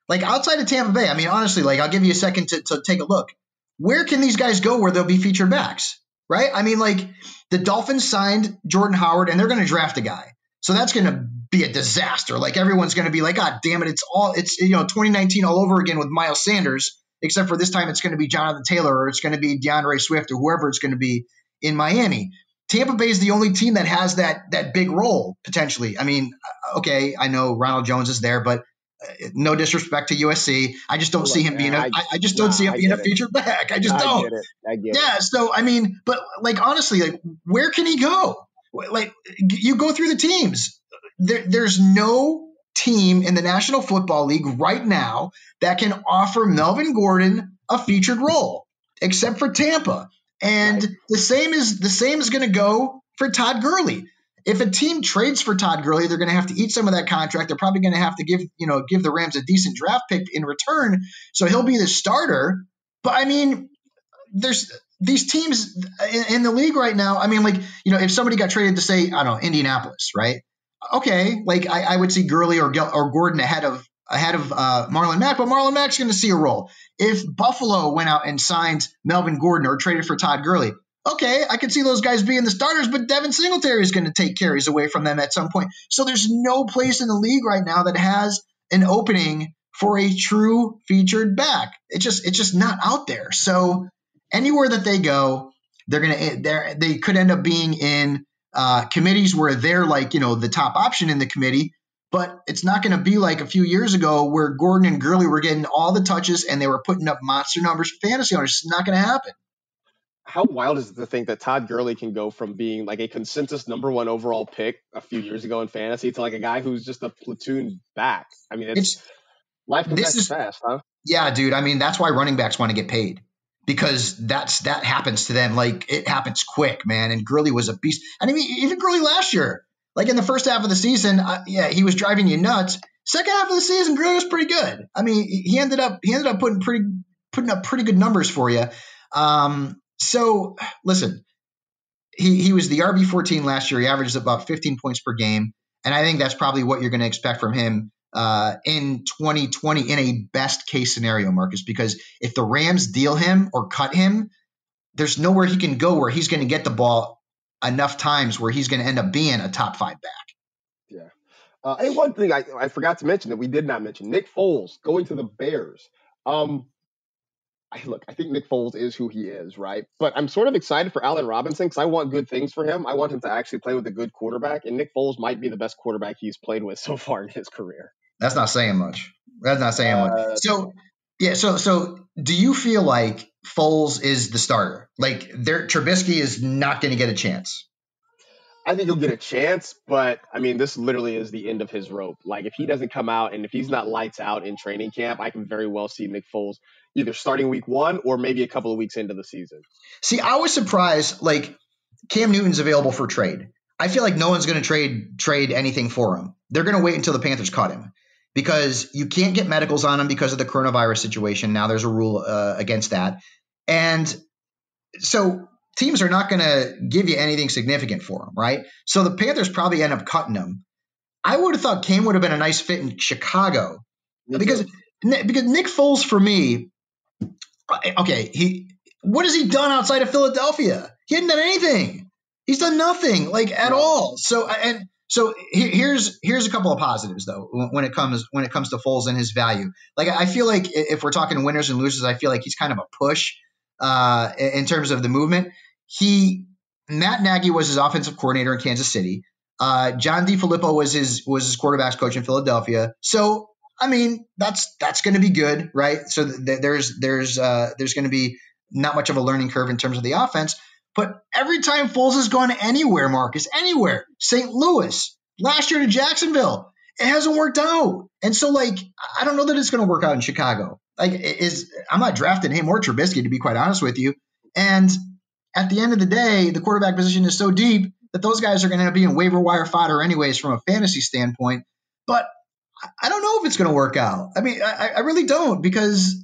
like 0.08 0.22
outside 0.22 0.60
of 0.60 0.66
Tampa 0.66 0.92
Bay, 0.92 1.08
I 1.08 1.14
mean, 1.14 1.28
honestly, 1.28 1.62
like 1.64 1.80
I'll 1.80 1.90
give 1.90 2.04
you 2.04 2.12
a 2.12 2.14
second 2.14 2.48
to, 2.48 2.62
to 2.62 2.82
take 2.86 3.00
a 3.00 3.04
look. 3.04 3.30
Where 3.78 4.04
can 4.04 4.20
these 4.20 4.36
guys 4.36 4.60
go 4.60 4.78
where 4.78 4.92
they'll 4.92 5.04
be 5.04 5.18
featured 5.18 5.50
backs? 5.50 6.00
Right? 6.28 6.50
I 6.54 6.62
mean, 6.62 6.78
like 6.78 7.08
the 7.50 7.58
Dolphins 7.58 8.08
signed 8.08 8.56
Jordan 8.66 8.96
Howard 8.96 9.28
and 9.28 9.38
they're 9.38 9.48
going 9.48 9.60
to 9.60 9.66
draft 9.66 9.98
a 9.98 10.00
guy. 10.00 10.32
So 10.60 10.72
that's 10.72 10.92
going 10.92 11.06
to 11.06 11.26
be 11.50 11.64
a 11.64 11.72
disaster. 11.72 12.38
Like 12.38 12.56
everyone's 12.56 12.94
going 12.94 13.06
to 13.06 13.12
be 13.12 13.20
like, 13.20 13.36
God 13.36 13.58
damn 13.62 13.82
it, 13.82 13.88
it's 13.88 14.04
all 14.14 14.32
it's 14.32 14.58
you 14.60 14.70
know 14.70 14.82
2019 14.82 15.44
all 15.44 15.58
over 15.58 15.80
again 15.80 15.98
with 15.98 16.08
Miles 16.08 16.44
Sanders, 16.44 17.02
except 17.20 17.48
for 17.48 17.56
this 17.56 17.70
time 17.70 17.88
it's 17.88 18.00
going 18.00 18.12
to 18.12 18.16
be 18.16 18.28
Jonathan 18.28 18.62
Taylor 18.62 18.96
or 18.96 19.08
it's 19.08 19.20
going 19.20 19.34
to 19.34 19.40
be 19.40 19.58
D'Andre 19.58 19.98
Swift 19.98 20.30
or 20.30 20.38
whoever 20.38 20.68
it's 20.68 20.78
going 20.78 20.92
to 20.92 20.98
be 20.98 21.26
in 21.60 21.74
Miami. 21.74 22.30
Tampa 22.72 22.94
Bay 22.94 23.10
is 23.10 23.20
the 23.20 23.32
only 23.32 23.52
team 23.52 23.74
that 23.74 23.84
has 23.84 24.16
that 24.16 24.50
that 24.52 24.72
big 24.72 24.90
role 24.90 25.36
potentially. 25.44 25.98
I 25.98 26.04
mean, 26.04 26.32
okay, 26.76 27.14
I 27.18 27.28
know 27.28 27.54
Ronald 27.54 27.84
Jones 27.84 28.08
is 28.08 28.22
there, 28.22 28.40
but 28.40 28.60
uh, 29.02 29.28
no 29.34 29.54
disrespect 29.54 30.08
to 30.08 30.14
USC, 30.14 30.74
I 30.88 30.96
just 30.96 31.12
don't 31.12 31.24
Look, 31.24 31.30
see 31.30 31.42
him 31.42 31.58
being 31.58 31.74
a. 31.74 31.78
I, 31.78 31.90
I 32.12 32.18
just 32.18 32.38
don't 32.38 32.46
nah, 32.46 32.52
see 32.52 32.64
him 32.64 32.72
being 32.72 32.92
a 32.92 32.96
featured 32.96 33.30
back. 33.30 33.72
I 33.72 33.78
just 33.78 33.94
I 33.94 33.98
don't. 33.98 34.22
Get 34.22 34.32
it. 34.32 34.46
I 34.66 34.76
get 34.76 34.96
yeah, 34.96 35.16
it. 35.16 35.22
so 35.22 35.52
I 35.52 35.60
mean, 35.60 36.00
but 36.06 36.20
like 36.40 36.66
honestly, 36.66 37.00
like 37.00 37.20
where 37.44 37.70
can 37.70 37.84
he 37.84 37.98
go? 37.98 38.36
Like 38.72 39.12
you 39.38 39.76
go 39.76 39.92
through 39.92 40.08
the 40.08 40.16
teams. 40.16 40.80
There, 41.18 41.44
there's 41.46 41.78
no 41.78 42.48
team 42.74 43.22
in 43.22 43.34
the 43.34 43.42
National 43.42 43.82
Football 43.82 44.24
League 44.24 44.58
right 44.58 44.84
now 44.84 45.32
that 45.60 45.78
can 45.78 46.02
offer 46.08 46.46
Melvin 46.46 46.94
Gordon 46.94 47.58
a 47.68 47.76
featured 47.76 48.18
role, 48.18 48.66
except 49.02 49.38
for 49.38 49.50
Tampa. 49.50 50.08
And 50.42 50.82
right. 50.82 50.92
the 51.08 51.18
same 51.18 51.54
is 51.54 51.78
the 51.78 51.88
same 51.88 52.20
is 52.20 52.30
going 52.30 52.42
to 52.42 52.52
go 52.52 53.02
for 53.16 53.30
Todd 53.30 53.62
Gurley. 53.62 54.06
If 54.44 54.60
a 54.60 54.68
team 54.68 55.02
trades 55.02 55.40
for 55.40 55.54
Todd 55.54 55.84
Gurley, 55.84 56.08
they're 56.08 56.18
going 56.18 56.28
to 56.28 56.34
have 56.34 56.48
to 56.48 56.54
eat 56.54 56.72
some 56.72 56.88
of 56.88 56.94
that 56.94 57.06
contract. 57.06 57.48
They're 57.48 57.56
probably 57.56 57.80
going 57.80 57.94
to 57.94 58.00
have 58.00 58.16
to 58.16 58.24
give 58.24 58.40
you 58.58 58.66
know 58.66 58.82
give 58.88 59.04
the 59.04 59.12
Rams 59.12 59.36
a 59.36 59.42
decent 59.42 59.76
draft 59.76 60.04
pick 60.08 60.24
in 60.32 60.44
return, 60.44 61.02
so 61.32 61.46
he'll 61.46 61.62
be 61.62 61.78
the 61.78 61.86
starter. 61.86 62.64
But 63.04 63.14
I 63.14 63.24
mean, 63.24 63.70
there's 64.32 64.72
these 65.00 65.30
teams 65.30 65.76
in, 66.12 66.36
in 66.36 66.42
the 66.42 66.50
league 66.50 66.74
right 66.74 66.96
now. 66.96 67.18
I 67.18 67.28
mean, 67.28 67.44
like 67.44 67.56
you 67.84 67.92
know, 67.92 67.98
if 67.98 68.10
somebody 68.10 68.36
got 68.36 68.50
traded 68.50 68.76
to 68.76 68.82
say 68.82 69.12
I 69.12 69.22
don't 69.22 69.26
know 69.26 69.38
Indianapolis, 69.38 70.10
right? 70.16 70.42
Okay, 70.92 71.40
like 71.46 71.68
I, 71.70 71.94
I 71.94 71.96
would 71.96 72.10
see 72.10 72.24
Gurley 72.24 72.58
or 72.58 72.72
or 72.92 73.12
Gordon 73.12 73.38
ahead 73.38 73.64
of 73.64 73.86
ahead 74.12 74.34
of 74.34 74.52
uh, 74.52 74.88
Marlon 74.90 75.18
Mack, 75.18 75.38
but 75.38 75.48
Marlon 75.48 75.74
Mack's 75.74 75.98
going 75.98 76.10
to 76.10 76.16
see 76.16 76.30
a 76.30 76.36
role. 76.36 76.70
If 76.98 77.24
Buffalo 77.26 77.92
went 77.92 78.08
out 78.08 78.26
and 78.26 78.40
signed 78.40 78.86
Melvin 79.04 79.38
Gordon 79.38 79.66
or 79.66 79.76
traded 79.76 80.06
for 80.06 80.16
Todd 80.16 80.44
Gurley, 80.44 80.72
okay, 81.10 81.44
I 81.48 81.56
could 81.56 81.72
see 81.72 81.82
those 81.82 82.00
guys 82.00 82.22
being 82.22 82.44
the 82.44 82.50
starters, 82.50 82.88
but 82.88 83.08
Devin 83.08 83.32
Singletary 83.32 83.82
is 83.82 83.90
going 83.90 84.04
to 84.04 84.12
take 84.12 84.36
carries 84.36 84.68
away 84.68 84.88
from 84.88 85.04
them 85.04 85.18
at 85.18 85.32
some 85.32 85.48
point. 85.48 85.68
So 85.90 86.04
there's 86.04 86.28
no 86.30 86.64
place 86.64 87.00
in 87.00 87.08
the 87.08 87.14
league 87.14 87.44
right 87.44 87.64
now 87.64 87.84
that 87.84 87.96
has 87.96 88.42
an 88.70 88.84
opening 88.84 89.54
for 89.72 89.98
a 89.98 90.14
true 90.14 90.78
featured 90.86 91.36
back. 91.36 91.74
It's 91.88 92.04
just 92.04 92.26
it's 92.26 92.36
just 92.36 92.54
not 92.54 92.78
out 92.84 93.06
there. 93.06 93.32
So 93.32 93.88
anywhere 94.32 94.68
that 94.68 94.84
they 94.84 94.98
go, 94.98 95.50
they're 95.88 96.00
gonna 96.00 96.36
they 96.36 96.74
they 96.76 96.98
could 96.98 97.16
end 97.16 97.30
up 97.30 97.42
being 97.42 97.74
in 97.74 98.24
uh, 98.54 98.84
committees 98.86 99.34
where 99.34 99.54
they're 99.54 99.86
like 99.86 100.14
you 100.14 100.20
know 100.20 100.34
the 100.34 100.48
top 100.48 100.76
option 100.76 101.10
in 101.10 101.18
the 101.18 101.26
committee, 101.26 101.74
but 102.12 102.42
it's 102.46 102.62
not 102.62 102.82
going 102.82 102.96
to 102.96 103.02
be 103.02 103.16
like 103.16 103.40
a 103.40 103.46
few 103.46 103.64
years 103.64 103.94
ago 103.94 104.26
where 104.26 104.50
Gordon 104.50 104.86
and 104.86 105.00
Gurley 105.00 105.26
were 105.26 105.40
getting 105.40 105.64
all 105.64 105.92
the 105.92 106.02
touches 106.02 106.44
and 106.44 106.60
they 106.60 106.66
were 106.66 106.82
putting 106.82 107.08
up 107.08 107.18
monster 107.22 107.62
numbers 107.62 107.90
fantasy 108.00 108.36
owners. 108.36 108.60
It's 108.62 108.66
not 108.66 108.84
going 108.84 108.96
to 108.96 109.04
happen. 109.04 109.32
How 110.24 110.44
wild 110.44 110.78
is 110.78 110.90
it 110.90 110.96
to 110.96 111.06
think 111.06 111.26
that 111.26 111.40
Todd 111.40 111.66
Gurley 111.68 111.94
can 111.94 112.12
go 112.12 112.30
from 112.30 112.52
being 112.52 112.84
like 112.84 113.00
a 113.00 113.08
consensus 113.08 113.66
number 113.66 113.90
one 113.90 114.08
overall 114.08 114.46
pick 114.46 114.76
a 114.94 115.00
few 115.00 115.20
years 115.20 115.44
ago 115.44 115.62
in 115.62 115.68
fantasy 115.68 116.12
to 116.12 116.20
like 116.20 116.34
a 116.34 116.38
guy 116.38 116.60
who's 116.60 116.84
just 116.84 117.02
a 117.02 117.08
platoon 117.08 117.80
back? 117.96 118.26
I 118.50 118.56
mean, 118.56 118.68
it's, 118.68 118.78
it's 118.80 119.02
life 119.66 119.88
comes 119.88 120.14
is, 120.14 120.28
fast, 120.28 120.60
huh? 120.64 120.78
Yeah, 121.04 121.30
dude. 121.32 121.54
I 121.54 121.60
mean, 121.62 121.78
that's 121.78 121.98
why 121.98 122.10
running 122.10 122.36
backs 122.36 122.58
want 122.58 122.70
to 122.70 122.76
get 122.76 122.88
paid 122.88 123.20
because 123.66 124.16
that's 124.16 124.60
that 124.60 124.84
happens 124.84 125.26
to 125.26 125.32
them. 125.32 125.56
Like 125.56 125.90
it 125.90 126.06
happens 126.06 126.44
quick, 126.44 126.86
man. 126.86 127.10
And 127.10 127.24
Gurley 127.24 127.50
was 127.50 127.68
a 127.68 127.76
beast. 127.76 128.02
And 128.20 128.30
I 128.30 128.34
mean, 128.34 128.48
even 128.60 128.78
Gurley 128.78 129.00
last 129.00 129.34
year, 129.34 129.64
like 129.94 130.08
in 130.08 130.16
the 130.16 130.22
first 130.22 130.46
half 130.46 130.62
of 130.62 130.70
the 130.70 130.76
season, 130.76 131.20
uh, 131.20 131.44
yeah, 131.46 131.68
he 131.68 131.84
was 131.84 131.94
driving 131.94 132.26
you 132.26 132.36
nuts. 132.36 132.78
Second 133.04 133.32
half 133.32 133.48
of 133.48 133.54
the 133.54 133.60
season, 133.60 133.94
Gurley 133.96 134.14
was 134.14 134.24
pretty 134.24 134.46
good. 134.46 134.86
I 134.94 135.02
mean, 135.02 135.26
he 135.28 135.58
ended 135.58 135.80
up 135.80 136.00
he 136.02 136.14
ended 136.14 136.32
up 136.32 136.40
putting 136.40 136.60
pretty 136.60 136.84
putting 137.32 137.50
up 137.50 137.64
pretty 137.64 137.84
good 137.84 137.98
numbers 137.98 138.30
for 138.30 138.48
you. 138.48 138.64
Um, 139.14 139.80
so 139.98 140.56
listen, 140.84 141.24
he 142.16 142.42
he 142.42 142.52
was 142.52 142.68
the 142.68 142.80
RB 142.80 143.04
fourteen 143.04 143.44
last 143.44 143.70
year. 143.70 143.80
He 143.80 143.86
averages 143.86 144.16
about 144.16 144.46
fifteen 144.46 144.78
points 144.80 145.00
per 145.00 145.14
game, 145.14 145.52
and 145.84 145.94
I 145.94 146.02
think 146.04 146.20
that's 146.20 146.34
probably 146.34 146.62
what 146.62 146.80
you're 146.80 146.90
going 146.90 147.00
to 147.00 147.06
expect 147.06 147.40
from 147.40 147.52
him 147.52 147.90
uh, 148.12 148.56
in 148.64 149.04
2020 149.18 149.90
in 149.90 149.98
a 149.98 150.26
best 150.32 150.66
case 150.66 150.94
scenario, 150.94 151.30
Marcus. 151.30 151.62
Because 151.62 152.00
if 152.20 152.34
the 152.34 152.42
Rams 152.42 152.88
deal 152.88 153.16
him 153.16 153.50
or 153.52 153.68
cut 153.68 153.94
him, 153.94 154.30
there's 154.94 155.18
nowhere 155.18 155.46
he 155.46 155.56
can 155.56 155.78
go 155.78 155.98
where 155.98 156.10
he's 156.10 156.28
going 156.28 156.40
to 156.40 156.48
get 156.48 156.64
the 156.64 156.70
ball 156.70 157.21
enough 157.62 157.96
times 157.96 158.38
where 158.38 158.50
he's 158.50 158.68
going 158.68 158.80
to 158.80 158.86
end 158.86 158.98
up 158.98 159.12
being 159.12 159.40
a 159.40 159.48
top 159.48 159.76
five 159.76 160.00
back. 160.00 160.12
Yeah. 160.88 161.08
Uh, 161.64 161.76
and 161.80 161.96
one 161.96 162.12
thing 162.14 162.32
I, 162.32 162.44
I 162.56 162.68
forgot 162.68 162.98
to 162.98 163.06
mention 163.06 163.30
that 163.30 163.36
we 163.36 163.46
did 163.46 163.66
not 163.66 163.82
mention 163.82 164.10
Nick 164.10 164.32
Foles 164.34 164.80
going 164.82 165.06
to 165.06 165.14
the 165.14 165.24
Bears. 165.24 165.88
Um, 166.26 166.66
I, 167.72 167.80
look, 167.86 168.04
I 168.06 168.12
think 168.12 168.30
Nick 168.30 168.48
Foles 168.50 168.76
is 168.76 168.94
who 168.94 169.08
he 169.08 169.22
is, 169.22 169.56
right? 169.56 169.86
But 169.98 170.12
I'm 170.14 170.28
sort 170.28 170.48
of 170.48 170.54
excited 170.54 170.92
for 170.92 171.02
Allen 171.04 171.26
Robinson 171.26 171.66
because 171.66 171.78
I 171.78 171.86
want 171.86 172.10
good 172.10 172.28
things 172.28 172.52
for 172.52 172.66
him. 172.66 172.86
I 172.86 172.94
want 172.94 173.12
him 173.12 173.20
to 173.22 173.30
actually 173.30 173.60
play 173.60 173.74
with 173.74 173.86
a 173.86 173.90
good 173.90 174.12
quarterback, 174.12 174.66
and 174.66 174.76
Nick 174.76 174.94
Foles 174.94 175.18
might 175.18 175.40
be 175.40 175.48
the 175.48 175.56
best 175.56 175.76
quarterback 175.78 176.16
he's 176.18 176.36
played 176.36 176.62
with 176.62 176.78
so 176.78 176.96
far 176.96 177.22
in 177.22 177.28
his 177.28 177.48
career. 177.48 177.92
That's 178.20 178.34
not 178.34 178.50
saying 178.50 178.76
much. 178.76 179.12
That's 179.40 179.60
not 179.60 179.74
saying 179.74 179.94
uh, 179.94 180.08
much. 180.08 180.38
So, 180.38 180.72
yeah. 181.18 181.34
So, 181.34 181.56
so 181.56 182.06
do 182.20 182.34
you 182.34 182.54
feel 182.54 182.82
like 182.82 183.31
Foles 183.46 184.02
is 184.02 184.30
the 184.30 184.38
starter? 184.38 184.88
Like, 184.98 185.30
there, 185.34 185.66
Trubisky 185.66 186.20
is 186.20 186.42
not 186.42 186.80
going 186.80 186.92
to 186.92 186.98
get 186.98 187.08
a 187.08 187.14
chance. 187.14 187.68
I 188.64 188.76
think 188.76 188.86
he'll 188.86 188.96
get 188.96 189.10
a 189.10 189.16
chance, 189.16 189.74
but 189.88 190.20
I 190.32 190.38
mean, 190.38 190.56
this 190.56 190.76
literally 190.76 191.16
is 191.16 191.32
the 191.32 191.50
end 191.50 191.62
of 191.62 191.70
his 191.70 191.90
rope. 191.90 192.18
Like, 192.24 192.46
if 192.46 192.52
he 192.56 192.66
doesn't 192.66 192.92
come 192.92 193.08
out 193.08 193.34
and 193.34 193.44
if 193.44 193.50
he's 193.50 193.68
not 193.68 193.88
lights 193.88 194.20
out 194.20 194.46
in 194.46 194.56
training 194.56 194.92
camp, 194.92 195.18
I 195.18 195.30
can 195.30 195.48
very 195.48 195.66
well 195.66 195.88
see 195.88 196.06
Nick 196.06 196.24
Foles 196.32 196.56
either 196.94 197.12
starting 197.12 197.48
week 197.48 197.66
one 197.66 198.00
or 198.04 198.16
maybe 198.18 198.44
a 198.44 198.48
couple 198.48 198.70
of 198.70 198.78
weeks 198.78 198.96
into 198.96 199.14
the 199.14 199.24
season. 199.24 199.62
See, 200.00 200.20
I 200.20 200.36
was 200.36 200.54
surprised. 200.54 201.22
Like, 201.22 201.56
Cam 202.08 202.30
Newton's 202.30 202.60
available 202.60 202.92
for 202.92 203.08
trade. 203.08 203.48
I 203.80 203.88
feel 203.88 204.04
like 204.04 204.16
no 204.16 204.30
one's 204.30 204.46
going 204.46 204.58
to 204.58 204.64
trade 204.64 205.18
trade 205.18 205.50
anything 205.50 205.88
for 205.88 206.16
him. 206.16 206.36
They're 206.50 206.62
going 206.62 206.76
to 206.76 206.82
wait 206.82 206.94
until 206.94 207.14
the 207.14 207.18
Panthers 207.18 207.50
caught 207.50 207.72
him 207.72 207.92
because 208.34 208.90
you 208.94 209.06
can't 209.06 209.34
get 209.34 209.46
medicals 209.46 209.84
on 209.84 209.98
them 209.98 210.08
because 210.08 210.32
of 210.32 210.38
the 210.38 210.44
coronavirus 210.44 210.98
situation. 210.98 211.52
Now 211.52 211.66
there's 211.66 211.84
a 211.84 211.88
rule 211.88 212.24
uh, 212.26 212.54
against 212.58 212.90
that, 212.90 213.20
and 213.68 214.14
so 214.98 215.48
teams 215.76 216.02
are 216.02 216.08
not 216.08 216.28
going 216.28 216.40
to 216.40 216.76
give 216.88 217.08
you 217.08 217.16
anything 217.16 217.48
significant 217.48 218.02
for 218.02 218.20
them, 218.20 218.34
right? 218.36 218.66
So 218.86 219.04
the 219.04 219.16
Panthers 219.16 219.48
probably 219.48 219.82
end 219.82 219.92
up 219.92 220.04
cutting 220.04 220.34
him. 220.34 220.64
I 221.24 221.36
would 221.36 221.54
have 221.54 221.62
thought 221.62 221.84
Cam 221.84 222.04
would 222.04 222.14
have 222.14 222.22
been 222.22 222.32
a 222.32 222.36
nice 222.36 222.60
fit 222.60 222.80
in 222.80 222.98
Chicago 222.98 223.78
because 224.28 224.64
because 225.00 225.44
Nick 225.44 225.66
Foles 225.66 226.04
for 226.04 226.18
me, 226.18 226.70
okay, 227.98 228.30
he 228.32 228.70
what 229.02 229.24
has 229.24 229.34
he 229.34 229.46
done 229.48 229.70
outside 229.70 230.02
of 230.02 230.10
Philadelphia? 230.10 230.90
He 231.06 231.14
hadn't 231.14 231.30
done 231.30 231.38
anything. 231.38 232.10
He's 232.46 232.58
done 232.58 232.76
nothing 232.76 233.30
like 233.30 233.52
at 233.52 233.72
all. 233.72 234.16
So 234.16 234.48
and 234.48 234.84
so 235.12 235.34
here's 235.50 236.18
here's 236.22 236.46
a 236.46 236.50
couple 236.50 236.72
of 236.72 236.78
positives 236.78 237.26
though 237.26 237.46
when 237.52 237.84
it 237.84 237.92
comes 237.92 238.26
when 238.30 238.44
it 238.44 238.50
comes 238.50 238.70
to 238.70 238.78
Foles 238.78 239.08
and 239.08 239.18
his 239.18 239.32
value. 239.32 239.70
Like 239.94 240.08
I 240.08 240.24
feel 240.24 240.46
like 240.46 240.68
if 240.70 241.02
we're 241.02 241.10
talking 241.10 241.44
winners 241.44 241.68
and 241.68 241.78
losers, 241.78 242.02
I 242.02 242.14
feel 242.14 242.30
like 242.30 242.40
he's 242.44 242.54
kind 242.54 242.72
of 242.72 242.78
a 242.78 242.84
push 242.98 243.34
uh, 243.78 244.32
in 244.38 244.64
terms 244.64 244.90
of 244.90 245.02
the 245.02 245.10
movement. 245.10 245.52
He 245.84 246.46
Matt 246.88 247.22
Nagy 247.22 247.50
was 247.50 247.68
his 247.68 247.76
offensive 247.76 248.16
coordinator 248.16 248.54
in 248.54 248.60
Kansas 248.62 248.90
City. 248.90 249.24
Uh, 249.60 249.92
John 249.92 250.24
DeFilippo 250.24 250.74
was 250.74 250.94
his 250.94 251.24
was 251.26 251.44
his 251.44 251.58
quarterbacks 251.58 251.98
coach 251.98 252.16
in 252.16 252.22
Philadelphia. 252.22 252.94
So 253.02 253.50
I 253.78 253.88
mean 253.88 254.24
that's 254.38 254.74
that's 254.80 255.02
going 255.02 255.12
to 255.12 255.20
be 255.20 255.28
good, 255.28 255.70
right? 255.74 256.08
So 256.08 256.24
th- 256.24 256.62
there's 256.62 256.98
there's 257.00 257.38
uh, 257.38 257.72
there's 257.76 257.92
going 257.92 258.04
to 258.04 258.10
be 258.10 258.38
not 258.70 258.94
much 258.94 259.10
of 259.10 259.18
a 259.18 259.20
learning 259.20 259.50
curve 259.50 259.68
in 259.68 259.76
terms 259.76 259.98
of 259.98 260.04
the 260.04 260.12
offense. 260.12 260.56
But 260.94 261.22
every 261.34 261.60
time 261.60 261.88
Foles 261.88 262.14
has 262.14 262.28
gone 262.28 262.50
anywhere, 262.50 263.08
Marcus, 263.08 263.48
anywhere, 263.56 264.06
St. 264.18 264.52
Louis, 264.52 265.16
last 265.40 265.70
year 265.70 265.80
to 265.80 265.86
Jacksonville, 265.86 266.72
it 266.98 267.06
hasn't 267.06 267.36
worked 267.36 267.58
out. 267.58 268.08
And 268.22 268.36
so, 268.36 268.50
like, 268.50 268.78
I 269.18 269.24
don't 269.24 269.36
know 269.36 269.46
that 269.46 269.56
it's 269.56 269.70
going 269.70 269.82
to 269.82 269.88
work 269.88 270.04
out 270.04 270.14
in 270.14 270.20
Chicago. 270.20 270.78
Like, 270.98 271.12
is 271.12 271.72
I'm 271.90 272.00
not 272.00 272.14
drafting 272.14 272.52
him 272.52 272.68
or 272.68 272.80
Trubisky 272.80 273.22
to 273.22 273.30
be 273.30 273.38
quite 273.38 273.56
honest 273.56 273.82
with 273.82 273.98
you. 273.98 274.14
And 274.54 274.90
at 275.56 275.70
the 275.70 275.80
end 275.80 275.94
of 275.94 275.98
the 275.98 276.06
day, 276.06 276.50
the 276.50 276.60
quarterback 276.60 276.96
position 276.96 277.24
is 277.24 277.38
so 277.38 277.50
deep 277.50 277.92
that 278.12 278.20
those 278.20 278.40
guys 278.40 278.64
are 278.64 278.68
going 278.68 278.80
to 278.80 278.86
up 278.86 278.94
being 278.94 279.14
waiver 279.14 279.40
wire 279.40 279.64
fodder, 279.64 280.02
anyways, 280.02 280.38
from 280.38 280.52
a 280.52 280.60
fantasy 280.60 281.00
standpoint. 281.00 281.64
But 282.06 282.26
I 283.02 283.08
don't 283.08 283.22
know 283.22 283.40
if 283.40 283.46
it's 283.46 283.56
going 283.56 283.68
to 283.68 283.74
work 283.74 283.96
out. 283.96 284.30
I 284.36 284.40
mean, 284.40 284.60
I, 284.62 284.90
I 284.96 285.00
really 285.00 285.24
don't 285.24 285.62
because 285.62 286.16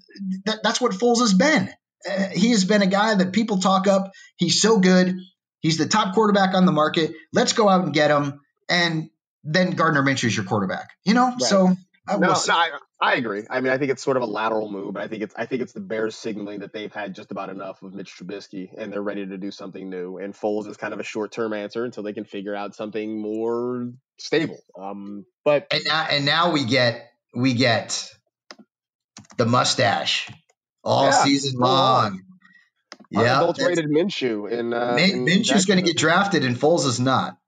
that, 0.44 0.60
that's 0.62 0.80
what 0.80 0.92
Foles 0.92 1.20
has 1.20 1.32
been. 1.32 1.70
Uh, 2.08 2.28
he 2.28 2.50
has 2.50 2.64
been 2.64 2.82
a 2.82 2.86
guy 2.86 3.14
that 3.14 3.32
people 3.32 3.58
talk 3.58 3.86
up. 3.86 4.12
He's 4.36 4.60
so 4.60 4.78
good. 4.78 5.16
He's 5.60 5.78
the 5.78 5.86
top 5.86 6.14
quarterback 6.14 6.54
on 6.54 6.66
the 6.66 6.72
market. 6.72 7.12
Let's 7.32 7.52
go 7.52 7.68
out 7.68 7.84
and 7.84 7.92
get 7.92 8.10
him. 8.10 8.40
And 8.68 9.10
then 9.44 9.70
Gardner 9.70 10.02
Minshew 10.02 10.26
is 10.26 10.36
your 10.36 10.44
quarterback. 10.44 10.90
You 11.04 11.14
know, 11.14 11.30
right. 11.30 11.40
so 11.40 11.76
I 12.08 12.16
no, 12.16 12.28
no, 12.28 12.34
I, 12.50 12.70
I, 13.00 13.14
agree. 13.14 13.44
I 13.50 13.60
mean, 13.60 13.72
I 13.72 13.78
think 13.78 13.90
it's 13.90 14.02
sort 14.02 14.16
of 14.16 14.22
a 14.22 14.26
lateral 14.26 14.70
move, 14.70 14.96
I 14.96 15.08
think 15.08 15.22
it's 15.22 15.34
I 15.36 15.46
think 15.46 15.62
it's 15.62 15.72
the 15.72 15.80
Bears 15.80 16.16
signaling 16.16 16.60
that 16.60 16.72
they've 16.72 16.92
had 16.92 17.14
just 17.14 17.30
about 17.30 17.50
enough 17.50 17.82
of 17.82 17.92
Mitch 17.92 18.16
Trubisky 18.16 18.70
and 18.76 18.92
they're 18.92 19.02
ready 19.02 19.26
to 19.26 19.36
do 19.36 19.50
something 19.50 19.90
new. 19.90 20.18
And 20.18 20.34
Foles 20.34 20.68
is 20.68 20.76
kind 20.76 20.94
of 20.94 21.00
a 21.00 21.04
short 21.04 21.32
term 21.32 21.52
answer 21.52 21.84
until 21.84 22.02
they 22.02 22.12
can 22.12 22.24
figure 22.24 22.54
out 22.54 22.74
something 22.74 23.20
more 23.20 23.92
stable. 24.18 24.58
Um, 24.78 25.26
but 25.44 25.66
and 25.70 25.84
now, 25.84 26.06
and 26.10 26.24
now 26.24 26.52
we 26.52 26.64
get 26.64 27.10
we 27.34 27.54
get 27.54 28.10
the 29.36 29.46
mustache 29.46 30.30
all 30.84 31.06
yeah, 31.06 31.24
season 31.24 31.58
long. 31.58 32.22
Yeah, 33.10 33.38
adulterated 33.38 33.86
Minshew 33.86 34.52
and 34.52 34.74
uh, 34.74 34.94
Min- 34.94 35.24
Minshew's 35.24 35.64
going 35.64 35.78
to 35.78 35.84
get 35.84 35.96
drafted, 35.96 36.44
and 36.44 36.56
Foles 36.56 36.86
is 36.86 37.00
not. 37.00 37.38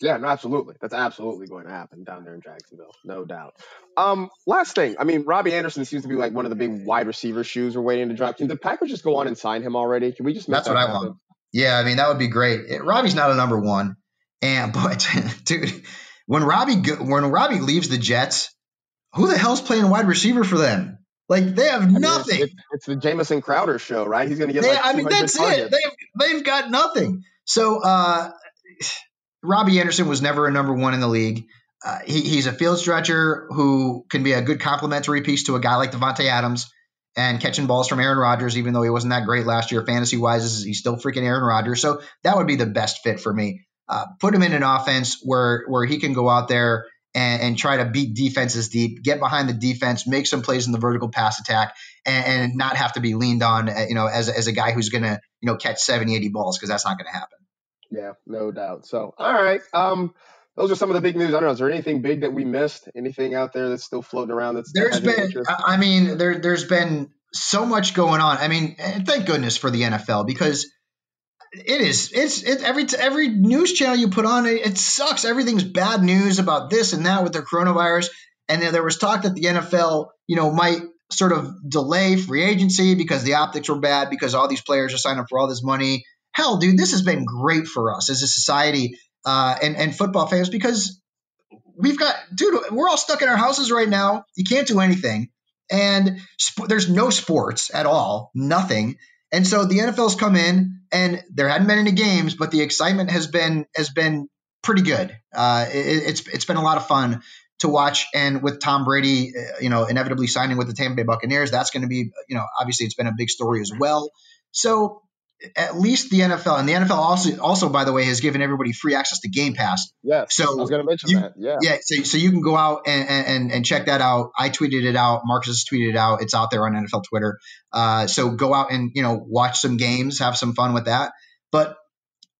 Yeah, 0.00 0.16
no, 0.18 0.28
absolutely. 0.28 0.76
That's 0.80 0.94
absolutely 0.94 1.48
going 1.48 1.64
to 1.64 1.72
happen 1.72 2.04
down 2.04 2.24
there 2.24 2.34
in 2.34 2.40
Jacksonville, 2.40 2.94
no 3.04 3.24
doubt. 3.24 3.56
Um, 3.96 4.30
last 4.46 4.74
thing, 4.74 4.96
I 4.98 5.04
mean, 5.04 5.24
Robbie 5.24 5.54
Anderson 5.54 5.84
seems 5.84 6.02
to 6.02 6.08
be 6.08 6.14
like 6.14 6.32
one 6.32 6.46
of 6.46 6.50
the 6.50 6.56
big 6.56 6.84
wide 6.84 7.08
receiver 7.08 7.42
shoes 7.42 7.76
we're 7.76 7.82
waiting 7.82 8.08
to 8.10 8.14
drop. 8.14 8.36
Can 8.36 8.46
the 8.46 8.56
Packers 8.56 8.90
just 8.90 9.02
go 9.02 9.16
on 9.16 9.26
and 9.26 9.36
sign 9.36 9.62
him 9.62 9.74
already? 9.74 10.12
Can 10.12 10.24
we 10.24 10.34
just? 10.34 10.48
That's 10.48 10.68
that 10.68 10.74
what 10.74 10.80
happen? 10.80 10.94
I 10.94 10.98
want. 10.98 11.16
Yeah, 11.52 11.78
I 11.78 11.84
mean 11.84 11.96
that 11.96 12.08
would 12.08 12.18
be 12.18 12.28
great. 12.28 12.60
It, 12.68 12.84
Robbie's 12.84 13.14
not 13.14 13.30
a 13.30 13.34
number 13.34 13.58
one, 13.58 13.96
and 14.40 14.72
but 14.74 15.08
dude, 15.44 15.82
when 16.26 16.44
Robbie 16.44 16.76
when 17.00 17.24
Robbie 17.30 17.60
leaves 17.60 17.88
the 17.88 17.98
Jets, 17.98 18.54
who 19.14 19.26
the 19.26 19.38
hell's 19.38 19.60
playing 19.60 19.88
wide 19.88 20.06
receiver 20.06 20.44
for 20.44 20.58
them? 20.58 20.97
Like 21.28 21.54
they 21.54 21.68
have 21.68 21.90
nothing. 21.90 22.34
I 22.34 22.38
mean, 22.38 22.44
it's, 22.44 22.54
it's, 22.72 22.86
the 22.86 22.96
Jamison 22.96 23.42
Crowder 23.42 23.78
show, 23.78 24.06
right? 24.06 24.28
He's 24.28 24.38
going 24.38 24.48
to 24.48 24.54
get. 24.54 24.62
They, 24.62 24.74
like 24.74 24.84
I 24.84 24.92
mean, 24.94 25.08
that's 25.08 25.36
targets. 25.36 25.60
it. 25.60 25.70
They've 25.70 26.28
they've 26.32 26.44
got 26.44 26.70
nothing. 26.70 27.22
So 27.44 27.82
uh, 27.82 28.30
Robbie 29.42 29.78
Anderson 29.78 30.08
was 30.08 30.22
never 30.22 30.46
a 30.46 30.52
number 30.52 30.72
one 30.72 30.94
in 30.94 31.00
the 31.00 31.08
league. 31.08 31.44
Uh, 31.84 31.98
he, 32.04 32.22
he's 32.22 32.46
a 32.46 32.52
field 32.52 32.78
stretcher 32.78 33.46
who 33.50 34.04
can 34.10 34.22
be 34.22 34.32
a 34.32 34.42
good 34.42 34.60
complementary 34.60 35.20
piece 35.20 35.44
to 35.44 35.54
a 35.54 35.60
guy 35.60 35.76
like 35.76 35.92
Davante 35.92 36.24
Adams 36.24 36.72
and 37.16 37.40
catching 37.40 37.66
balls 37.66 37.88
from 37.88 38.00
Aaron 38.00 38.18
Rodgers, 38.18 38.56
even 38.56 38.72
though 38.72 38.82
he 38.82 38.90
wasn't 38.90 39.10
that 39.10 39.26
great 39.26 39.46
last 39.46 39.70
year 39.70 39.84
fantasy 39.84 40.16
wise. 40.16 40.62
He's 40.62 40.78
still 40.78 40.96
freaking 40.96 41.24
Aaron 41.24 41.44
Rodgers. 41.44 41.80
So 41.80 42.00
that 42.24 42.36
would 42.36 42.46
be 42.46 42.56
the 42.56 42.66
best 42.66 43.02
fit 43.02 43.20
for 43.20 43.32
me. 43.32 43.66
Uh, 43.88 44.06
put 44.18 44.34
him 44.34 44.42
in 44.42 44.52
an 44.52 44.62
offense 44.62 45.20
where 45.22 45.64
where 45.68 45.84
he 45.84 45.98
can 45.98 46.14
go 46.14 46.28
out 46.28 46.48
there 46.48 46.86
and, 47.18 47.42
and, 47.42 47.58
try 47.58 47.78
to 47.78 47.84
beat 47.84 48.14
defenses 48.14 48.68
deep, 48.68 49.02
get 49.02 49.18
behind 49.18 49.48
the 49.48 49.52
defense, 49.52 50.06
make 50.06 50.26
some 50.26 50.42
plays 50.42 50.66
in 50.66 50.72
the 50.72 50.78
vertical 50.78 51.08
pass 51.08 51.40
attack, 51.40 51.74
and, 52.06 52.24
and 52.24 52.56
not 52.56 52.76
have 52.76 52.92
to 52.92 53.00
be 53.00 53.14
leaned 53.14 53.42
on, 53.42 53.68
uh, 53.68 53.86
you 53.88 53.94
know, 53.94 54.06
as, 54.06 54.28
as 54.28 54.46
a 54.46 54.52
guy 54.52 54.72
who's 54.72 54.88
going 54.88 55.02
to, 55.02 55.20
you 55.40 55.46
know, 55.46 55.56
catch 55.56 55.78
70, 55.80 56.14
80 56.14 56.28
balls 56.28 56.56
because 56.56 56.68
that's 56.68 56.84
not 56.84 56.96
going 56.98 57.06
to 57.06 57.12
happen. 57.12 57.38
Yeah, 57.90 58.12
no 58.26 58.52
doubt. 58.52 58.86
So, 58.86 59.14
all 59.18 59.32
right. 59.32 59.60
Um, 59.74 60.14
those 60.56 60.70
are 60.70 60.76
some 60.76 60.90
of 60.90 60.94
the 60.94 61.00
big 61.00 61.16
news. 61.16 61.28
I 61.28 61.32
don't 61.32 61.44
know. 61.44 61.50
Is 61.50 61.58
there 61.58 61.70
anything 61.70 62.02
big 62.02 62.22
that 62.22 62.32
we 62.32 62.44
missed? 62.44 62.88
Anything 62.94 63.34
out 63.34 63.52
there 63.52 63.68
that's 63.68 63.84
still 63.84 64.02
floating 64.02 64.32
around? 64.32 64.56
That's 64.56 64.72
there's 64.72 65.00
been. 65.00 65.44
I 65.48 65.76
mean, 65.76 66.18
there 66.18 66.38
there's 66.40 66.64
been 66.64 67.10
so 67.32 67.64
much 67.64 67.94
going 67.94 68.20
on. 68.20 68.38
I 68.38 68.48
mean, 68.48 68.74
thank 68.76 69.26
goodness 69.26 69.56
for 69.56 69.70
the 69.70 69.82
NFL 69.82 70.26
because 70.26 70.68
it 71.52 71.80
is. 71.80 72.12
It's 72.12 72.42
it, 72.42 72.62
every 72.62 72.86
every 72.98 73.28
news 73.28 73.72
channel 73.72 73.96
you 73.96 74.08
put 74.08 74.26
on 74.26 74.46
it, 74.46 74.66
it 74.66 74.78
sucks. 74.78 75.24
Everything's 75.24 75.64
bad 75.64 76.02
news 76.02 76.38
about 76.38 76.70
this 76.70 76.92
and 76.92 77.06
that 77.06 77.24
with 77.24 77.32
the 77.32 77.42
coronavirus. 77.42 78.08
And 78.48 78.62
there 78.62 78.82
was 78.82 78.96
talk 78.96 79.22
that 79.22 79.34
the 79.34 79.42
NFL, 79.42 80.08
you 80.26 80.36
know, 80.36 80.50
might 80.50 80.80
sort 81.10 81.32
of 81.32 81.54
delay 81.68 82.16
free 82.16 82.42
agency 82.44 82.94
because 82.94 83.22
the 83.22 83.34
optics 83.34 83.68
were 83.68 83.80
bad 83.80 84.10
because 84.10 84.34
all 84.34 84.48
these 84.48 84.62
players 84.62 84.94
are 84.94 84.98
signing 84.98 85.20
up 85.20 85.26
for 85.28 85.38
all 85.38 85.48
this 85.48 85.62
money. 85.62 86.04
Hell, 86.32 86.58
dude, 86.58 86.78
this 86.78 86.92
has 86.92 87.02
been 87.02 87.24
great 87.24 87.66
for 87.66 87.94
us 87.94 88.10
as 88.10 88.22
a 88.22 88.26
society 88.28 88.96
uh, 89.24 89.56
and 89.62 89.76
and 89.76 89.96
football 89.96 90.26
fans 90.26 90.48
because 90.50 91.00
we've 91.76 91.98
got, 91.98 92.14
dude, 92.34 92.60
we're 92.70 92.88
all 92.88 92.96
stuck 92.96 93.22
in 93.22 93.28
our 93.28 93.36
houses 93.36 93.70
right 93.70 93.88
now. 93.88 94.24
You 94.36 94.44
can't 94.44 94.68
do 94.68 94.80
anything, 94.80 95.30
and 95.70 96.20
sp- 96.38 96.68
there's 96.68 96.88
no 96.88 97.10
sports 97.10 97.72
at 97.74 97.86
all, 97.86 98.30
nothing. 98.34 98.96
And 99.32 99.46
so 99.46 99.64
the 99.64 99.78
NFL's 99.78 100.14
come 100.14 100.36
in, 100.36 100.80
and 100.90 101.22
there 101.34 101.48
hadn't 101.48 101.66
been 101.66 101.78
any 101.78 101.92
games, 101.92 102.34
but 102.34 102.50
the 102.50 102.62
excitement 102.62 103.10
has 103.10 103.26
been 103.26 103.66
has 103.76 103.90
been 103.90 104.28
pretty 104.62 104.82
good. 104.82 105.16
Uh, 105.34 105.66
it, 105.68 106.08
it's 106.08 106.28
it's 106.28 106.44
been 106.44 106.56
a 106.56 106.62
lot 106.62 106.76
of 106.76 106.86
fun 106.86 107.22
to 107.60 107.68
watch. 107.68 108.06
And 108.14 108.42
with 108.42 108.60
Tom 108.60 108.84
Brady, 108.84 109.32
uh, 109.36 109.58
you 109.60 109.68
know, 109.68 109.84
inevitably 109.84 110.28
signing 110.28 110.56
with 110.56 110.68
the 110.68 110.72
Tampa 110.72 110.96
Bay 110.96 111.02
Buccaneers, 111.02 111.50
that's 111.50 111.70
going 111.70 111.82
to 111.82 111.88
be, 111.88 112.10
you 112.28 112.36
know, 112.36 112.46
obviously 112.58 112.86
it's 112.86 112.94
been 112.94 113.06
a 113.06 113.14
big 113.16 113.30
story 113.30 113.60
as 113.60 113.72
well. 113.76 114.10
So 114.52 115.02
at 115.54 115.78
least 115.78 116.10
the 116.10 116.20
NFL 116.20 116.58
and 116.58 116.68
the 116.68 116.72
NFL 116.72 116.90
also 116.90 117.38
also 117.38 117.68
by 117.68 117.84
the 117.84 117.92
way 117.92 118.04
has 118.04 118.20
given 118.20 118.42
everybody 118.42 118.72
free 118.72 118.94
access 118.94 119.20
to 119.20 119.28
Game 119.28 119.54
Pass. 119.54 119.92
Yes. 120.02 120.34
So 120.34 120.44
I 120.44 120.60
was 120.60 120.70
going 120.70 120.82
to 120.82 120.86
mention 120.86 121.10
you, 121.10 121.20
that. 121.20 121.32
Yeah. 121.36 121.58
Yeah. 121.60 121.76
So, 121.80 122.02
so 122.02 122.18
you 122.18 122.30
can 122.30 122.40
go 122.40 122.56
out 122.56 122.82
and, 122.86 123.08
and 123.08 123.52
and 123.52 123.64
check 123.64 123.86
that 123.86 124.00
out. 124.00 124.32
I 124.36 124.50
tweeted 124.50 124.84
it 124.84 124.96
out. 124.96 125.22
Marcus 125.24 125.48
has 125.48 125.64
tweeted 125.64 125.90
it 125.90 125.96
out. 125.96 126.22
It's 126.22 126.34
out 126.34 126.50
there 126.50 126.66
on 126.66 126.72
NFL 126.72 127.04
Twitter. 127.08 127.38
Uh, 127.72 128.06
so 128.06 128.30
go 128.30 128.52
out 128.52 128.72
and 128.72 128.90
you 128.94 129.02
know 129.02 129.14
watch 129.14 129.60
some 129.60 129.76
games, 129.76 130.18
have 130.18 130.36
some 130.36 130.54
fun 130.54 130.74
with 130.74 130.86
that. 130.86 131.12
But 131.52 131.76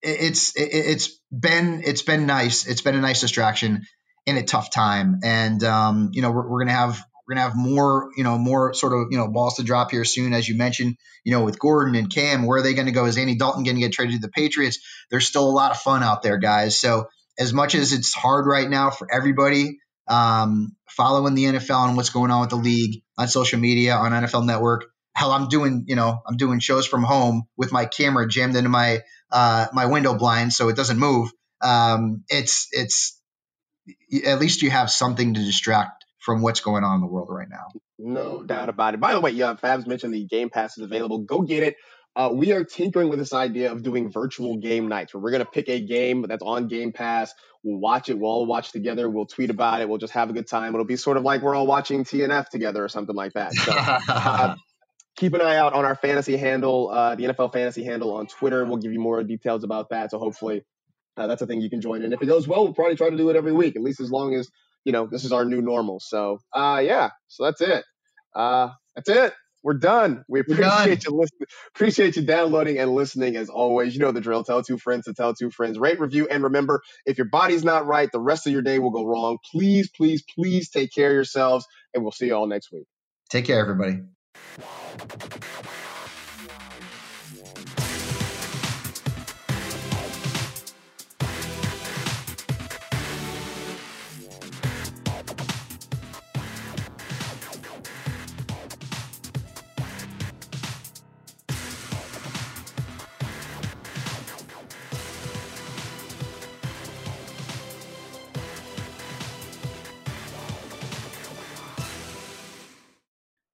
it's 0.03 0.57
it, 0.57 0.69
it's 0.73 1.21
been 1.31 1.83
it's 1.85 2.03
been 2.03 2.27
nice. 2.27 2.67
It's 2.67 2.83
been 2.83 2.97
a 2.97 3.01
nice 3.01 3.21
distraction 3.21 3.87
in 4.27 4.37
a 4.37 4.43
tough 4.43 4.71
time, 4.73 5.21
and 5.23 5.63
um, 5.65 6.11
you 6.13 6.23
know 6.23 6.31
we're, 6.31 6.49
we're 6.49 6.61
gonna 6.61 6.73
have 6.73 7.03
we're 7.29 7.35
gonna 7.35 7.47
have 7.47 7.57
more 7.57 8.11
you 8.17 8.25
know 8.25 8.39
more 8.39 8.73
sort 8.73 8.95
of 8.95 9.09
you 9.11 9.19
know 9.19 9.29
balls 9.29 9.57
to 9.57 9.63
drop 9.63 9.91
here 9.91 10.05
soon, 10.05 10.33
as 10.33 10.49
you 10.49 10.57
mentioned. 10.57 10.97
You 11.25 11.33
know 11.33 11.45
with 11.45 11.59
Gordon 11.59 11.95
and 11.95 12.13
Cam, 12.13 12.45
where 12.45 12.61
are 12.61 12.63
they 12.63 12.75
going 12.75 12.87
to 12.87 12.93
go? 12.93 13.05
Is 13.05 13.19
Andy 13.19 13.37
Dalton 13.37 13.65
going 13.65 13.77
to 13.77 13.83
get 13.83 13.93
traded 13.93 14.15
to 14.15 14.21
the 14.21 14.31
Patriots? 14.31 14.79
There's 15.11 15.27
still 15.27 15.49
a 15.49 15.51
lot 15.51 15.71
of 15.71 15.79
fun 15.79 16.03
out 16.03 16.23
there, 16.23 16.39
guys. 16.39 16.79
So 16.79 17.09
as 17.39 17.53
much 17.53 17.75
as 17.75 17.93
it's 17.93 18.15
hard 18.15 18.47
right 18.47 18.69
now 18.69 18.91
for 18.91 19.13
everybody 19.13 19.79
um, 20.09 20.75
following 20.89 21.35
the 21.35 21.45
NFL 21.45 21.89
and 21.89 21.97
what's 21.97 22.11
going 22.11 22.31
on 22.31 22.41
with 22.41 22.51
the 22.51 22.57
league 22.57 23.03
on 23.19 23.29
social 23.29 23.59
media 23.59 23.95
on 23.95 24.13
NFL 24.13 24.47
Network. 24.47 24.87
Hell, 25.15 25.33
I'm 25.33 25.49
doing 25.49 25.85
you 25.87 25.97
know 25.97 26.21
I'm 26.27 26.37
doing 26.37 26.61
shows 26.61 26.87
from 26.87 27.03
home 27.03 27.43
with 27.57 27.73
my 27.73 27.85
camera 27.85 28.27
jammed 28.27 28.57
into 28.57 28.71
my 28.71 29.03
uh, 29.31 29.67
my 29.73 29.87
window 29.87 30.15
blind 30.17 30.53
so 30.53 30.69
it 30.69 30.77
doesn't 30.77 30.99
move. 30.99 31.31
Um, 31.61 32.25
it's 32.29 32.69
it's 32.73 33.21
at 34.25 34.39
least 34.39 34.63
you 34.63 34.71
have 34.71 34.91
something 34.91 35.35
to 35.35 35.41
distract 35.45 35.98
from 36.29 36.43
what's 36.43 36.61
going 36.61 36.85
on 36.85 36.97
in 36.97 37.01
the 37.01 37.07
world 37.07 37.29
right 37.31 37.49
now. 37.49 37.69
No 37.99 38.43
doubt 38.43 38.69
about 38.69 38.93
it. 38.93 39.01
By 39.01 39.15
the 39.15 39.21
way, 39.21 39.31
yeah, 39.31 39.55
Fabs 39.55 39.87
mentioned 39.87 40.13
the 40.13 40.27
Game 40.27 40.51
Pass 40.51 40.77
is 40.77 40.85
available. 40.85 41.21
Go 41.21 41.41
get 41.41 41.63
it. 41.63 41.77
Uh, 42.15 42.29
we 42.35 42.53
are 42.53 42.65
tinkering 42.65 43.09
with 43.09 43.19
this 43.19 43.33
idea 43.33 43.73
of 43.73 43.83
doing 43.83 44.13
virtual 44.13 44.59
game 44.59 44.89
nights 44.89 45.15
where 45.15 45.23
we're 45.23 45.31
going 45.31 45.43
to 45.43 45.51
pick 45.51 45.71
a 45.71 45.81
game 45.81 46.27
that's 46.29 46.43
on 46.43 46.69
Game 46.69 46.93
Pass. 46.93 47.33
We'll 47.63 47.79
watch 47.79 48.11
it. 48.11 48.19
We'll 48.19 48.31
all 48.31 48.45
watch 48.45 48.73
together. 48.73 49.09
We'll 49.09 49.25
tweet 49.25 49.49
about 49.49 49.81
it. 49.81 49.89
We'll 49.89 49.97
just 49.97 50.13
have 50.13 50.29
a 50.29 50.35
good 50.35 50.47
time. 50.47 50.75
It'll 50.75 50.85
be 50.85 50.97
sort 50.97 51.17
of 51.17 51.23
like 51.23 51.41
we're 51.41 51.55
all 51.55 51.67
watching 51.67 52.05
TNF 52.05 52.51
together 52.51 52.85
or 52.85 52.91
something 52.91 53.17
like 53.17 53.33
that. 53.33 53.55
So, 53.55 53.73
uh, 53.75 54.57
keep 55.17 55.33
an 55.33 55.41
eye 55.41 55.57
out 55.57 55.73
on 55.73 55.87
our 55.87 55.95
fantasy 55.95 56.37
handle, 56.37 56.91
uh, 56.91 57.15
the 57.15 57.25
NFL 57.25 57.55
fantasy 57.55 57.85
handle 57.85 58.13
on 58.13 58.27
Twitter. 58.27 58.67
We'll 58.67 58.77
give 58.77 58.93
you 58.93 59.01
more 59.01 59.23
details 59.23 59.65
about 59.65 59.89
that. 59.91 60.11
So 60.11 60.19
hopefully 60.19 60.63
uh, 61.17 61.27
that's 61.27 61.41
a 61.41 61.47
thing 61.47 61.63
you 61.63 61.71
can 61.71 61.81
join. 61.81 62.03
And 62.03 62.13
if 62.13 62.21
it 62.21 62.27
goes 62.27 62.47
well, 62.47 62.65
we'll 62.65 62.75
probably 62.75 62.97
try 62.97 63.09
to 63.09 63.17
do 63.17 63.31
it 63.31 63.37
every 63.37 63.53
week, 63.53 63.77
at 63.77 63.83
least 63.83 64.01
as 64.01 64.11
long 64.11 64.35
as, 64.35 64.51
you 64.89 64.93
know, 64.93 65.07
this 65.07 65.27
is 65.27 65.33
our 65.33 65.45
new 65.45 65.61
normal. 65.61 66.01
So, 66.01 66.41
uh, 66.55 66.81
yeah, 66.83 67.11
so 67.27 67.45
that's 67.45 67.61
it. 67.61 67.85
Uh, 68.35 68.71
that's 68.97 69.11
it. 69.11 69.35
We're 69.63 69.75
done. 69.75 70.25
We 70.29 70.41
appreciate 70.41 71.03
done. 71.03 71.13
you 71.13 71.21
listening. 71.21 71.47
Appreciate 71.75 72.17
you 72.17 72.23
downloading 72.23 72.79
and 72.79 72.95
listening 72.95 73.37
as 73.37 73.51
always. 73.51 73.93
You 73.93 74.01
know 74.01 74.13
the 74.13 74.23
drill. 74.23 74.45
Tell 74.45 74.63
two 74.63 74.79
friends 74.79 75.05
to 75.05 75.13
tell 75.13 75.35
two 75.35 75.51
friends. 75.51 75.79
Rate, 75.79 76.01
review, 76.01 76.27
and 76.31 76.43
remember, 76.43 76.81
if 77.05 77.19
your 77.19 77.29
body's 77.29 77.65
not 77.65 77.85
right, 77.85 78.11
the 78.11 78.19
rest 78.19 78.47
of 78.47 78.55
your 78.55 78.63
day 78.63 78.79
will 78.79 78.91
go 78.91 79.05
wrong. 79.05 79.37
Please, 79.53 79.91
please, 79.95 80.23
please 80.23 80.71
take 80.71 80.91
care 80.91 81.11
of 81.11 81.15
yourselves, 81.15 81.67
and 81.93 82.03
we'll 82.03 82.11
see 82.11 82.29
you 82.29 82.35
all 82.35 82.47
next 82.47 82.73
week. 82.73 82.87
Take 83.29 83.45
care, 83.45 83.61
everybody. 83.61 84.01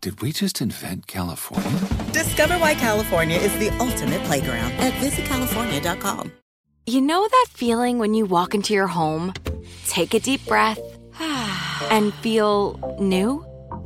Did 0.00 0.22
we 0.22 0.30
just 0.30 0.60
invent 0.60 1.08
California? 1.08 1.80
Discover 2.12 2.54
why 2.58 2.74
California 2.74 3.36
is 3.36 3.52
the 3.58 3.70
ultimate 3.78 4.22
playground 4.24 4.70
at 4.74 4.92
visitcalifornia.com. 4.94 6.30
You 6.86 7.00
know 7.00 7.26
that 7.28 7.46
feeling 7.50 7.98
when 7.98 8.14
you 8.14 8.24
walk 8.24 8.54
into 8.54 8.74
your 8.74 8.86
home, 8.86 9.34
take 9.88 10.14
a 10.14 10.20
deep 10.20 10.46
breath, 10.46 10.78
and 11.90 12.14
feel 12.14 12.96
new? 13.00 13.44